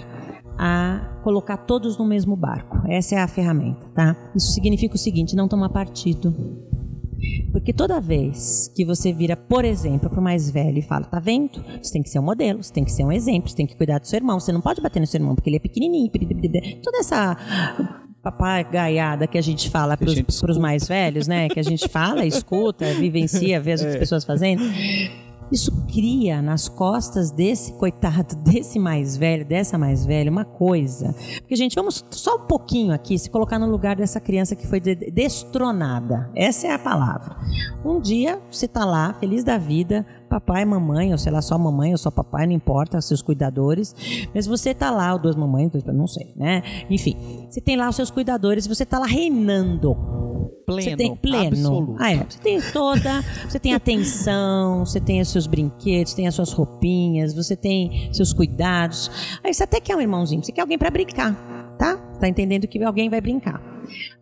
a 0.57 1.19
colocar 1.23 1.57
todos 1.59 1.99
no 1.99 2.05
mesmo 2.05 2.37
barco. 2.37 2.79
Essa 2.89 3.17
é 3.17 3.19
a 3.19 3.29
ferramenta, 3.29 3.87
tá? 3.95 4.17
Isso 4.35 4.53
significa 4.53 4.95
o 4.95 4.99
seguinte: 4.99 5.35
não 5.37 5.49
tomar 5.49 5.69
partido. 5.69 6.35
Porque 7.51 7.73
toda 7.73 8.01
vez 8.01 8.71
que 8.77 8.85
você 8.85 9.13
vira, 9.13 9.37
por 9.37 9.65
exemplo, 9.65 10.09
para 10.09 10.21
o 10.21 10.23
mais 10.23 10.49
velho 10.51 10.79
e 10.79 10.83
fala, 10.83 11.05
tá 11.05 11.19
vendo? 11.19 11.65
Você 11.83 11.93
tem 11.93 12.03
que 12.03 12.09
ser 12.09 12.21
um 12.21 12.23
modelo, 12.23 12.63
você 12.63 12.73
tem 12.73 12.85
que 12.85 12.93
ser 12.93 13.05
um 13.05 13.11
exemplo, 13.11 13.49
você 13.51 13.57
tem 13.57 13.67
que 13.67 13.77
cuidar 13.77 13.99
do 13.99 14.07
seu 14.07 14.19
irmão, 14.19 14.39
você 14.39 14.53
não 14.53 14.61
pode 14.61 14.81
bater 14.81 15.01
no 15.01 15.07
seu 15.07 15.19
irmão 15.19 15.35
porque 15.35 15.51
ele 15.51 15.57
é 15.57 15.61
pequenininho. 15.61 16.09
Toda 16.83 16.99
essa 16.99 17.37
papagaiada 18.23 19.27
que 19.27 19.39
a 19.39 19.43
gente 19.43 19.71
fala 19.71 19.97
para 19.97 20.09
os 20.09 20.59
mais 20.59 20.87
velhos, 20.87 21.27
né? 21.27 21.49
Que 21.49 21.61
a 21.61 21.65
gente 21.65 21.89
fala, 21.89 22.25
escuta, 22.25 22.85
vivencia, 22.95 23.61
vê 23.61 23.73
as 23.73 23.81
outras 23.81 23.99
pessoas 23.99 24.25
fazendo. 24.25 24.63
Isso 25.51 25.73
cria 25.87 26.43
nas 26.43 26.69
costas 26.69 27.31
desse 27.31 27.73
coitado, 27.73 28.37
desse 28.45 28.79
mais 28.79 29.17
velho, 29.17 29.47
dessa 29.47 29.79
mais 29.79 30.05
velha, 30.05 30.31
uma 30.31 30.45
coisa. 30.45 31.15
Porque, 31.39 31.57
gente, 31.57 31.75
vamos 31.75 32.05
só 32.11 32.37
um 32.37 32.47
pouquinho 32.47 32.93
aqui 32.93 33.19
se 33.19 33.31
colocar 33.31 33.59
no 33.59 33.67
lugar 33.67 33.97
dessa 33.97 34.21
criança 34.21 34.55
que 34.55 34.67
foi 34.67 34.79
de- 34.79 35.11
destronada. 35.11 36.31
Essa 36.37 36.67
é 36.67 36.73
a 36.75 36.79
palavra. 36.79 37.35
Um 37.83 37.99
dia 37.99 38.39
você 38.51 38.67
está 38.67 38.85
lá, 38.85 39.15
feliz 39.15 39.43
da 39.43 39.57
vida, 39.57 40.05
papai, 40.29 40.65
mamãe, 40.65 41.11
ou 41.13 41.19
sei 41.19 41.33
lá, 41.33 41.41
só 41.43 41.59
mamãe 41.59 41.93
ou 41.93 41.99
só 41.99 42.11
papai, 42.11 42.47
não 42.47 42.53
importa, 42.53 43.01
seus 43.01 43.23
cuidadores. 43.23 43.95
Mas 44.35 44.47
você 44.47 44.71
está 44.71 44.91
lá, 44.91 45.13
ou 45.15 45.19
duas 45.19 45.35
mamães, 45.37 45.71
duas, 45.71 45.85
não 45.85 46.07
sei, 46.07 46.33
né? 46.37 46.63
Enfim, 46.89 47.17
você 47.49 47.61
tem 47.61 47.77
lá 47.77 47.89
os 47.89 47.97
seus 47.97 48.11
cuidadores 48.11 48.67
e 48.67 48.69
você 48.69 48.83
está 48.83 48.99
lá 48.99 49.07
reinando. 49.07 49.97
Pleno, 50.67 50.83
Você 50.91 50.97
tem 50.97 51.17
pleno. 51.17 51.47
absoluto. 51.49 51.97
Ah, 51.99 52.13
é. 52.13 52.27
Você 52.29 52.39
tem 52.41 52.61
toda. 52.61 53.23
Você 53.49 53.59
tem 53.59 53.73
atenção, 53.75 54.85
você 54.85 55.01
tem 55.01 55.21
os 55.21 55.29
seus 55.31 55.47
brinquedos, 55.47 56.13
tem 56.13 56.29
as 56.29 56.35
suas 56.35 56.53
roupinhas, 56.53 57.33
você 57.33 57.57
tem 57.57 58.11
seus 58.13 58.35
cuidados. 58.35 59.11
Aí 59.43 59.53
você 59.55 59.65
até 59.65 59.81
quer 59.81 59.97
um 59.97 60.01
irmãozinho, 60.01 60.45
você 60.45 60.53
quer 60.53 60.61
alguém 60.61 60.77
para 60.77 60.91
brincar, 60.91 61.35
tá? 61.79 61.97
Tá 62.21 62.29
entendendo 62.29 62.67
que 62.67 62.83
alguém 62.85 63.09
vai 63.09 63.21
brincar. 63.21 63.63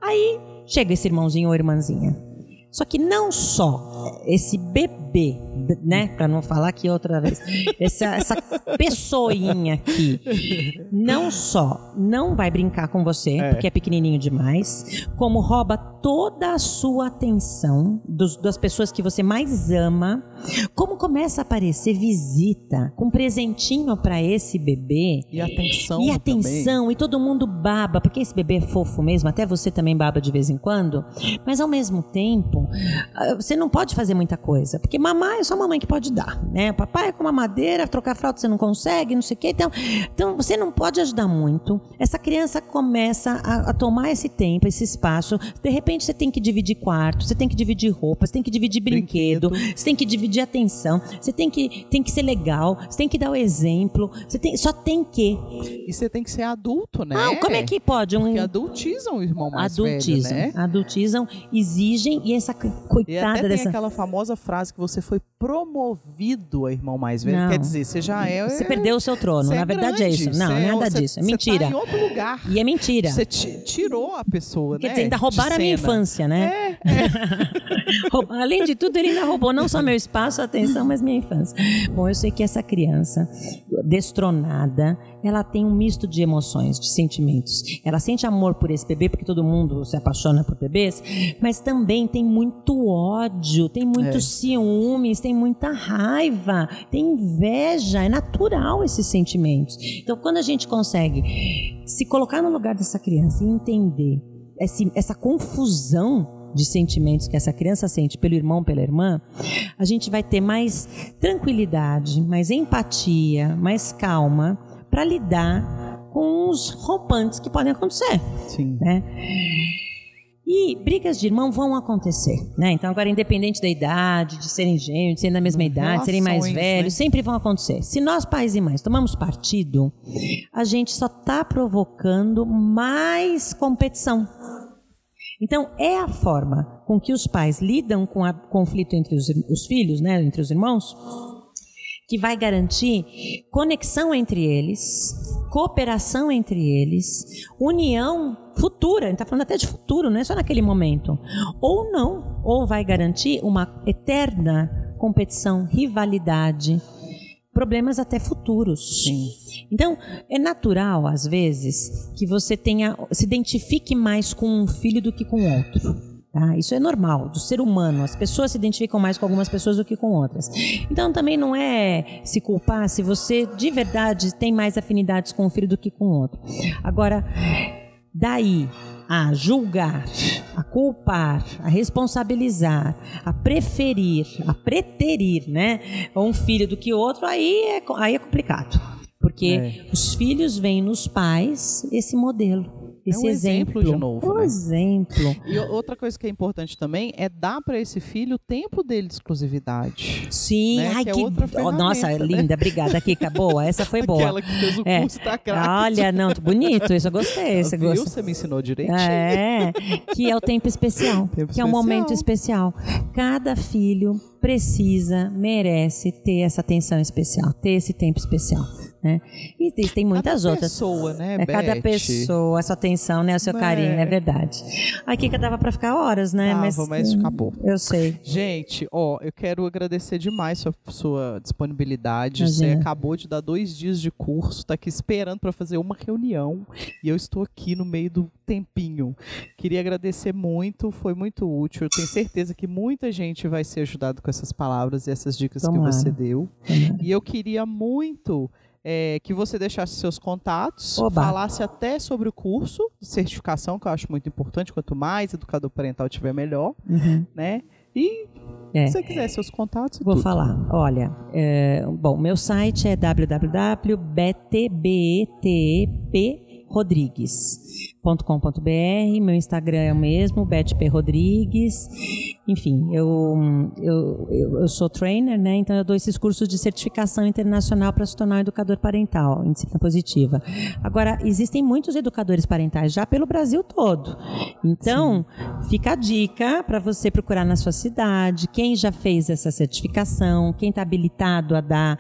Aí 0.01 0.39
chega 0.67 0.93
esse 0.93 1.09
irmãozinho 1.09 1.49
ou 1.49 1.55
irmãzinha. 1.55 2.17
Só 2.71 2.85
que 2.85 2.99
não 2.99 3.33
só 3.33 4.21
esse 4.27 4.59
bebê, 4.59 5.37
né? 5.83 6.09
Para 6.09 6.29
não 6.29 6.43
falar 6.43 6.69
aqui 6.69 6.91
outra 6.91 7.21
vez, 7.21 7.41
essa, 7.81 8.17
essa 8.17 8.37
pessoinha 8.77 9.75
aqui, 9.75 10.21
não 10.93 11.31
só 11.31 11.95
não 11.97 12.37
vai 12.37 12.51
brincar 12.51 12.89
com 12.89 13.03
você, 13.03 13.39
porque 13.51 13.67
é 13.67 13.71
pequenininho 13.71 14.19
demais, 14.19 15.09
como 15.17 15.41
rouba 15.41 15.79
toda 16.07 16.53
a 16.55 16.59
sua 16.61 17.09
atenção 17.09 18.01
dos- 18.09 18.37
das 18.37 18.57
pessoas 18.57 18.93
que 18.93 19.03
você 19.03 19.25
mais 19.25 19.73
ama, 19.73 20.23
como 20.73 20.97
começa 20.97 21.41
a 21.41 21.43
aparecer 21.43 21.95
visita 21.99 22.93
com 22.95 23.11
presentinho 23.11 23.97
para 23.97 24.23
esse 24.23 24.57
bebê. 24.57 25.23
E 25.33 25.41
atenção. 25.41 26.01
E 26.01 26.07
também. 26.07 26.15
atenção, 26.15 26.93
e 26.93 26.95
todo 26.95 27.19
mundo 27.19 27.45
baba, 27.45 28.01
porque 28.01 28.21
esse 28.21 28.33
bebê 28.33 28.59
é 28.59 28.61
fofo 28.61 29.03
mesmo, 29.03 29.29
até 29.29 29.45
você 29.45 29.69
também 29.69 29.97
baba 29.97 30.21
de 30.21 30.31
vez 30.31 30.49
em 30.49 30.57
quando, 30.57 31.05
mas 31.45 31.61
ao 31.61 31.67
mesmo 31.67 32.05
tempo, 32.05 32.69
ah, 33.13 33.35
você 33.35 33.57
não 33.57 33.69
pode 33.69 33.93
fazer 33.97 34.15
muita 34.15 34.37
coisa, 34.37 34.79
porque 34.79 35.01
mamar 35.01 35.41
é 35.41 35.43
só 35.43 35.55
a 35.55 35.57
mamãe 35.57 35.81
que 35.81 35.89
pode 35.89 36.13
dar, 36.13 36.41
né? 36.53 36.71
O 36.71 36.75
papai 36.75 37.09
é 37.09 37.13
com 37.13 37.25
mamadeira, 37.25 37.89
trocar 37.89 38.15
fralda 38.15 38.39
você 38.39 38.47
não 38.47 38.59
consegue, 38.59 39.17
não 39.17 39.23
sei 39.23 39.35
o 39.37 39.41
quê, 39.41 39.49
então, 39.49 39.73
então 40.15 40.37
você 40.37 40.57
não 40.57 40.71
pode 40.71 41.01
ajudar 41.01 41.27
muito. 41.27 41.81
Essa 41.99 42.17
criança 42.17 42.61
começa 42.61 43.41
a, 43.45 43.71
a 43.71 43.75
tomar 43.75 44.13
esse 44.13 44.29
tempo, 44.29 44.69
esse 44.69 44.85
espaço, 44.85 45.37
de 45.61 45.69
repente 45.69 45.96
você 46.05 46.15
tem 46.15 46.31
que 46.31 46.41
dividir 46.41 46.77
quarto, 46.77 47.25
você 47.27 47.35
tem 47.35 47.49
que 47.49 47.55
dividir 47.57 47.91
roupa, 47.91 48.27
você 48.27 48.33
tem 48.33 48.43
que 48.43 48.51
dividir 48.51 48.81
brinquedo, 48.81 49.51
você 49.75 49.85
tem 49.85 49.95
que 49.97 50.05
dividir 50.05 50.41
atenção, 50.43 51.01
você 51.21 51.33
tem 51.33 51.49
que, 51.51 51.87
tem 51.91 52.03
que 52.03 52.11
ser 52.11 52.23
legal, 52.23 52.77
você 52.89 52.99
tem 52.99 53.09
que 53.09 53.19
dar 53.19 53.31
o 53.31 53.35
exemplo, 53.37 54.11
você 54.29 54.39
tem, 54.39 54.57
só 54.57 54.73
tem 54.73 55.05
que. 55.05 55.37
E 55.87 55.93
você 55.93 56.09
tem 56.09 56.23
que 56.23 56.31
ser 56.31 56.43
adulto, 56.43 57.05
né? 57.05 57.17
Ah, 57.17 57.37
como 57.37 57.55
é 57.57 57.63
que 57.63 57.79
pode 57.81 58.17
um 58.17 58.23
Porque 58.25 58.39
adultizam 58.39 59.19
o 59.19 59.23
irmão 59.23 59.51
mais 59.51 59.73
adultizam, 59.79 60.31
velho, 60.33 60.53
né? 60.55 60.61
adultizam, 60.63 61.29
exigem 61.53 62.21
e 62.25 62.35
essa 62.35 62.53
co- 62.55 62.67
E 62.67 62.71
até 62.71 62.89
coitada 62.89 63.41
tem 63.41 63.49
dessa 63.49 63.69
aquela 63.69 63.91
famosa 63.91 64.37
frase 64.37 64.73
que 64.73 64.79
você 64.81 65.01
foi 65.01 65.21
promovido 65.39 66.67
a 66.67 66.73
irmão 66.73 66.97
mais 66.99 67.23
velho. 67.23 67.37
Não. 67.39 67.49
Quer 67.51 67.59
dizer, 67.59 67.85
você 67.85 68.01
já 68.01 68.27
é. 68.29 68.49
você 68.49 68.65
perdeu 68.65 68.97
o 68.97 69.01
seu 69.01 69.17
trono. 69.17 69.45
você 69.45 69.55
Na 69.55 69.61
é 69.61 69.65
verdade 69.65 70.03
é 70.03 70.07
grande, 70.09 70.31
isso. 70.31 70.39
Não, 70.39 70.47
você 70.47 70.53
é- 70.53 70.67
nada 70.73 70.91
você- 70.91 71.01
disso. 71.01 71.19
É 71.21 71.23
você 71.23 71.31
mentira. 71.31 71.59
Tá 71.67 71.71
em 71.71 71.75
outro 71.75 72.09
lugar. 72.09 72.41
E 72.51 72.59
é 72.61 72.65
mentira. 72.65 73.11
Você 73.11 73.25
ti- 73.25 73.63
tirou 73.65 74.15
a 74.17 74.25
pessoa, 74.25 74.79
Quer 74.79 74.89
né? 74.89 74.93
dizer, 74.95 75.03
ainda 75.05 75.17
roubaram 75.17 75.57
a 75.57 75.59
minha. 75.59 75.77
Infância, 75.93 76.29
né? 76.29 76.77
É, 76.85 78.09
Roub- 78.13 78.31
Além 78.31 78.65
de 78.65 78.75
tudo, 78.75 78.97
ele 78.97 79.09
ainda 79.11 79.25
roubou 79.25 79.53
não 79.53 79.69
só 79.69 79.83
meu 79.83 79.95
espaço, 79.95 80.43
atenção, 80.43 80.85
mas 80.85 81.01
minha 81.01 81.19
infância. 81.19 81.57
Bom, 81.95 82.09
eu 82.09 82.15
sei 82.15 82.31
que 82.31 82.43
essa 82.43 82.63
criança 82.63 83.29
destronada, 83.85 84.99
ela 85.23 85.43
tem 85.43 85.65
um 85.65 85.75
misto 85.75 86.07
de 86.07 86.23
emoções, 86.23 86.79
de 86.79 86.89
sentimentos. 86.89 87.63
Ela 87.85 87.99
sente 87.99 88.27
amor 88.27 88.55
por 88.55 88.71
esse 88.71 88.87
bebê, 88.87 89.09
porque 89.09 89.25
todo 89.25 89.43
mundo 89.43 89.85
se 89.85 89.97
apaixona 89.97 90.45
por 90.45 90.57
bebês, 90.57 91.03
mas 91.41 91.61
também 91.61 92.07
tem 92.07 92.25
muito 92.25 92.87
ódio, 92.89 93.69
tem 93.69 93.85
muitos 93.85 94.25
ciúmes, 94.39 95.21
tem 95.21 95.35
muita 95.35 95.71
raiva, 95.73 96.69
tem 96.91 97.13
inveja. 97.13 98.05
É 98.05 98.09
natural 98.09 98.85
esses 98.85 99.07
sentimentos. 99.07 99.77
Então, 100.03 100.17
quando 100.17 100.37
a 100.37 100.43
gente 100.43 100.69
consegue 100.69 101.83
se 101.87 102.05
colocar 102.07 102.43
no 102.43 102.51
lugar 102.51 102.75
dessa 102.75 102.99
criança 102.99 103.43
e 103.45 103.49
entender 103.49 104.21
esse- 104.61 104.91
essa 104.95 105.15
confusão 105.15 106.51
de 106.55 106.65
sentimentos 106.65 107.29
que 107.29 107.37
essa 107.37 107.53
criança 107.53 107.87
sente 107.89 108.17
pelo 108.17 108.35
irmão, 108.35 108.65
pela 108.65 108.81
irmã, 108.81 109.21
a 109.79 109.85
gente 109.85 110.11
vai 110.11 110.23
ter 110.23 110.41
mais 110.41 110.89
tranquilidade, 111.21 112.23
mais 112.23 112.51
empatia, 112.51 113.55
mais 113.57 113.93
calma 113.93 114.59
para 114.91 115.05
lidar 115.05 116.09
com 116.13 116.49
os 116.49 116.71
rompantes 116.71 117.39
que 117.39 117.51
podem 117.51 117.73
acontecer, 117.73 118.19
Sim. 118.49 118.79
né? 118.81 119.03
E 120.47 120.77
brigas 120.77 121.19
de 121.19 121.27
irmão 121.27 121.51
vão 121.51 121.75
acontecer, 121.75 122.37
né? 122.57 122.71
Então 122.71 122.89
agora 122.89 123.09
independente 123.09 123.61
da 123.61 123.69
idade, 123.69 124.39
de 124.39 124.49
serem 124.49 124.79
gêmeos, 124.79 125.17
de 125.17 125.21
serem 125.23 125.33
da 125.33 125.41
mesma 125.41 125.65
idade, 125.65 126.01
de 126.01 126.05
serem 126.05 126.21
mais 126.21 126.45
velhos, 126.53 126.95
né? 126.95 127.05
sempre 127.05 127.21
vão 127.21 127.35
acontecer. 127.35 127.83
Se 127.83 128.01
nós 128.01 128.25
pais 128.25 128.55
e 128.55 128.61
mães 128.61 128.81
tomamos 128.81 129.17
partido, 129.17 129.93
a 130.53 130.63
gente 130.63 130.93
só 130.93 131.07
está 131.07 131.45
provocando 131.45 132.47
mais 132.47 133.53
competição. 133.53 134.29
Então, 135.43 135.69
é 135.79 135.99
a 135.99 136.09
forma 136.09 136.83
com 136.87 136.99
que 136.99 137.13
os 137.13 137.27
pais 137.27 137.61
lidam 137.61 138.07
com 138.07 138.23
o 138.23 138.33
conflito 138.49 138.95
entre 138.95 139.17
os, 139.17 139.29
os 139.51 139.67
filhos, 139.67 140.01
né, 140.01 140.23
entre 140.23 140.41
os 140.41 140.51
irmãos, 140.51 140.97
que 142.09 142.19
vai 142.19 142.37
garantir 142.37 143.45
conexão 143.51 144.15
entre 144.15 144.45
eles, 144.45 145.13
cooperação 145.51 146.31
entre 146.31 146.61
eles, 146.61 147.47
união 147.59 148.37
futura, 148.57 149.07
a 149.07 149.09
gente 149.09 149.17
está 149.17 149.27
falando 149.27 149.43
até 149.43 149.57
de 149.57 149.67
futuro, 149.67 150.09
não 150.09 150.21
é 150.21 150.25
só 150.25 150.35
naquele 150.35 150.63
momento. 150.63 151.19
Ou 151.61 151.91
não, 151.91 152.41
ou 152.45 152.67
vai 152.67 152.85
garantir 152.85 153.41
uma 153.43 153.83
eterna 153.87 154.95
competição, 154.99 155.67
rivalidade, 155.67 156.81
problemas 157.53 157.99
até 157.99 158.19
futuros. 158.19 159.05
Sim. 159.05 159.31
Então, 159.71 159.97
é 160.31 160.39
natural, 160.39 161.07
às 161.07 161.27
vezes, 161.27 162.13
que 162.17 162.27
você 162.27 162.57
tenha 162.57 162.97
se 163.11 163.25
identifique 163.25 163.95
mais 163.95 164.33
com 164.33 164.47
um 164.47 164.67
filho 164.67 165.03
do 165.03 165.13
que 165.13 165.25
com 165.25 165.43
outro. 165.57 166.16
Tá? 166.37 166.55
Isso 166.55 166.75
é 166.75 166.79
normal, 166.79 167.31
do 167.31 167.39
ser 167.39 167.63
humano. 167.63 168.05
As 168.05 168.15
pessoas 168.15 168.53
se 168.53 168.59
identificam 168.59 169.01
mais 169.01 169.17
com 169.17 169.25
algumas 169.25 169.49
pessoas 169.49 169.79
do 169.79 169.85
que 169.87 169.97
com 169.97 170.09
outras. 170.13 170.51
Então, 170.91 171.11
também 171.11 171.35
não 171.35 171.57
é 171.57 172.21
se 172.25 172.43
culpar 172.43 172.91
se 172.91 173.03
você 173.03 173.47
de 173.47 173.71
verdade 173.71 174.35
tem 174.35 174.53
mais 174.53 174.77
afinidades 174.77 175.33
com 175.33 175.47
um 175.47 175.49
filho 175.51 175.67
do 175.67 175.79
que 175.79 175.91
com 175.91 176.05
outro. 176.05 176.39
Agora, 176.85 177.25
daí 178.15 178.69
a 179.09 179.33
julgar, 179.33 180.05
a 180.55 180.63
culpar, 180.63 181.43
a 181.63 181.71
responsabilizar, 181.71 182.95
a 183.25 183.33
preferir, 183.33 184.27
a 184.47 184.53
preterir, 184.53 185.49
né, 185.49 185.81
um 186.15 186.35
filho 186.35 186.69
do 186.69 186.77
que 186.77 186.93
outro, 186.93 187.25
aí 187.25 187.79
é, 187.79 187.83
aí 187.97 188.15
é 188.15 188.19
complicado. 188.19 188.79
Porque 189.19 189.47
É. 189.47 189.91
os 189.91 190.15
filhos 190.15 190.59
veem 190.59 190.83
nos 190.83 191.09
pais 191.09 191.89
esse 191.91 192.15
modelo, 192.15 192.86
esse 193.11 193.27
um 193.27 193.29
exemplo 193.29 193.83
de 193.85 193.95
novo, 193.97 194.33
Um 194.33 194.39
né? 194.39 194.45
exemplo. 194.45 195.37
E 195.47 195.59
outra 195.59 195.95
coisa 195.97 196.19
que 196.19 196.27
é 196.27 196.31
importante 196.31 196.77
também 196.79 197.13
é 197.17 197.29
dar 197.29 197.61
para 197.63 197.79
esse 197.79 198.01
filho 198.01 198.37
o 198.37 198.39
tempo 198.39 198.83
dele 198.83 199.09
de 199.09 199.15
exclusividade. 199.15 200.27
Sim, 200.31 200.79
Né, 200.79 200.93
ai 200.95 201.05
que 201.05 201.11
é 201.11 201.13
que. 201.13 201.23
oh, 201.61 201.73
nossa, 201.73 202.09
né? 202.09 202.19
linda, 202.19 202.55
obrigada, 202.55 203.01
Kika. 203.01 203.31
Boa, 203.31 203.65
essa 203.65 203.85
foi 203.85 204.03
boa. 204.03 204.23
Aquela 204.23 204.43
que 204.43 204.49
fez 204.61 204.79
o 204.79 204.83
É. 204.87 205.01
curso 205.01 205.19
tá. 205.21 205.39
Olha, 205.85 206.11
não, 206.13 206.33
bonito, 206.43 206.93
isso 206.93 207.09
eu 207.09 207.13
gostei. 207.13 207.63
Você 207.63 207.77
Viu? 207.77 207.91
gostou? 207.91 208.07
Você 208.09 208.23
me 208.23 208.33
ensinou 208.33 208.61
direitinho. 208.63 208.99
É, 208.99 209.73
que 210.15 210.31
é 210.31 210.37
o 210.37 210.41
tempo 210.41 210.67
especial, 210.69 211.29
Tempo 211.35 211.53
que 211.53 211.61
é 211.61 211.65
um 211.65 211.69
especial. 211.69 211.69
momento 211.71 212.13
especial. 212.13 212.75
Cada 213.15 213.55
filho 213.57 214.21
precisa, 214.41 215.31
merece 215.31 216.13
ter 216.13 216.41
essa 216.41 216.61
atenção 216.61 217.01
especial, 217.01 217.53
ter 217.53 217.71
esse 217.73 217.93
tempo 217.93 218.19
especial, 218.19 218.65
né? 219.07 219.21
E 219.59 219.71
tem, 219.71 220.05
muitas 220.05 220.43
cada 220.43 220.51
outras. 220.55 220.73
pessoa, 220.73 221.15
né, 221.15 221.37
É 221.41 221.47
cada 221.47 221.81
pessoa, 221.81 222.59
a 222.59 222.63
sua 222.63 222.75
atenção, 222.75 223.23
né? 223.23 223.37
O 223.37 223.41
seu 223.41 223.53
Né? 223.53 223.61
carinho, 223.61 223.93
é 223.93 224.05
verdade. 224.07 224.63
A 225.07 225.17
Kika 225.17 225.39
dava 225.39 225.57
pra 225.59 225.71
ficar 225.71 225.95
horas, 225.95 226.33
né? 226.33 226.53
Tava, 226.53 226.87
mas 226.87 227.13
acabou. 227.15 227.53
Eu 227.63 227.79
sei. 227.79 228.19
Gente, 228.23 228.87
ó, 228.91 229.19
eu 229.23 229.33
quero 229.33 229.65
agradecer 229.67 230.19
demais 230.19 230.59
sua, 230.59 230.75
sua 230.89 231.39
disponibilidade. 231.43 232.47
Você 232.47 232.65
Imagina. 232.65 232.81
acabou 232.81 233.17
de 233.17 233.29
dar 233.29 233.41
dois 233.41 233.77
dias 233.77 234.01
de 234.01 234.11
curso, 234.11 234.65
tá 234.67 234.75
aqui 234.75 234.89
esperando 234.89 235.39
para 235.41 235.53
fazer 235.53 235.77
uma 235.79 235.97
reunião 235.97 236.67
e 237.03 237.09
eu 237.09 237.17
estou 237.17 237.43
aqui 237.43 237.75
no 237.77 237.85
meio 237.85 238.11
do 238.11 238.31
tempinho. 238.45 239.15
Queria 239.57 239.81
agradecer 239.81 240.33
muito, 240.33 240.91
foi 240.91 241.15
muito 241.15 241.49
útil. 241.51 241.85
Eu 241.85 241.91
tenho 241.91 242.07
certeza 242.09 242.55
que 242.55 242.67
muita 242.67 243.11
gente 243.13 243.47
vai 243.49 243.65
ser 243.65 243.81
ajudado 243.81 244.23
com 244.23 244.31
essas 244.31 244.53
palavras 244.53 245.07
e 245.07 245.11
essas 245.11 245.37
dicas 245.37 245.63
Tomara. 245.63 245.81
que 245.91 245.95
você 245.95 246.11
deu. 246.11 246.49
Tomara. 246.67 246.97
E 247.03 247.11
eu 247.11 247.21
queria 247.21 247.67
muito 247.67 248.51
é, 248.89 249.19
que 249.25 249.35
você 249.35 249.59
deixasse 249.59 249.95
seus 249.97 250.17
contatos, 250.17 250.97
Oba. 250.97 251.21
falasse 251.25 251.61
até 251.61 251.99
sobre 251.99 252.29
o 252.29 252.33
curso 252.33 252.89
de 253.01 253.07
certificação, 253.09 253.81
que 253.81 253.89
eu 253.89 253.93
acho 253.93 254.07
muito 254.09 254.29
importante. 254.29 254.73
Quanto 254.73 254.95
mais 254.95 255.35
educador 255.35 255.69
parental 255.71 256.09
tiver, 256.09 256.33
melhor, 256.33 256.73
Uhum. 256.89 257.27
né? 257.35 257.63
E 257.97 258.27
É. 258.73 258.87
se 258.87 258.93
você 258.93 259.03
quiser 259.03 259.27
seus 259.29 259.51
contatos, 259.51 259.99
Vou 259.99 260.15
tudo. 260.15 260.23
falar. 260.23 260.57
Olha, 260.73 261.11
é, 261.33 261.85
bom, 261.85 262.17
meu 262.17 262.37
site 262.37 262.87
é 262.87 262.95
www.btbetprodrigues.com.br. 268.07 269.21
Meu 269.21 269.35
Instagram 269.35 269.79
é 269.79 269.93
o 269.93 269.97
mesmo, 269.97 270.45
BetP 270.45 270.87
Rodrigues. 270.87 271.89
Enfim, 272.47 272.95
eu, 272.95 273.37
eu, 273.79 274.29
eu, 274.31 274.61
eu 274.61 274.69
sou 274.69 274.89
trainer, 274.89 275.39
né? 275.39 275.57
Então 275.57 275.75
eu 275.75 275.83
dou 275.83 275.97
esses 275.97 276.17
cursos 276.17 276.47
de 276.47 276.57
certificação 276.57 277.27
internacional 277.27 277.93
para 277.93 278.07
se 278.07 278.15
tornar 278.15 278.37
um 278.37 278.41
educador 278.41 278.79
parental 278.79 279.45
em 279.45 279.53
disciplina 279.53 279.81
positiva. 279.81 280.43
Agora, 280.83 281.19
existem 281.25 281.63
muitos 281.63 281.97
educadores 281.97 282.47
parentais 282.47 282.93
já 282.93 283.05
pelo 283.05 283.27
Brasil 283.27 283.65
todo. 283.65 284.17
Então, 284.65 285.27
fica 285.69 285.93
a 285.93 285.95
dica 285.97 286.63
para 286.63 286.79
você 286.79 287.11
procurar 287.11 287.45
na 287.45 287.57
sua 287.57 287.73
cidade 287.73 288.47
quem 288.49 288.77
já 288.77 288.93
fez 288.93 289.29
essa 289.29 289.51
certificação, 289.51 290.53
quem 290.53 290.71
está 290.71 290.83
habilitado 290.83 291.57
a 291.57 291.61
dar 291.61 291.99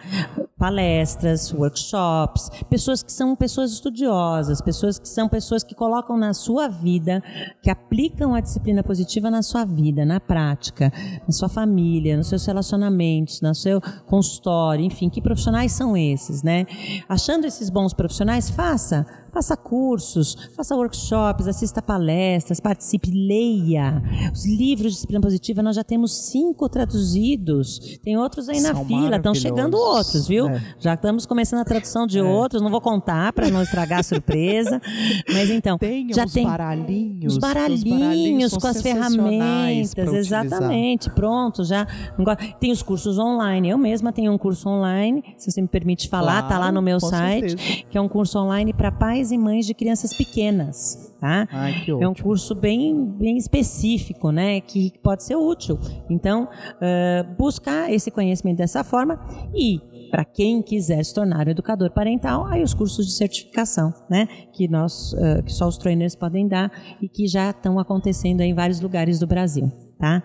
palestras, 0.57 1.53
workshops, 1.53 2.49
pessoas 2.71 3.03
que 3.03 3.13
são 3.13 3.35
pessoas 3.35 3.73
estudiosas, 3.73 4.61
pessoas 4.61 4.99
que 4.99 5.09
são 5.09 5.29
pessoas 5.29 5.65
que 5.65 5.75
colocam 5.75 5.96
na 6.17 6.35
sua 6.35 6.69
vida, 6.69 7.23
que 7.63 7.71
aplicam 7.71 8.35
a 8.35 8.41
disciplina 8.41 8.83
positiva 8.83 9.31
na 9.31 9.43
sua 9.43 9.65
vida, 9.65 10.05
na 10.05 10.21
prática, 10.21 10.93
na 11.27 11.33
sua 11.33 11.49
família, 11.49 12.17
nos 12.17 12.29
seus 12.29 12.45
relacionamentos, 12.47 13.41
no 13.41 13.55
seu 13.55 13.81
consultório, 14.07 14.85
enfim, 14.85 15.09
que 15.09 15.21
profissionais 15.21 15.73
são 15.73 15.97
esses, 15.97 16.43
né? 16.43 16.67
Achando 17.09 17.47
esses 17.47 17.71
bons 17.71 17.93
profissionais, 17.93 18.51
faça 18.51 19.07
faça 19.37 19.55
cursos, 19.55 20.35
faça 20.57 20.75
workshops, 20.75 21.47
assista 21.47 21.83
palestras, 21.83 22.59
participe, 22.59 23.11
leia. 23.11 24.03
Os 24.33 24.47
livros 24.47 24.93
de 24.93 24.95
disciplina 24.95 25.21
positiva, 25.21 25.63
nós 25.63 25.77
já 25.77 25.85
temos 25.85 26.31
cinco 26.31 26.67
traduzidos. 26.71 27.99
Tem 28.03 28.17
outros 28.17 28.49
aí 28.49 28.61
na 28.63 28.75
São 28.75 28.87
fila, 28.87 29.17
estão 29.17 29.35
chegando 29.35 29.77
outros, 29.77 30.27
viu? 30.27 30.49
É. 30.49 30.63
Já 30.79 30.95
estamos 30.95 31.27
começando 31.27 31.61
a 31.61 31.65
tradução 31.65 32.07
de 32.07 32.19
outros, 32.19 32.63
não 32.63 32.71
vou 32.71 32.81
contar 32.81 33.31
para 33.35 33.51
não 33.51 33.61
estragar 33.63 34.01
a 34.01 34.03
surpresa. 34.03 34.81
Mas 35.31 35.51
então, 35.51 35.77
Tenham 35.89 36.13
já 36.15 36.25
os 36.25 36.33
tem 36.33 36.45
baralhinhos. 36.47 37.33
os 37.35 37.39
baralhinhos 37.39 38.51
são 38.51 38.61
com 38.61 38.67
as 38.67 38.83
ferramentas, 38.83 40.13
exatamente, 40.15 41.11
pronto, 41.11 41.65
já. 41.65 41.87
Tem 42.61 42.71
os 42.73 42.83
cursos 42.83 43.19
online, 43.19 43.69
eu 43.71 43.79
mesma 43.79 44.13
tenho 44.13 44.33
um 44.33 44.39
curso 44.39 44.69
online, 44.69 45.23
se 45.37 45.51
você 45.51 45.61
me 45.63 45.69
permite 45.69 46.09
falar, 46.09 46.43
tá 46.43 46.55
lá 46.55 46.67
Claro, 46.67 46.75
no 46.75 46.83
meu 46.83 46.99
site, 47.01 47.51
certeza. 47.59 47.85
que 47.91 47.99
é 47.99 48.01
um 48.01 48.09
curso 48.09 48.39
online 48.39 48.73
para 48.73 48.91
pais 48.91 49.31
e 49.33 49.39
mães 49.39 49.67
de 49.67 49.75
crianças 49.75 50.13
pequenas, 50.13 51.15
tá? 51.21 51.47
Ai, 51.53 51.75
É 52.01 52.09
um 52.09 52.15
curso 52.15 52.55
bem, 52.55 53.05
bem 53.05 53.37
específico, 53.37 54.31
né? 54.31 54.61
Que 54.61 54.93
pode 55.03 55.23
ser 55.23 55.37
útil. 55.37 55.79
Então, 56.11 56.49
eh, 56.81 57.25
buscar 57.39 57.93
esse 57.93 58.11
conhecimento 58.11 58.59
dessa 58.59 58.83
forma 58.83 59.19
e 59.55 59.81
para 60.17 60.25
quem 60.25 60.63
quiser 60.63 61.05
se 61.05 61.13
tornar 61.13 61.47
um 61.47 61.51
educador 61.51 61.91
parental, 61.91 62.47
aí 62.47 62.63
os 62.63 62.73
cursos 62.73 63.05
de 63.05 63.13
certificação, 63.13 63.93
né? 64.09 64.27
Que 64.51 64.67
nós, 64.67 65.13
eh, 65.13 65.43
que 65.43 65.53
só 65.53 65.69
os 65.69 65.77
trainers 65.77 66.17
podem 66.17 66.49
dar 66.49 66.73
e 67.03 67.07
que 67.07 67.29
já 67.29 67.51
estão 67.51 67.79
acontecendo 67.79 68.41
em 68.41 68.55
vários 68.55 68.81
lugares 68.81 69.19
do 69.19 69.27
Brasil. 69.27 69.71
Tá? 69.99 70.23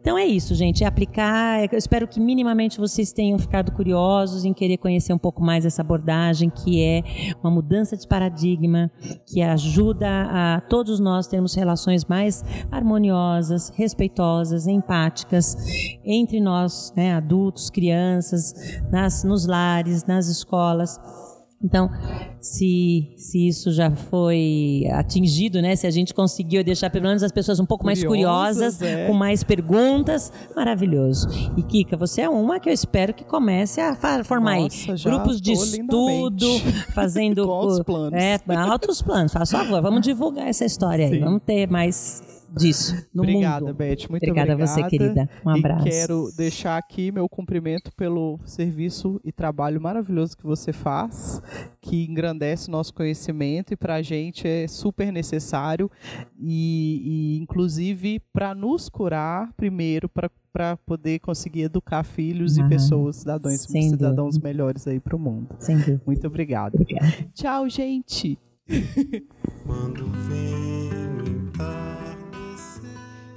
Então 0.00 0.16
é 0.16 0.24
isso, 0.24 0.54
gente. 0.54 0.82
É 0.82 0.86
aplicar. 0.86 1.70
Eu 1.70 1.78
espero 1.78 2.08
que 2.08 2.18
minimamente 2.18 2.78
vocês 2.78 3.12
tenham 3.12 3.38
ficado 3.38 3.70
curiosos 3.70 4.44
em 4.44 4.54
querer 4.54 4.78
conhecer 4.78 5.12
um 5.12 5.18
pouco 5.18 5.42
mais 5.42 5.66
essa 5.66 5.82
abordagem, 5.82 6.48
que 6.48 6.82
é 6.82 7.02
uma 7.42 7.50
mudança 7.50 7.94
de 7.94 8.08
paradigma, 8.08 8.90
que 9.26 9.42
ajuda 9.42 10.08
a 10.08 10.60
todos 10.62 10.98
nós 10.98 11.26
termos 11.26 11.54
relações 11.54 12.06
mais 12.06 12.42
harmoniosas, 12.70 13.70
respeitosas, 13.76 14.66
empáticas 14.66 15.56
entre 16.04 16.40
nós, 16.40 16.92
né, 16.96 17.14
adultos, 17.14 17.68
crianças, 17.68 18.80
nas, 18.90 19.24
nos 19.24 19.46
lares, 19.46 20.06
nas 20.06 20.26
escolas. 20.26 20.98
Então, 21.62 21.88
se, 22.40 23.12
se 23.16 23.46
isso 23.46 23.70
já 23.70 23.90
foi 23.90 24.84
atingido, 24.92 25.62
né? 25.62 25.76
Se 25.76 25.86
a 25.86 25.90
gente 25.90 26.12
conseguiu 26.12 26.64
deixar 26.64 26.90
pelo 26.90 27.04
menos 27.04 27.22
as 27.22 27.30
pessoas 27.30 27.60
um 27.60 27.66
pouco 27.66 27.86
mais 27.86 28.02
Curiosas, 28.02 28.78
curiosas, 28.78 28.82
é. 28.82 29.06
com 29.06 29.12
mais 29.12 29.44
perguntas, 29.44 30.32
maravilhoso. 30.56 31.28
E 31.56 31.62
Kika, 31.62 31.96
você 31.96 32.22
é 32.22 32.28
uma 32.28 32.58
que 32.58 32.68
eu 32.68 32.72
espero 32.72 33.14
que 33.14 33.24
comece 33.24 33.80
a 33.80 33.96
formar 34.24 34.52
aí 34.52 34.62
Nossa, 34.64 34.96
já 34.96 35.10
grupos 35.10 35.40
de 35.40 35.52
estudo, 35.52 36.46
lindamente. 36.46 36.72
fazendo 36.92 37.46
Com 37.46 37.52
altos 37.52 37.80
planos. 37.84 38.12
É, 38.20 38.40
altos 38.56 39.02
planos. 39.02 39.32
Faça 39.32 39.58
favor, 39.58 39.80
vamos 39.80 40.02
divulgar 40.02 40.48
essa 40.48 40.64
história 40.64 41.06
aí. 41.06 41.12
Sim. 41.12 41.20
Vamos 41.20 41.42
ter 41.44 41.68
mais 41.68 42.41
disso 42.56 43.06
no 43.14 43.22
Obrigada, 43.22 43.66
mundo. 43.66 43.74
Beth. 43.74 44.08
Muito 44.08 44.22
Obrigada 44.22 44.52
obrigada. 44.52 44.62
a 44.62 44.66
você, 44.66 44.82
querida. 44.88 45.30
Um 45.44 45.50
abraço. 45.50 45.86
E 45.86 45.90
quero 45.90 46.32
deixar 46.36 46.76
aqui 46.76 47.10
meu 47.12 47.28
cumprimento 47.28 47.92
pelo 47.94 48.38
serviço 48.44 49.20
e 49.24 49.32
trabalho 49.32 49.80
maravilhoso 49.80 50.36
que 50.36 50.44
você 50.44 50.72
faz, 50.72 51.42
que 51.80 52.04
engrandece 52.04 52.68
o 52.68 52.72
nosso 52.72 52.92
conhecimento 52.94 53.72
e 53.72 53.76
para 53.76 53.94
a 53.96 54.02
gente 54.02 54.46
é 54.46 54.66
super 54.68 55.12
necessário 55.12 55.90
e, 56.38 57.36
e 57.36 57.42
inclusive 57.42 58.20
para 58.32 58.54
nos 58.54 58.88
curar 58.88 59.52
primeiro 59.54 60.08
para 60.08 60.30
para 60.52 60.76
poder 60.76 61.18
conseguir 61.20 61.62
educar 61.62 62.04
filhos 62.04 62.58
Ah, 62.58 62.66
e 62.66 62.68
pessoas, 62.68 63.16
cidadãos, 63.16 63.62
cidadãos 63.62 64.38
melhores 64.38 64.86
aí 64.86 65.00
para 65.00 65.16
o 65.16 65.18
mundo. 65.18 65.48
Sem 65.58 65.78
dúvida. 65.78 66.02
Muito 66.04 66.26
obrigado. 66.26 66.74
Obrigada. 66.74 67.10
Tchau, 67.32 67.68
gente. 67.70 68.38
Quando 69.64 70.06
vem 70.28 70.61
entardecer. 70.61 70.61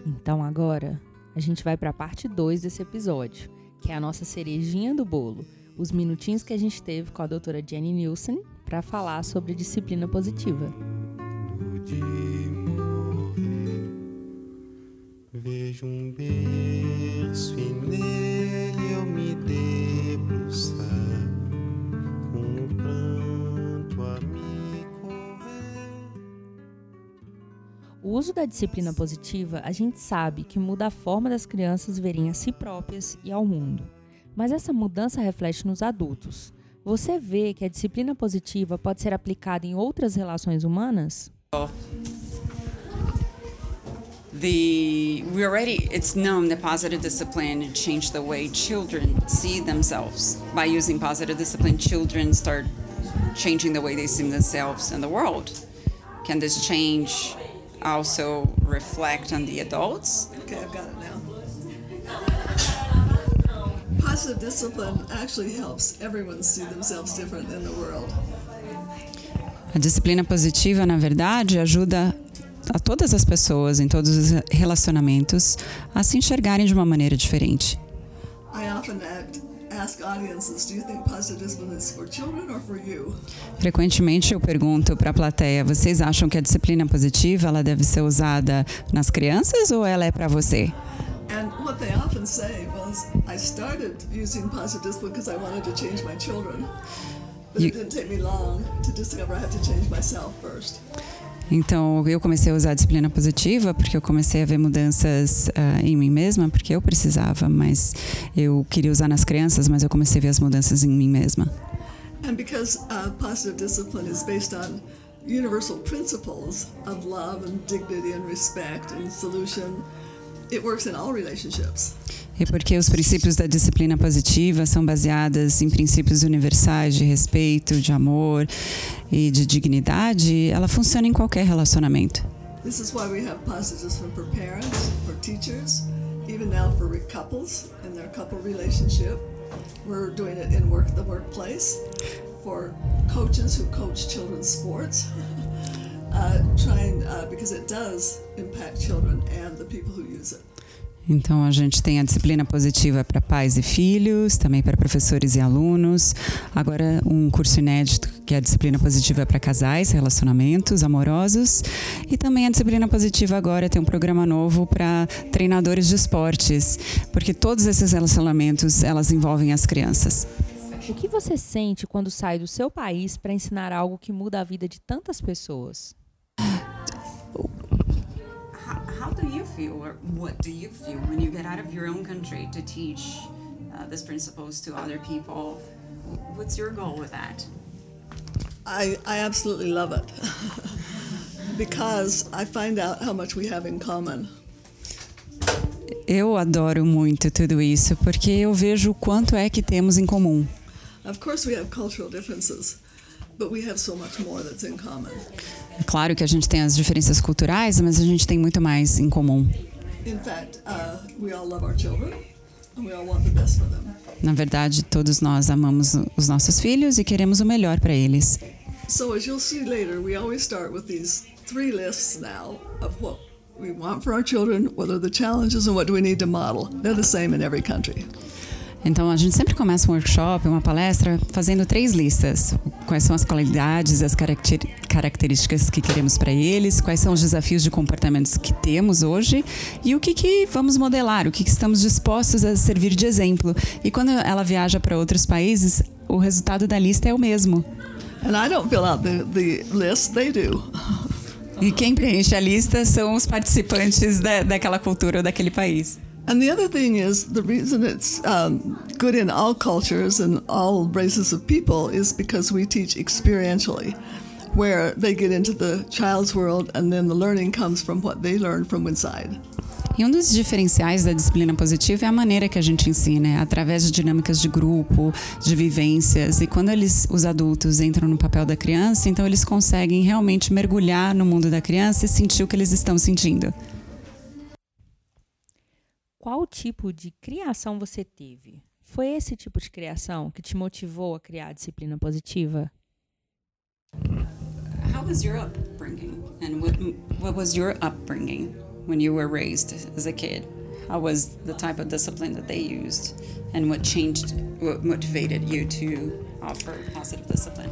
Então 0.05 0.43
agora 0.43 1.01
a 1.35 1.39
gente 1.39 1.63
vai 1.63 1.75
para 1.75 1.89
a 1.89 1.93
parte 1.93 2.27
2 2.27 2.61
desse 2.61 2.81
episódio, 2.81 3.49
que 3.81 3.91
é 3.91 3.95
a 3.95 3.99
nossa 3.99 4.23
cerejinha 4.23 4.93
do 4.93 5.03
bolo, 5.03 5.45
os 5.77 5.91
minutinhos 5.91 6.43
que 6.43 6.53
a 6.53 6.57
gente 6.57 6.81
teve 6.81 7.11
com 7.11 7.21
a 7.21 7.27
doutora 7.27 7.61
Jenny 7.65 7.91
Nielsen 7.91 8.41
para 8.63 8.81
falar 8.81 9.23
sobre 9.23 9.53
disciplina 9.53 10.07
positiva. 10.07 10.73
de 11.83 12.01
morrer. 12.75 13.91
Vejo 15.33 15.85
um 15.85 16.11
berço 16.11 17.55
e 17.59 17.73
nele 17.73 18.95
uso 28.13 28.33
da 28.33 28.45
disciplina 28.45 28.93
positiva, 28.93 29.61
a 29.63 29.71
gente 29.71 29.99
sabe 29.99 30.43
que 30.43 30.59
muda 30.59 30.87
a 30.87 30.91
forma 30.91 31.29
das 31.29 31.45
crianças 31.45 31.97
verem 31.97 32.29
a 32.29 32.33
si 32.33 32.51
próprias 32.51 33.17
e 33.23 33.31
ao 33.31 33.45
mundo. 33.45 33.83
Mas 34.35 34.51
essa 34.51 34.71
mudança 34.71 35.21
reflete 35.21 35.65
nos 35.65 35.81
adultos. 35.81 36.53
Você 36.83 37.17
vê 37.17 37.53
que 37.53 37.65
a 37.65 37.69
disciplina 37.69 38.13
positiva 38.13 38.77
pode 38.77 39.01
ser 39.01 39.11
aplicada 39.11 39.65
em 39.65 39.73
outras 39.73 40.15
relações 40.15 40.63
humanas? 40.63 41.31
the 44.33 45.23
we 45.33 45.45
already 45.45 45.87
it's 45.93 46.13
known 46.13 46.49
that 46.49 46.61
positive 46.61 47.01
discipline 47.01 47.73
changed 47.73 48.11
the 48.11 48.21
way 48.21 48.49
children 48.49 49.15
see 49.29 49.61
themselves 49.61 50.41
by 50.53 50.65
using 50.65 50.99
positive 50.99 51.37
discipline 51.37 51.77
children 51.77 52.33
start 52.33 52.65
changing 53.33 53.71
the 53.71 53.79
way 53.79 53.95
they 53.95 54.05
see 54.05 54.29
themselves 54.29 54.91
in 54.91 54.99
the 54.99 55.07
world 55.07 55.51
can 56.25 56.37
this 56.37 56.67
change 56.67 57.33
also 57.85 58.47
reflect 58.65 59.31
on 59.33 59.45
the 59.45 59.59
adults 59.61 60.29
Okay, 60.43 60.57
I've 60.57 60.71
got 60.73 60.85
it 60.87 60.97
now. 60.99 61.21
Positive 63.99 64.39
discipline 64.39 64.99
actually 65.11 65.53
helps 65.53 65.97
everyone 66.01 66.43
see 66.43 66.63
themselves 66.65 67.13
different 67.15 67.49
in 67.51 67.63
the 67.63 67.71
world. 67.73 68.11
a 69.73 69.79
disciplina 69.79 70.23
positiva 70.23 70.85
na 70.85 70.97
verdade 70.97 71.59
ajuda 71.59 72.15
a 72.73 72.79
todas 72.79 73.13
as 73.13 73.25
pessoas 73.25 73.79
em 73.79 73.87
todos 73.87 74.09
os 74.15 74.31
relacionamentos 74.51 75.57
a 75.93 76.01
se 76.01 76.17
enxergarem 76.17 76.65
de 76.65 76.73
uma 76.73 76.85
maneira 76.85 77.17
diferente 77.17 77.77
I 78.53 78.69
often 78.71 79.01
act, 79.03 79.41
ask 79.75 80.01
audiences, 80.01 80.65
do 80.65 80.73
you 80.75 80.83
think 80.83 81.03
positive 81.07 81.39
discipline 81.43 81.75
is 81.77 81.91
for 81.91 82.07
children 82.07 82.49
or 82.49 82.59
for 82.61 82.77
you? 82.77 83.15
Frequentemente 83.59 84.33
eu 84.33 84.39
pergunto 84.39 84.95
para 84.95 85.09
a 85.11 85.13
plateia: 85.13 85.63
vocês 85.63 86.01
acham 86.01 86.27
que 86.29 86.37
a 86.37 86.41
disciplina 86.41 86.85
positiva 86.85 87.47
ela 87.47 87.63
deve 87.63 87.83
ser 87.83 88.01
usada 88.01 88.65
nas 88.93 89.09
crianças 89.09 89.71
ou 89.71 89.85
ela 89.85 90.05
é 90.05 90.11
para 90.11 90.27
você? 90.27 90.71
And 91.29 91.49
what 91.63 91.79
they 91.79 91.93
often 91.95 92.25
say 92.25 92.67
was, 92.77 93.07
I 93.27 93.35
started 93.37 93.95
using 94.13 94.47
positive 94.49 94.83
discipline 94.83 95.11
because 95.13 95.27
I 95.29 95.35
wanted 95.37 95.63
to 95.63 95.73
change 95.75 96.03
my 96.03 96.15
children. 96.17 96.65
But 97.53 97.61
You- 97.61 97.69
it 97.69 97.73
didn't 97.77 97.89
take 97.95 98.09
me 98.09 98.21
long 98.21 98.61
to 98.83 98.91
discover 98.91 99.33
I 99.33 99.39
had 99.39 99.51
to 99.51 99.59
change 99.65 99.89
myself 99.89 100.33
first. 100.41 100.79
Então 101.49 102.07
eu 102.07 102.19
comecei 102.19 102.51
a 102.51 102.55
usar 102.55 102.71
a 102.71 102.73
disciplina 102.73 103.09
positiva 103.09 103.73
porque 103.73 103.95
eu 103.95 104.01
comecei 104.01 104.41
a 104.41 104.45
ver 104.45 104.57
mudanças 104.57 105.49
ah, 105.55 105.79
em 105.81 105.95
mim 105.95 106.09
mesma 106.09 106.49
porque 106.49 106.75
eu 106.75 106.81
precisava, 106.81 107.47
mas 107.47 107.93
eu 108.35 108.65
queria 108.69 108.91
usar 108.91 109.07
nas 109.07 109.23
crianças, 109.23 109.67
mas 109.67 109.83
eu 109.83 109.89
comecei 109.89 110.19
a 110.19 110.21
ver 110.23 110.29
as 110.29 110.39
mudanças 110.39 110.83
em 110.83 110.89
mim 110.89 111.09
mesma. 111.09 111.51
And 112.27 112.35
because 112.35 112.79
uh, 112.89 113.11
positive 113.19 113.57
discipline 113.57 114.09
is 114.09 114.23
based 114.23 114.55
on 114.55 114.81
universal 115.27 115.77
principles 115.77 116.67
of 116.87 117.05
love 117.05 117.45
and 117.45 117.65
dignity 117.67 118.13
and 118.13 118.25
respect 118.25 118.91
and 118.91 119.11
solution, 119.11 119.83
it 120.51 120.63
works 120.63 120.87
in 120.87 120.95
all 120.95 121.13
relationships. 121.13 121.93
E 122.39 122.45
porque 122.45 122.77
os 122.77 122.89
princípios 122.89 123.35
da 123.35 123.47
disciplina 123.47 123.97
positiva 123.97 124.65
são 124.65 124.85
baseados 124.85 125.61
em 125.61 125.69
princípios 125.69 126.23
universais 126.23 126.95
de 126.95 127.05
respeito, 127.05 127.79
de 127.79 127.91
amor 127.91 128.47
e 129.11 129.31
de 129.31 129.45
dignidade, 129.45 130.49
ela 130.49 130.67
funciona 130.67 131.07
em 131.07 131.13
qualquer 131.13 131.45
relacionamento. 131.45 132.25
This 132.63 132.79
is 132.79 132.93
why 132.93 133.07
we 133.07 133.25
have 133.27 133.37
positive 133.45 133.83
discipline 133.83 134.11
for 134.15 134.25
parents, 134.35 134.91
for 135.05 135.15
teachers, 135.21 135.83
even 136.27 136.49
now 136.49 136.71
for 136.77 136.89
couples 137.07 137.69
in 137.85 137.93
their 137.93 138.09
couple 138.09 138.39
relationship. 138.39 139.19
We're 139.85 140.09
doing 140.09 140.37
it 140.37 140.53
in 140.53 140.69
work 140.69 140.87
the 140.95 141.03
workplace 141.03 141.77
for 142.43 142.73
coaches 143.13 143.55
who 143.55 143.65
coach 143.67 144.09
children's 144.09 144.49
sports. 144.49 145.07
uh, 146.15 146.41
trying 146.57 147.03
uh, 147.03 147.27
because 147.29 147.51
it 147.51 147.67
does 147.67 148.21
impact 148.37 148.81
children 148.81 149.21
and 149.31 149.57
the 149.57 149.65
people 149.65 149.91
who 149.91 150.03
use 150.03 150.33
it. 150.33 150.41
Então 151.07 151.43
a 151.43 151.51
gente 151.51 151.83
tem 151.83 151.99
a 151.99 152.03
disciplina 152.03 152.43
positiva 152.43 153.03
para 153.03 153.21
pais 153.21 153.57
e 153.57 153.61
filhos, 153.61 154.37
também 154.37 154.63
para 154.63 154.75
professores 154.75 155.35
e 155.35 155.39
alunos. 155.39 156.15
Agora 156.53 157.01
um 157.05 157.29
curso 157.29 157.59
inédito 157.59 158.09
que 158.25 158.33
é 158.33 158.37
a 158.37 158.39
disciplina 158.39 158.79
positiva 158.79 159.25
para 159.25 159.39
casais, 159.39 159.91
relacionamentos 159.91 160.83
amorosos, 160.83 161.63
e 162.09 162.17
também 162.17 162.47
a 162.47 162.49
disciplina 162.49 162.87
positiva 162.87 163.37
agora 163.37 163.69
tem 163.69 163.79
um 163.79 163.85
programa 163.85 164.25
novo 164.25 164.65
para 164.65 165.07
treinadores 165.31 165.87
de 165.87 165.95
esportes, 165.95 166.79
porque 167.13 167.33
todos 167.33 167.67
esses 167.67 167.91
relacionamentos 167.91 168.83
elas 168.83 169.11
envolvem 169.11 169.53
as 169.53 169.65
crianças. 169.65 170.27
O 170.89 170.93
que 170.93 171.07
você 171.07 171.37
sente 171.37 171.85
quando 171.85 172.09
sai 172.09 172.39
do 172.39 172.47
seu 172.47 172.69
país 172.69 173.17
para 173.17 173.33
ensinar 173.33 173.71
algo 173.71 173.97
que 173.97 174.11
muda 174.11 174.41
a 174.41 174.43
vida 174.43 174.67
de 174.67 174.79
tantas 174.79 175.21
pessoas? 175.21 175.95
Feel, 179.55 179.81
or 179.81 179.93
what 180.15 180.37
do 180.41 180.51
you 180.51 180.69
feel 180.69 180.97
when 181.07 181.19
you 181.19 181.31
get 181.31 181.45
out 181.45 181.59
of 181.59 181.73
your 181.73 181.87
own 181.87 182.03
country 182.05 182.49
to 182.51 182.61
teach 182.61 183.17
uh, 183.73 183.85
these 183.87 184.03
principles 184.03 184.59
to 184.61 184.75
other 184.75 184.99
people? 184.99 185.61
What's 186.35 186.57
your 186.57 186.71
goal 186.71 186.97
with 186.97 187.11
that? 187.11 187.45
I, 188.65 188.97
I 189.05 189.19
absolutely 189.19 189.71
love 189.71 189.91
it 189.91 190.11
because 191.57 192.29
I 192.33 192.45
find 192.45 192.79
out 192.79 193.01
how 193.01 193.13
much 193.13 193.35
we 193.35 193.47
have 193.47 193.65
in 193.65 193.79
common. 193.79 194.27
Eu 196.07 196.37
adoro 196.37 196.85
muito 196.85 197.31
tudo 197.31 197.61
isso 197.61 197.95
porque 197.95 198.29
eu 198.31 198.53
vejo 198.53 198.91
o 198.91 198.93
quanto 198.93 199.35
é 199.35 199.49
que 199.49 199.61
temos 199.61 199.97
em 199.97 200.05
comum. 200.05 200.45
Of 201.03 201.19
course, 201.19 201.47
we 201.47 201.55
have 201.55 201.69
cultural 201.69 202.09
differences, 202.09 202.79
claro 205.85 206.15
que 206.15 206.23
a 206.23 206.27
gente 206.27 206.47
tem 206.47 206.61
as 206.61 206.75
diferenças 206.75 207.19
culturais, 207.19 207.79
mas 207.81 207.99
a 207.99 208.03
gente 208.03 208.25
tem 208.25 208.37
muito 208.37 208.61
mais 208.61 208.99
em 208.99 209.09
comum. 209.09 209.47
In 210.05 210.17
fact, 210.19 210.59
uh, 210.67 210.99
we 211.19 211.33
all 211.33 211.47
love 211.47 211.65
our 211.65 211.77
children 211.77 212.13
and 212.77 212.85
we 212.85 212.93
all 212.93 213.05
want 213.05 213.23
the 213.23 213.31
best 213.31 213.57
for 213.59 213.67
them. 213.67 213.83
Na 214.21 214.33
verdade, 214.33 214.83
todos 214.83 215.21
nós 215.21 215.49
amamos 215.49 215.95
os 216.15 216.27
nossos 216.27 216.59
filhos 216.59 216.97
e 216.97 217.03
queremos 217.03 217.39
o 217.39 217.45
melhor 217.45 217.79
para 217.79 217.93
eles. 217.93 218.39
Então 228.85 229.09
a 229.09 229.17
gente 229.17 229.35
sempre 229.35 229.55
começa 229.55 229.89
um 229.89 229.95
workshop, 229.95 230.47
uma 230.47 230.61
palestra, 230.61 231.19
fazendo 231.31 231.65
três 231.65 231.91
listas: 231.93 232.53
quais 232.85 233.03
são 233.03 233.15
as 233.15 233.25
qualidades, 233.25 234.03
as 234.03 234.13
caracter- 234.13 234.59
características 234.87 235.71
que 235.71 235.81
queremos 235.81 236.19
para 236.19 236.31
eles, 236.31 236.79
quais 236.79 236.99
são 236.99 237.11
os 237.11 237.21
desafios 237.21 237.63
de 237.63 237.71
comportamentos 237.71 238.37
que 238.37 238.53
temos 238.53 239.01
hoje 239.01 239.43
e 239.83 239.95
o 239.95 239.99
que, 239.99 240.13
que 240.13 240.45
vamos 240.51 240.77
modelar, 240.77 241.27
o 241.27 241.31
que, 241.31 241.43
que 241.43 241.49
estamos 241.49 241.81
dispostos 241.81 242.45
a 242.45 242.55
servir 242.55 242.93
de 242.95 243.07
exemplo. 243.07 243.55
E 243.83 243.89
quando 243.89 244.11
ela 244.11 244.43
viaja 244.43 244.79
para 244.79 244.95
outros 244.95 245.25
países, 245.25 245.81
o 246.07 246.17
resultado 246.17 246.67
da 246.67 246.77
lista 246.77 247.09
é 247.09 247.13
o 247.13 247.17
mesmo. 247.17 247.65
And 248.23 248.37
I 248.45 248.47
don't 248.49 248.69
fill 248.69 248.85
out 248.85 249.01
the, 249.01 249.23
the 249.33 249.65
list, 249.75 250.13
they 250.13 250.31
do. 250.31 250.63
E 251.59 251.71
quem 251.71 251.95
preenche 251.95 252.35
a 252.35 252.39
lista 252.39 252.85
são 252.85 253.15
os 253.15 253.25
participantes 253.25 254.19
da, 254.19 254.43
daquela 254.43 254.77
cultura 254.77 255.17
ou 255.19 255.23
daquele 255.23 255.49
país. 255.49 255.97
And 256.27 256.41
the 256.41 256.49
other 256.49 256.67
thing 256.67 256.95
is 256.95 257.33
the 257.33 257.43
reason 257.43 257.83
it's 257.83 258.25
um, 258.25 258.83
good 258.97 259.13
in 259.13 259.29
all 259.29 259.53
cultures 259.53 260.19
and 260.19 260.41
all 260.49 260.85
races 260.85 261.31
of 261.33 261.45
people 261.45 261.89
is 261.89 262.11
because 262.11 262.51
we 262.51 262.65
teach 262.65 262.95
experientially, 262.95 263.95
where 264.55 264.91
they 264.93 265.13
get 265.13 265.31
into 265.31 265.53
the 265.53 265.85
child's 265.91 266.33
world 266.33 266.71
and 266.73 266.91
then 266.91 267.07
the 267.07 267.13
learning 267.13 267.51
comes 267.51 267.83
from 267.83 268.01
what 268.01 268.23
they 268.23 268.39
learn 268.39 268.65
from 268.65 268.87
inside. 268.87 269.39
E 269.97 270.03
um 270.03 270.11
dos 270.11 270.33
diferenciais 270.33 271.05
da 271.05 271.13
disciplina 271.13 271.53
positiva 271.53 272.05
é 272.05 272.07
a 272.09 272.11
maneira 272.11 272.49
que 272.49 272.59
a 272.59 272.61
gente 272.61 272.89
ensina, 272.89 273.27
é 273.29 273.37
através 273.37 273.85
de 273.85 273.91
dinâmicas 273.91 274.41
de 274.41 274.49
grupo, 274.49 275.13
de 275.41 275.55
vivências. 275.55 276.41
E 276.41 276.47
quando 276.47 276.67
eles, 276.67 277.07
os 277.09 277.23
adultos 277.23 277.79
entram 277.79 278.09
no 278.09 278.17
papel 278.17 278.45
da 278.45 278.57
criança, 278.57 279.07
então 279.07 279.25
eles 279.25 279.45
conseguem 279.45 280.01
realmente 280.01 280.51
mergulhar 280.51 281.15
no 281.15 281.25
mundo 281.25 281.49
da 281.49 281.61
criança 281.61 282.03
e 282.05 282.09
sentir 282.09 282.43
o 282.43 282.47
que 282.47 282.57
eles 282.57 282.73
estão 282.73 282.97
sentindo. 282.97 283.53
Qual 286.25 286.47
tipo 286.47 286.91
de 286.91 287.11
criação 287.21 287.77
você 287.77 288.03
teve? 288.03 288.63
Foi 288.81 289.09
esse 289.09 289.35
tipo 289.35 289.59
de 289.59 289.69
criação 289.69 290.31
que 290.31 290.41
te 290.41 290.57
motivou 290.57 291.13
a 291.13 291.19
criar 291.19 291.49
a 291.49 291.53
disciplina 291.53 291.99
positiva? 291.99 292.71
How 294.91 295.05
was 295.05 295.23
your 295.23 295.37
upbringing? 295.37 296.23
And 296.41 296.63
what, 296.63 296.79
what 297.19 297.35
was 297.37 297.55
your 297.55 297.75
upbringing 297.79 298.55
when 298.87 298.99
you 298.99 299.13
were 299.13 299.27
raised 299.27 299.71
as 299.95 300.07
a 300.07 300.11
kid? 300.11 300.47
How 300.87 300.99
was 300.99 301.35
the 301.45 301.53
type 301.53 301.79
of 301.79 301.89
discipline 301.89 302.33
that 302.33 302.47
they 302.47 302.59
used? 302.59 303.21
And 303.53 303.69
what 303.69 303.83
changed, 303.83 304.33
what 304.59 304.83
motivated 304.83 305.47
you 305.47 305.67
to 305.67 306.25
offer 306.41 306.75
positive 306.91 307.27
discipline? 307.27 307.69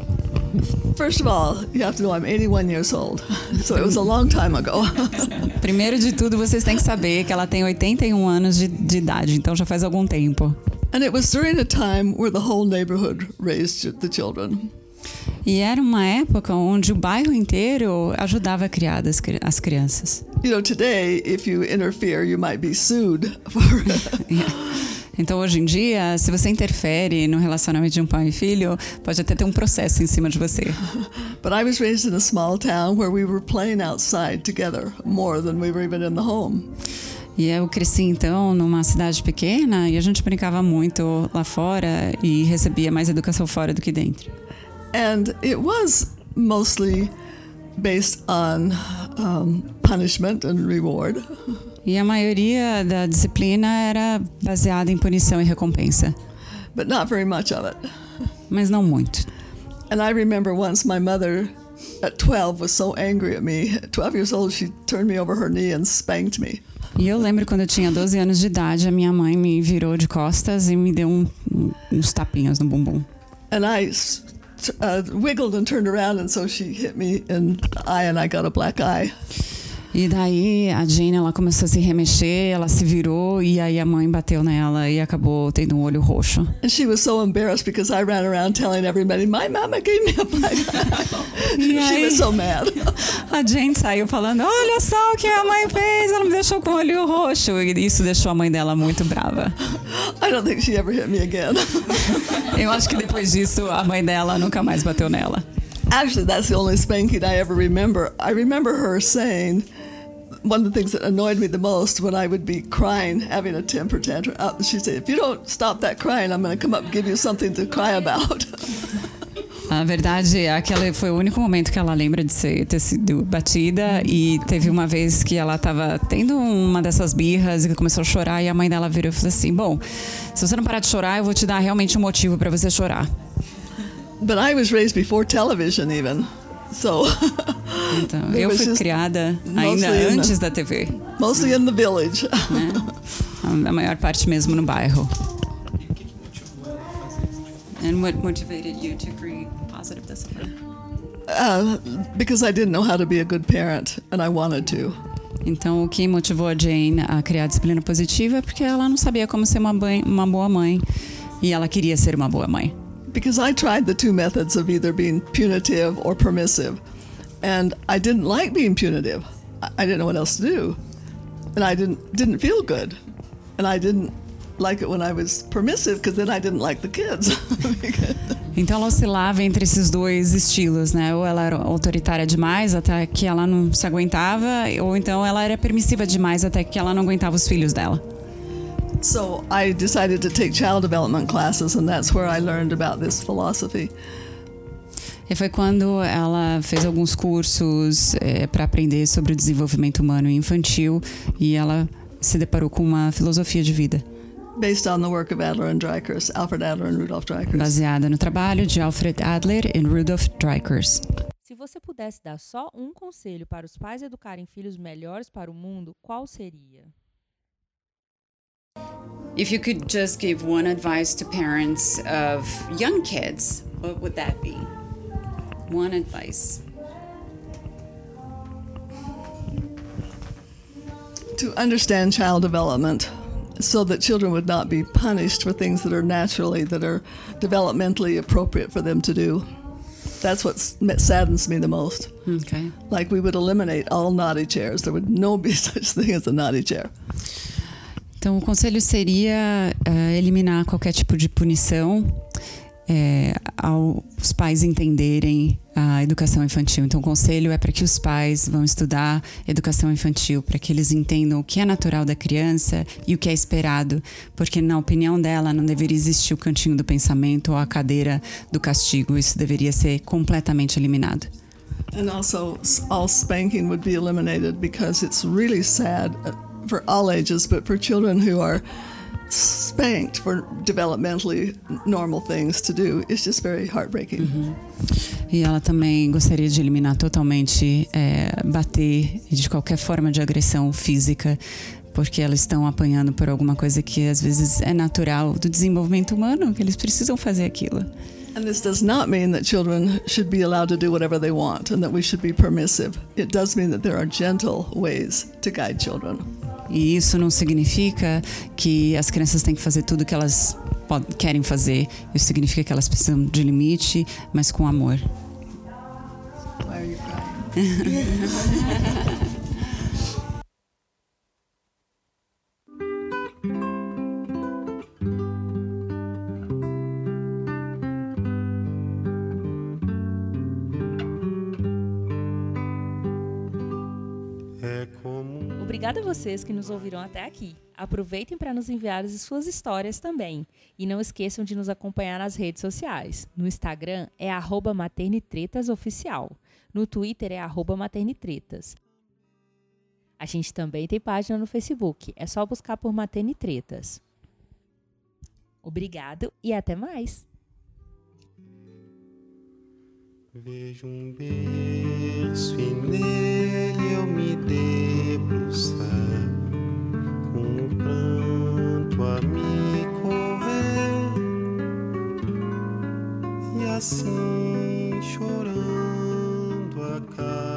First 0.96 1.22
of 1.22 1.28
all, 1.28 1.66
you 1.74 1.84
have 1.84 1.96
to 1.98 2.04
know 2.04 2.14
I'm 2.14 2.26
81 2.26 2.70
years 2.70 2.94
old, 2.94 3.22
so 3.64 3.76
it 3.76 3.84
was 3.84 3.96
a 3.96 4.02
long 4.02 4.30
time 4.30 4.56
ago. 4.56 4.84
Primeiro 5.62 5.98
de 5.98 6.14
tudo, 6.14 6.38
vocês 6.38 6.64
têm 6.64 6.76
que 6.76 6.84
saber 6.84 7.24
que 7.24 7.34
ela 7.34 7.48
tem 7.48 7.64
81 7.64 8.28
anos 8.28 8.58
de, 8.58 8.68
de 8.68 8.98
idade, 8.98 9.36
então 9.36 9.56
já 9.56 9.66
faz 9.66 9.84
algum 9.84 10.06
tempo. 10.06 10.56
and 10.94 11.04
it 11.04 11.12
was 11.12 11.30
during 11.32 11.58
a 11.60 11.66
time 11.66 12.14
where 12.16 12.30
the 12.30 12.40
whole 12.40 12.66
neighborhood 12.66 13.28
raised 13.40 14.00
the 14.00 14.08
children. 14.08 14.72
E 15.46 15.60
era 15.60 15.82
uma 15.82 16.06
época 16.06 16.54
onde 16.54 16.94
o 16.94 16.96
bairro 16.96 17.34
inteiro 17.34 18.14
ajudava 18.18 18.66
a 18.66 18.70
criar 18.70 19.06
as, 19.06 19.20
as 19.42 19.60
crianças. 19.60 20.24
you 20.44 20.52
know, 20.52 20.62
today, 20.62 21.22
if 21.26 21.48
you 21.48 21.64
interfere, 21.64 22.24
you 22.24 22.38
might 22.38 22.62
be 22.62 22.74
sued 22.74 23.38
for. 23.50 23.62
Então, 25.18 25.40
hoje 25.40 25.60
em 25.60 25.66
dia, 25.66 26.18
se 26.18 26.32
você 26.32 26.50
interfere 26.50 27.28
no 27.28 27.38
relacionamento 27.38 27.94
de 27.94 28.02
um 28.02 28.06
pai 28.06 28.30
e 28.30 28.32
filho, 28.32 28.76
pode 29.04 29.22
até 29.22 29.36
ter 29.36 29.44
um 29.44 29.52
processo 29.52 30.02
em 30.02 30.08
cima 30.08 30.28
de 30.28 30.40
você. 30.40 30.64
but 31.44 31.54
I 31.54 31.64
was 31.64 31.80
raised 31.80 32.12
in 32.12 32.16
a 32.16 32.20
small 32.20 32.58
town 32.58 32.98
where 32.98 33.12
we 33.12 33.24
were 33.24 33.42
playing 33.42 33.82
outside 33.82 34.44
together 34.44 34.92
more 35.06 35.40
than 35.40 35.60
we 35.60 35.72
were 35.72 35.84
even 35.84 36.02
in 36.04 36.16
the 36.16 36.22
home. 36.22 36.64
E 37.38 37.48
eu 37.48 37.68
cresci 37.68 38.04
então 38.04 38.54
numa 38.54 38.84
cidade 38.84 39.22
pequena 39.24 39.90
e 39.90 39.98
a 39.98 40.02
gente 40.02 40.22
brincava 40.24 40.62
muito 40.62 41.30
lá 41.34 41.44
fora 41.44 42.14
e 42.22 42.44
recebia 42.44 42.92
mais 42.92 43.10
educação 43.10 43.48
fora 43.48 43.74
do 43.74 43.82
que 43.82 43.92
dentro. 43.92 44.32
And 44.94 45.34
it 45.44 45.56
was 45.56 46.12
mostly 46.36 47.10
based 47.78 48.24
on 48.28 48.72
um, 49.18 49.64
punishment 49.82 50.46
and 50.46 50.68
reward. 50.68 51.24
E 51.86 51.98
a 51.98 52.04
maioria 52.04 52.84
da 52.86 53.06
disciplina 53.06 53.68
era 53.68 54.22
baseada 54.42 54.92
em 54.92 54.98
punição 54.98 55.42
e 55.42 55.44
recompensa, 55.44 56.16
but 56.76 56.88
not 56.88 57.10
very 57.10 57.26
much 57.26 57.52
of 57.54 57.66
it. 57.68 57.78
mas 58.50 58.70
não 58.70 58.82
muito. 58.84 59.26
And 59.92 60.02
I 60.02 60.14
remember 60.14 60.54
once 60.54 60.88
my 60.88 61.00
mother 61.00 61.50
at 62.02 62.18
12 62.18 62.62
was 62.62 62.72
so 62.72 62.94
angry 62.98 63.36
at 63.36 63.44
me. 63.44 63.76
At 63.76 63.92
12 63.92 64.16
years 64.16 64.32
old, 64.34 64.54
she 64.54 64.70
turned 64.88 65.08
me 65.08 65.20
over 65.20 65.36
her 65.36 65.50
knee 65.50 65.74
and 65.74 65.84
spanked 65.86 66.40
me. 66.40 66.62
E 66.98 67.08
eu 67.08 67.18
lembro 67.18 67.46
quando 67.46 67.62
eu 67.62 67.68
tinha 67.68 67.92
12 67.92 68.18
anos 68.18 68.40
de 68.40 68.48
idade, 68.48 68.88
a 68.88 68.92
minha 68.92 69.12
mãe 69.12 69.36
me 69.36 69.62
virou 69.62 69.98
de 69.98 70.08
costas 70.08 70.70
e 70.70 70.76
me 70.76 70.94
deu 70.94 71.10
um- 71.10 71.28
uns 71.92 72.14
tapinhas 72.14 72.60
no 72.60 72.66
bumbum. 72.66 73.04
And 73.52 73.66
I 73.66 73.90
uh, 73.90 75.04
wiggled 75.20 75.56
and 75.56 75.66
turned 75.66 75.88
around, 75.88 76.20
and 76.20 76.28
so 76.30 76.48
she 76.48 76.72
hit 76.72 76.96
me 76.96 77.24
in 77.30 77.56
the 77.58 77.84
eye, 77.86 78.06
and 78.06 78.18
I 78.18 78.28
got 78.28 78.46
a 78.46 78.50
black 78.50 78.80
eye. 78.82 79.12
E 79.96 80.08
daí 80.08 80.72
a 80.72 80.84
Jane 80.86 81.18
ela 81.18 81.32
começou 81.32 81.66
a 81.66 81.68
se 81.68 81.80
remexer, 81.80 82.52
ela 82.52 82.68
se 82.68 82.84
virou 82.84 83.44
e 83.44 83.60
aí 83.60 83.80
a 83.80 83.86
mãe 83.86 84.10
bateu 84.10 84.44
nela 84.44 84.90
e 84.90 85.00
acabou 85.00 85.52
tendo 85.52 85.76
um 85.76 85.84
olho 85.84 86.02
roxo. 86.02 86.48
And 86.64 86.70
she 86.70 86.88
was 86.88 87.00
so 87.00 87.24
embarrassed 87.24 87.64
because 87.64 87.94
I 87.94 88.04
ran 88.04 88.26
around 88.26 88.60
telling 88.60 88.86
everybody, 88.88 89.28
My 89.28 89.48
mama 89.48 89.80
gave 89.82 90.04
me 90.04 90.16
a 90.20 90.26
black 90.26 90.56
eye. 90.58 91.88
she 91.88 92.04
was 92.04 92.18
so 92.18 92.32
mad. 92.32 92.70
A 93.32 93.44
Jane 93.44 93.76
saiu 93.76 94.08
falando: 94.08 94.42
Olha 94.44 94.80
só 94.82 95.14
o 95.14 95.16
que 95.16 95.28
a 95.28 95.44
mãe 95.44 95.70
fez, 95.70 96.12
ela 96.12 96.24
me 96.24 96.32
deixou 96.32 96.60
com 96.60 96.72
o 96.72 96.76
olho 96.78 97.06
roxo. 97.06 97.52
E 97.62 97.86
isso 97.86 98.02
deixou 98.02 98.32
a 98.32 98.36
mãe 98.36 98.50
dela 98.52 98.76
muito 98.76 99.06
brava. 99.06 99.54
I 100.24 100.32
don't 100.32 100.44
think 100.44 100.62
she 100.64 100.76
ever 100.76 100.92
hit 100.92 101.08
me 101.08 101.20
again. 101.20 101.54
Eu 102.58 102.72
acho 102.72 102.90
que 102.90 102.96
depois 102.96 103.34
disso 103.34 103.70
a 103.70 103.84
mãe 103.84 104.04
dela 104.04 104.40
nunca 104.40 104.64
mais 104.64 104.82
bateu 104.82 105.08
nela. 105.08 105.44
Actually, 105.92 106.26
that's 106.26 106.48
the 106.48 106.56
only 106.56 106.76
spanking 106.78 107.24
I 107.24 107.38
ever 107.38 107.54
remember. 107.54 108.14
I 108.20 108.32
remember 108.32 108.74
her 108.74 109.00
saying, 109.00 109.64
one 110.44 110.66
of 110.66 110.72
the 110.72 110.72
things 110.72 110.92
that 110.92 111.02
annoyed 111.04 111.38
me 111.40 111.48
the 111.48 111.58
most 111.58 112.02
when 112.02 112.14
I 112.14 112.28
would 112.28 112.46
be 112.46 112.62
crying, 112.62 113.22
having 113.22 113.56
a 113.56 113.62
temper 113.62 114.00
tantrum, 114.00 114.36
uh, 114.40 114.62
she'd 114.62 114.84
say, 114.84 114.96
If 114.96 115.10
you 115.10 115.16
don't 115.16 115.48
stop 115.48 115.82
that 115.82 116.00
crying, 116.00 116.32
I'm 116.32 116.42
going 116.42 116.58
to 116.58 116.62
come 116.62 116.74
up 116.74 116.84
and 116.84 116.92
give 116.92 117.08
you 117.08 117.16
something 117.16 117.54
to 117.56 117.66
cry 117.66 117.92
about. 117.94 118.46
A 119.70 119.84
verdade 119.86 120.36
que 120.64 120.74
ela 120.74 120.94
foi 120.94 121.10
o 121.10 121.18
único 121.18 121.40
momento 121.40 121.72
que 121.72 121.80
ela 121.80 121.96
lembra 121.96 122.24
de 122.24 122.32
ser, 122.32 122.66
ter 122.66 122.80
sido 122.80 123.24
batida 123.24 124.04
e 124.06 124.38
teve 124.46 124.70
uma 124.70 124.86
vez 124.86 125.24
que 125.24 125.36
ela 125.36 125.56
estava 125.56 125.98
tendo 125.98 126.38
uma 126.38 126.80
dessas 126.80 127.12
birras 127.12 127.66
e 127.66 127.74
começou 127.74 128.02
a 128.02 128.04
chorar 128.04 128.44
e 128.44 128.50
a 128.50 128.54
mãe 128.54 128.70
dela 128.70 128.88
virou 128.88 129.10
e 129.10 129.12
falou 129.12 129.30
assim: 129.30 129.52
"Bom, 129.52 129.80
se 130.36 130.46
você 130.46 130.56
não 130.56 130.64
parar 130.64 130.80
de 130.80 130.88
chorar, 130.88 131.18
eu 131.18 131.24
vou 131.24 131.34
te 131.34 131.48
dar 131.48 131.58
realmente 131.58 131.98
um 131.98 132.02
motivo 132.02 132.38
para 132.38 132.52
você 132.52 132.70
chorar". 132.70 133.10
but 134.26 134.38
I 134.38 134.54
was 134.54 134.72
raised 134.72 134.96
before 134.96 135.26
television, 135.26 135.92
even. 135.92 136.28
So, 136.74 137.04
Então, 138.02 138.34
eu 138.34 138.50
fui 138.50 138.74
criada 138.76 139.40
ainda 139.56 139.88
in 139.88 139.92
the- 139.92 140.08
antes 140.20 140.40
da 140.40 140.50
TV, 140.50 140.88
mostly 141.20 141.54
in 141.54 141.66
the 141.66 141.72
village. 141.72 142.28
né? 142.50 142.72
A 143.68 143.72
maior 143.72 143.96
parte 143.98 144.28
mesmo 144.28 144.56
no 144.56 144.64
bairro. 144.64 145.08
And 147.84 148.02
what 148.02 148.18
motivated 148.24 148.78
you 148.82 148.96
to 148.96 149.12
create 149.20 149.48
positive 149.70 150.06
discipline? 150.08 150.54
Uh, 151.28 151.78
because 152.18 152.44
I 152.44 152.52
didn't 152.52 152.72
know 152.72 152.82
how 152.84 152.98
to 152.98 153.06
be 153.06 153.20
a 153.20 153.26
good 153.26 153.46
parent, 153.46 154.00
and 154.12 154.22
I 154.22 154.30
wanted 154.30 154.66
to. 154.68 154.94
Então, 155.46 155.84
o 155.84 155.90
que 155.90 156.08
motivou 156.08 156.48
a 156.48 156.56
Jane 156.58 157.02
a 157.08 157.22
criar 157.22 157.44
a 157.44 157.48
disciplina 157.48 157.82
positiva 157.82 158.38
é 158.38 158.42
porque 158.42 158.64
ela 158.64 158.88
não 158.88 158.96
sabia 158.96 159.28
como 159.28 159.46
ser 159.46 159.60
uma, 159.60 159.72
uma 160.06 160.26
boa 160.28 160.48
mãe 160.48 160.80
e 161.42 161.52
ela 161.52 161.68
queria 161.68 161.98
ser 161.98 162.16
uma 162.16 162.30
boa 162.30 162.48
mãe. 162.48 162.74
Because 163.14 163.38
I 163.40 163.54
tried 163.54 163.86
the 163.86 163.94
two 163.94 164.12
methods 164.12 164.56
of 164.56 164.70
either 164.70 164.92
being 164.92 165.22
punitive 165.22 166.00
or 166.06 166.16
permissive, 166.16 166.82
and 167.44 167.74
I 167.88 168.00
didn't 168.00 168.26
like 168.26 168.54
being 168.54 168.76
punitive. 168.76 169.24
I, 169.78 169.86
didn't 169.86 170.00
know 170.00 170.06
what 170.06 170.16
else 170.16 170.38
to 170.38 170.42
do, 170.42 170.76
and 171.56 171.64
I 171.64 171.76
didn't 171.76 172.00
didn't 172.16 172.40
feel 172.40 172.64
good, 172.64 172.98
and 173.58 173.68
I 173.68 173.78
didn't 173.78 174.12
like 174.58 174.82
it 174.82 174.90
when 174.90 175.02
I 175.02 175.14
was 175.14 175.44
permissive 175.44 175.98
because 175.98 176.16
then 176.16 176.30
I 176.30 176.40
didn't 176.40 176.60
like 176.60 176.82
the 176.82 176.90
kids. 176.90 177.30
Então 178.56 178.78
ela 178.78 178.86
oscilava 178.86 179.42
entre 179.42 179.64
esses 179.64 179.90
dois 179.90 180.36
estilos, 180.36 180.94
né? 180.94 181.16
Ou 181.16 181.26
ela 181.26 181.42
era 181.42 181.56
autoritária 181.56 182.24
demais 182.24 182.76
até 182.76 183.04
que 183.08 183.26
ela 183.26 183.48
não 183.48 183.74
se 183.74 183.88
aguentava, 183.88 184.46
ou 184.80 184.96
então 184.96 185.26
ela 185.26 185.44
era 185.44 185.58
permissiva 185.58 186.06
demais 186.06 186.46
até 186.46 186.64
que 186.64 186.78
ela 186.78 186.94
não 186.94 187.02
aguentava 187.02 187.36
os 187.36 187.48
filhos 187.48 187.74
dela. 187.74 188.13
So 189.04 189.44
I 189.52 189.74
decided 189.74 190.22
to 190.22 190.30
take 190.30 190.52
child 190.52 190.82
development 190.82 191.30
classes, 191.30 191.76
and 191.76 191.88
that's 191.88 192.14
where 192.14 192.28
I 192.28 192.40
learned 192.40 192.74
about 192.74 193.04
this 193.04 193.22
philosophy. 193.22 193.90
E 195.30 195.36
foi 195.36 195.50
quando 195.50 196.02
ela 196.04 196.62
fez 196.62 196.86
alguns 196.86 197.16
cursos 197.16 198.16
para 198.52 198.66
aprender 198.66 199.08
sobre 199.08 199.34
o 199.34 199.36
desenvolvimento 199.36 200.00
humano 200.00 200.30
e 200.30 200.36
infantil 200.36 201.02
e 201.40 201.56
ela 201.56 201.88
se 202.20 202.38
deparou 202.38 202.70
com 202.70 202.84
uma 202.84 203.12
filosofia 203.12 203.64
de 203.64 203.74
vida 203.74 204.04
Based 204.58 204.88
on 204.88 205.02
the 205.02 205.10
work 205.10 205.34
of 205.34 205.42
Adler 205.42 205.68
and 205.68 205.80
Dreichers, 205.80 206.30
Alfred 206.36 206.62
Adler 206.62 206.88
and 206.88 206.98
Rudolf 206.98 207.26
baseada 207.58 208.08
no 208.08 208.20
trabalho 208.20 208.68
de 208.68 208.80
Alfred 208.80 209.24
Adler 209.24 209.66
e 209.76 209.80
Rudolf 209.80 210.28
Dreikers. 210.40 211.02
Se 211.42 211.56
você 211.56 211.80
pudesse 211.80 212.22
dar 212.24 212.40
só 212.40 212.70
um 212.72 212.94
conselho 212.94 213.48
para 213.48 213.66
os 213.66 213.76
pais 213.76 214.04
educarem 214.04 214.46
filhos 214.46 214.78
melhores 214.78 215.28
para 215.28 215.50
o 215.50 215.54
mundo, 215.56 215.96
qual 216.04 216.28
seria? 216.28 216.86
If 219.36 219.52
you 219.52 219.58
could 219.60 219.90
just 219.90 220.20
give 220.20 220.44
one 220.44 220.68
advice 220.68 221.16
to 221.16 221.26
parents 221.26 222.00
of 222.06 222.48
young 222.80 223.02
kids, 223.04 223.64
what 223.80 224.00
would 224.00 224.16
that 224.16 224.42
be? 224.42 224.54
One 225.70 225.94
advice. 225.94 226.62
to 231.38 231.52
understand 231.60 232.14
child 232.14 232.44
development 232.44 233.10
so 233.60 233.84
that 233.84 234.00
children 234.02 234.32
would 234.32 234.46
not 234.48 234.70
be 234.70 234.84
punished 234.84 235.42
for 235.44 235.52
things 235.52 235.82
that 235.82 235.92
are 235.92 236.04
naturally 236.04 236.64
that 236.64 236.84
are 236.84 237.02
developmentally 237.40 238.20
appropriate 238.20 238.72
for 238.72 238.82
them 238.84 239.02
to 239.02 239.16
do 239.16 239.44
that's 240.22 240.46
what 240.46 240.60
saddens 240.60 241.50
me 241.50 241.58
the 241.58 241.68
most 241.68 242.10
Okay. 242.28 242.72
like 242.92 243.10
we 243.10 243.20
would 243.20 243.34
eliminate 243.36 243.88
all 243.90 244.12
naughty 244.12 244.46
chairs 244.46 244.84
there 244.84 244.94
would 244.94 245.10
no 245.10 245.36
be 245.38 245.52
such 245.54 245.92
thing 245.94 246.12
as 246.12 246.28
a 246.28 246.32
naughty 246.32 246.62
chair 246.62 246.92
Então, 248.24 248.38
o 248.38 248.42
conselho 248.42 248.80
seria 248.80 249.76
eh, 249.84 250.18
eliminar 250.18 250.64
qualquer 250.64 250.94
tipo 250.94 251.18
de 251.18 251.28
punição 251.28 252.06
eh, 252.88 253.34
aos 253.58 254.32
pais 254.32 254.64
entenderem 254.64 255.60
a 255.76 256.02
educação 256.02 256.42
infantil. 256.42 256.86
Então, 256.86 257.02
o 257.02 257.04
conselho 257.04 257.52
é 257.52 257.58
para 257.58 257.74
que 257.74 257.84
os 257.84 258.00
pais 258.00 258.48
vão 258.48 258.64
estudar 258.64 259.22
educação 259.46 259.92
infantil, 259.92 260.42
para 260.42 260.58
que 260.58 260.72
eles 260.72 260.94
entendam 260.94 261.42
o 261.42 261.44
que 261.44 261.60
é 261.60 261.66
natural 261.66 262.06
da 262.06 262.16
criança 262.16 262.88
e 263.06 263.14
o 263.14 263.18
que 263.18 263.28
é 263.28 263.34
esperado, 263.34 264.02
porque, 264.38 264.62
na 264.62 264.78
opinião 264.78 265.20
dela, 265.20 265.52
não 265.52 265.66
deveria 265.66 265.98
existir 265.98 266.34
o 266.34 266.38
cantinho 266.38 266.78
do 266.78 266.84
pensamento 266.86 267.52
ou 267.52 267.58
a 267.58 267.66
cadeira 267.66 268.22
do 268.50 268.58
castigo. 268.58 269.18
Isso 269.18 269.38
deveria 269.38 269.74
ser 269.74 270.00
completamente 270.00 270.80
eliminado. 270.80 271.28
and 271.96 272.10
also 272.10 272.58
all 272.90 273.08
spanking 273.08 273.68
would 273.68 273.84
be 273.84 273.94
eliminated 273.94 274.60
because 274.60 275.04
it's 275.04 275.24
really 275.24 275.62
sad 275.62 276.16
uh, 276.26 276.32
for 276.68 276.84
all 276.88 277.12
ages 277.12 277.48
but 277.48 277.66
for 277.66 277.78
children 277.78 278.20
who 278.20 278.42
are 278.42 278.62
spanked 279.30 280.20
for 280.20 280.44
developmentally 280.64 281.56
normal 281.86 282.22
things 282.22 282.62
to 282.62 282.74
do 282.74 283.04
it's 283.10 283.24
just 283.24 283.42
very 283.42 283.68
heartbreaking 283.68 284.56
E 285.34 285.42
ela 285.42 285.60
também 285.60 286.12
gostaria 286.12 286.48
de 286.48 286.62
eliminar 286.62 286.96
totalmente 286.96 287.90
é, 287.92 288.30
bater 288.46 289.20
de 289.32 289.50
qualquer 289.50 289.78
forma 289.78 290.12
de 290.12 290.22
agressão 290.22 290.72
física, 290.72 291.40
porque 291.92 292.22
elas 292.22 292.42
estão 292.42 292.68
apanhando 292.68 293.12
por 293.12 293.28
alguma 293.28 293.56
coisa 293.56 293.82
que 293.82 294.08
às 294.08 294.22
vezes 294.22 294.62
é 294.62 294.76
natural 294.76 295.34
do 295.34 295.50
desenvolvimento 295.50 296.14
humano, 296.14 296.54
que 296.54 296.62
eles 296.62 296.76
precisam 296.76 297.18
fazer 297.18 297.46
aquilo. 297.46 297.84
And 298.36 298.44
this 298.44 298.62
does 298.62 298.84
not 298.84 299.10
mean 299.10 299.32
that 299.32 299.44
children 299.44 300.00
should 300.06 300.30
be 300.30 300.44
allowed 300.44 300.70
to 300.70 300.78
do 300.78 300.92
whatever 300.92 301.20
they 301.20 301.32
want 301.32 301.72
and 301.72 301.82
that 301.82 301.92
we 301.92 302.04
should 302.04 302.22
be 302.22 302.32
permissive. 302.32 303.00
It 303.18 303.32
does 303.32 303.56
mean 303.56 303.72
that 303.72 303.82
there 303.82 303.96
are 303.96 304.08
gentle 304.08 304.68
ways 304.76 305.32
to 305.42 305.50
guide 305.50 305.80
children. 305.80 306.43
E 306.74 306.96
isso 306.96 307.20
não 307.20 307.30
significa 307.30 308.20
que 308.56 308.98
as 308.98 309.12
crianças 309.12 309.44
têm 309.44 309.54
que 309.54 309.62
fazer 309.62 309.84
tudo 309.84 310.04
que 310.04 310.14
elas 310.14 310.58
querem 311.20 311.44
fazer. 311.44 311.88
Isso 312.16 312.26
significa 312.26 312.64
que 312.64 312.74
elas 312.74 312.90
precisam 312.90 313.24
de 313.26 313.44
limite, 313.44 314.06
mas 314.34 314.52
com 314.52 314.66
amor. 314.68 315.00
Why 316.68 316.98
Obrigada 335.84 336.00
a 336.00 336.14
vocês 336.14 336.46
que 336.46 336.54
nos 336.54 336.70
ouviram 336.70 336.98
até 336.98 337.26
aqui. 337.26 337.58
Aproveitem 337.76 338.38
para 338.38 338.54
nos 338.54 338.70
enviar 338.70 339.04
as 339.04 339.12
suas 339.20 339.46
histórias 339.46 340.00
também. 340.00 340.48
E 340.80 340.86
não 340.86 341.02
esqueçam 341.02 341.44
de 341.44 341.58
nos 341.58 341.68
acompanhar 341.68 342.20
nas 342.20 342.38
redes 342.38 342.62
sociais. 342.62 343.28
No 343.36 343.46
Instagram 343.46 344.08
é 344.18 344.32
maternitretasuoficial. 344.74 346.32
No 346.74 346.88
Twitter 346.88 347.34
é 347.34 347.40
maternitretas. 347.76 348.78
A 350.18 350.26
gente 350.26 350.54
também 350.54 350.88
tem 350.88 351.02
página 351.02 351.38
no 351.38 351.46
Facebook. 351.46 352.14
É 352.16 352.26
só 352.26 352.46
buscar 352.46 352.78
por 352.78 352.94
Maternitretas. 352.94 354.02
Obrigado 355.62 356.32
e 356.42 356.54
até 356.54 356.78
mais! 356.78 357.28
Vejo 360.34 360.88
um 360.88 361.14
berço 361.14 362.56
eu 363.92 364.06
me 364.06 364.36
debruçar 364.36 365.78
com 367.32 367.66
o 367.66 367.76
pranto 367.76 369.04
a 369.04 369.22
me 369.22 369.86
correr 370.02 371.14
e 373.60 373.70
assim 373.70 375.02
chorando 375.02 376.82
a 376.82 377.16
casa. 377.16 377.53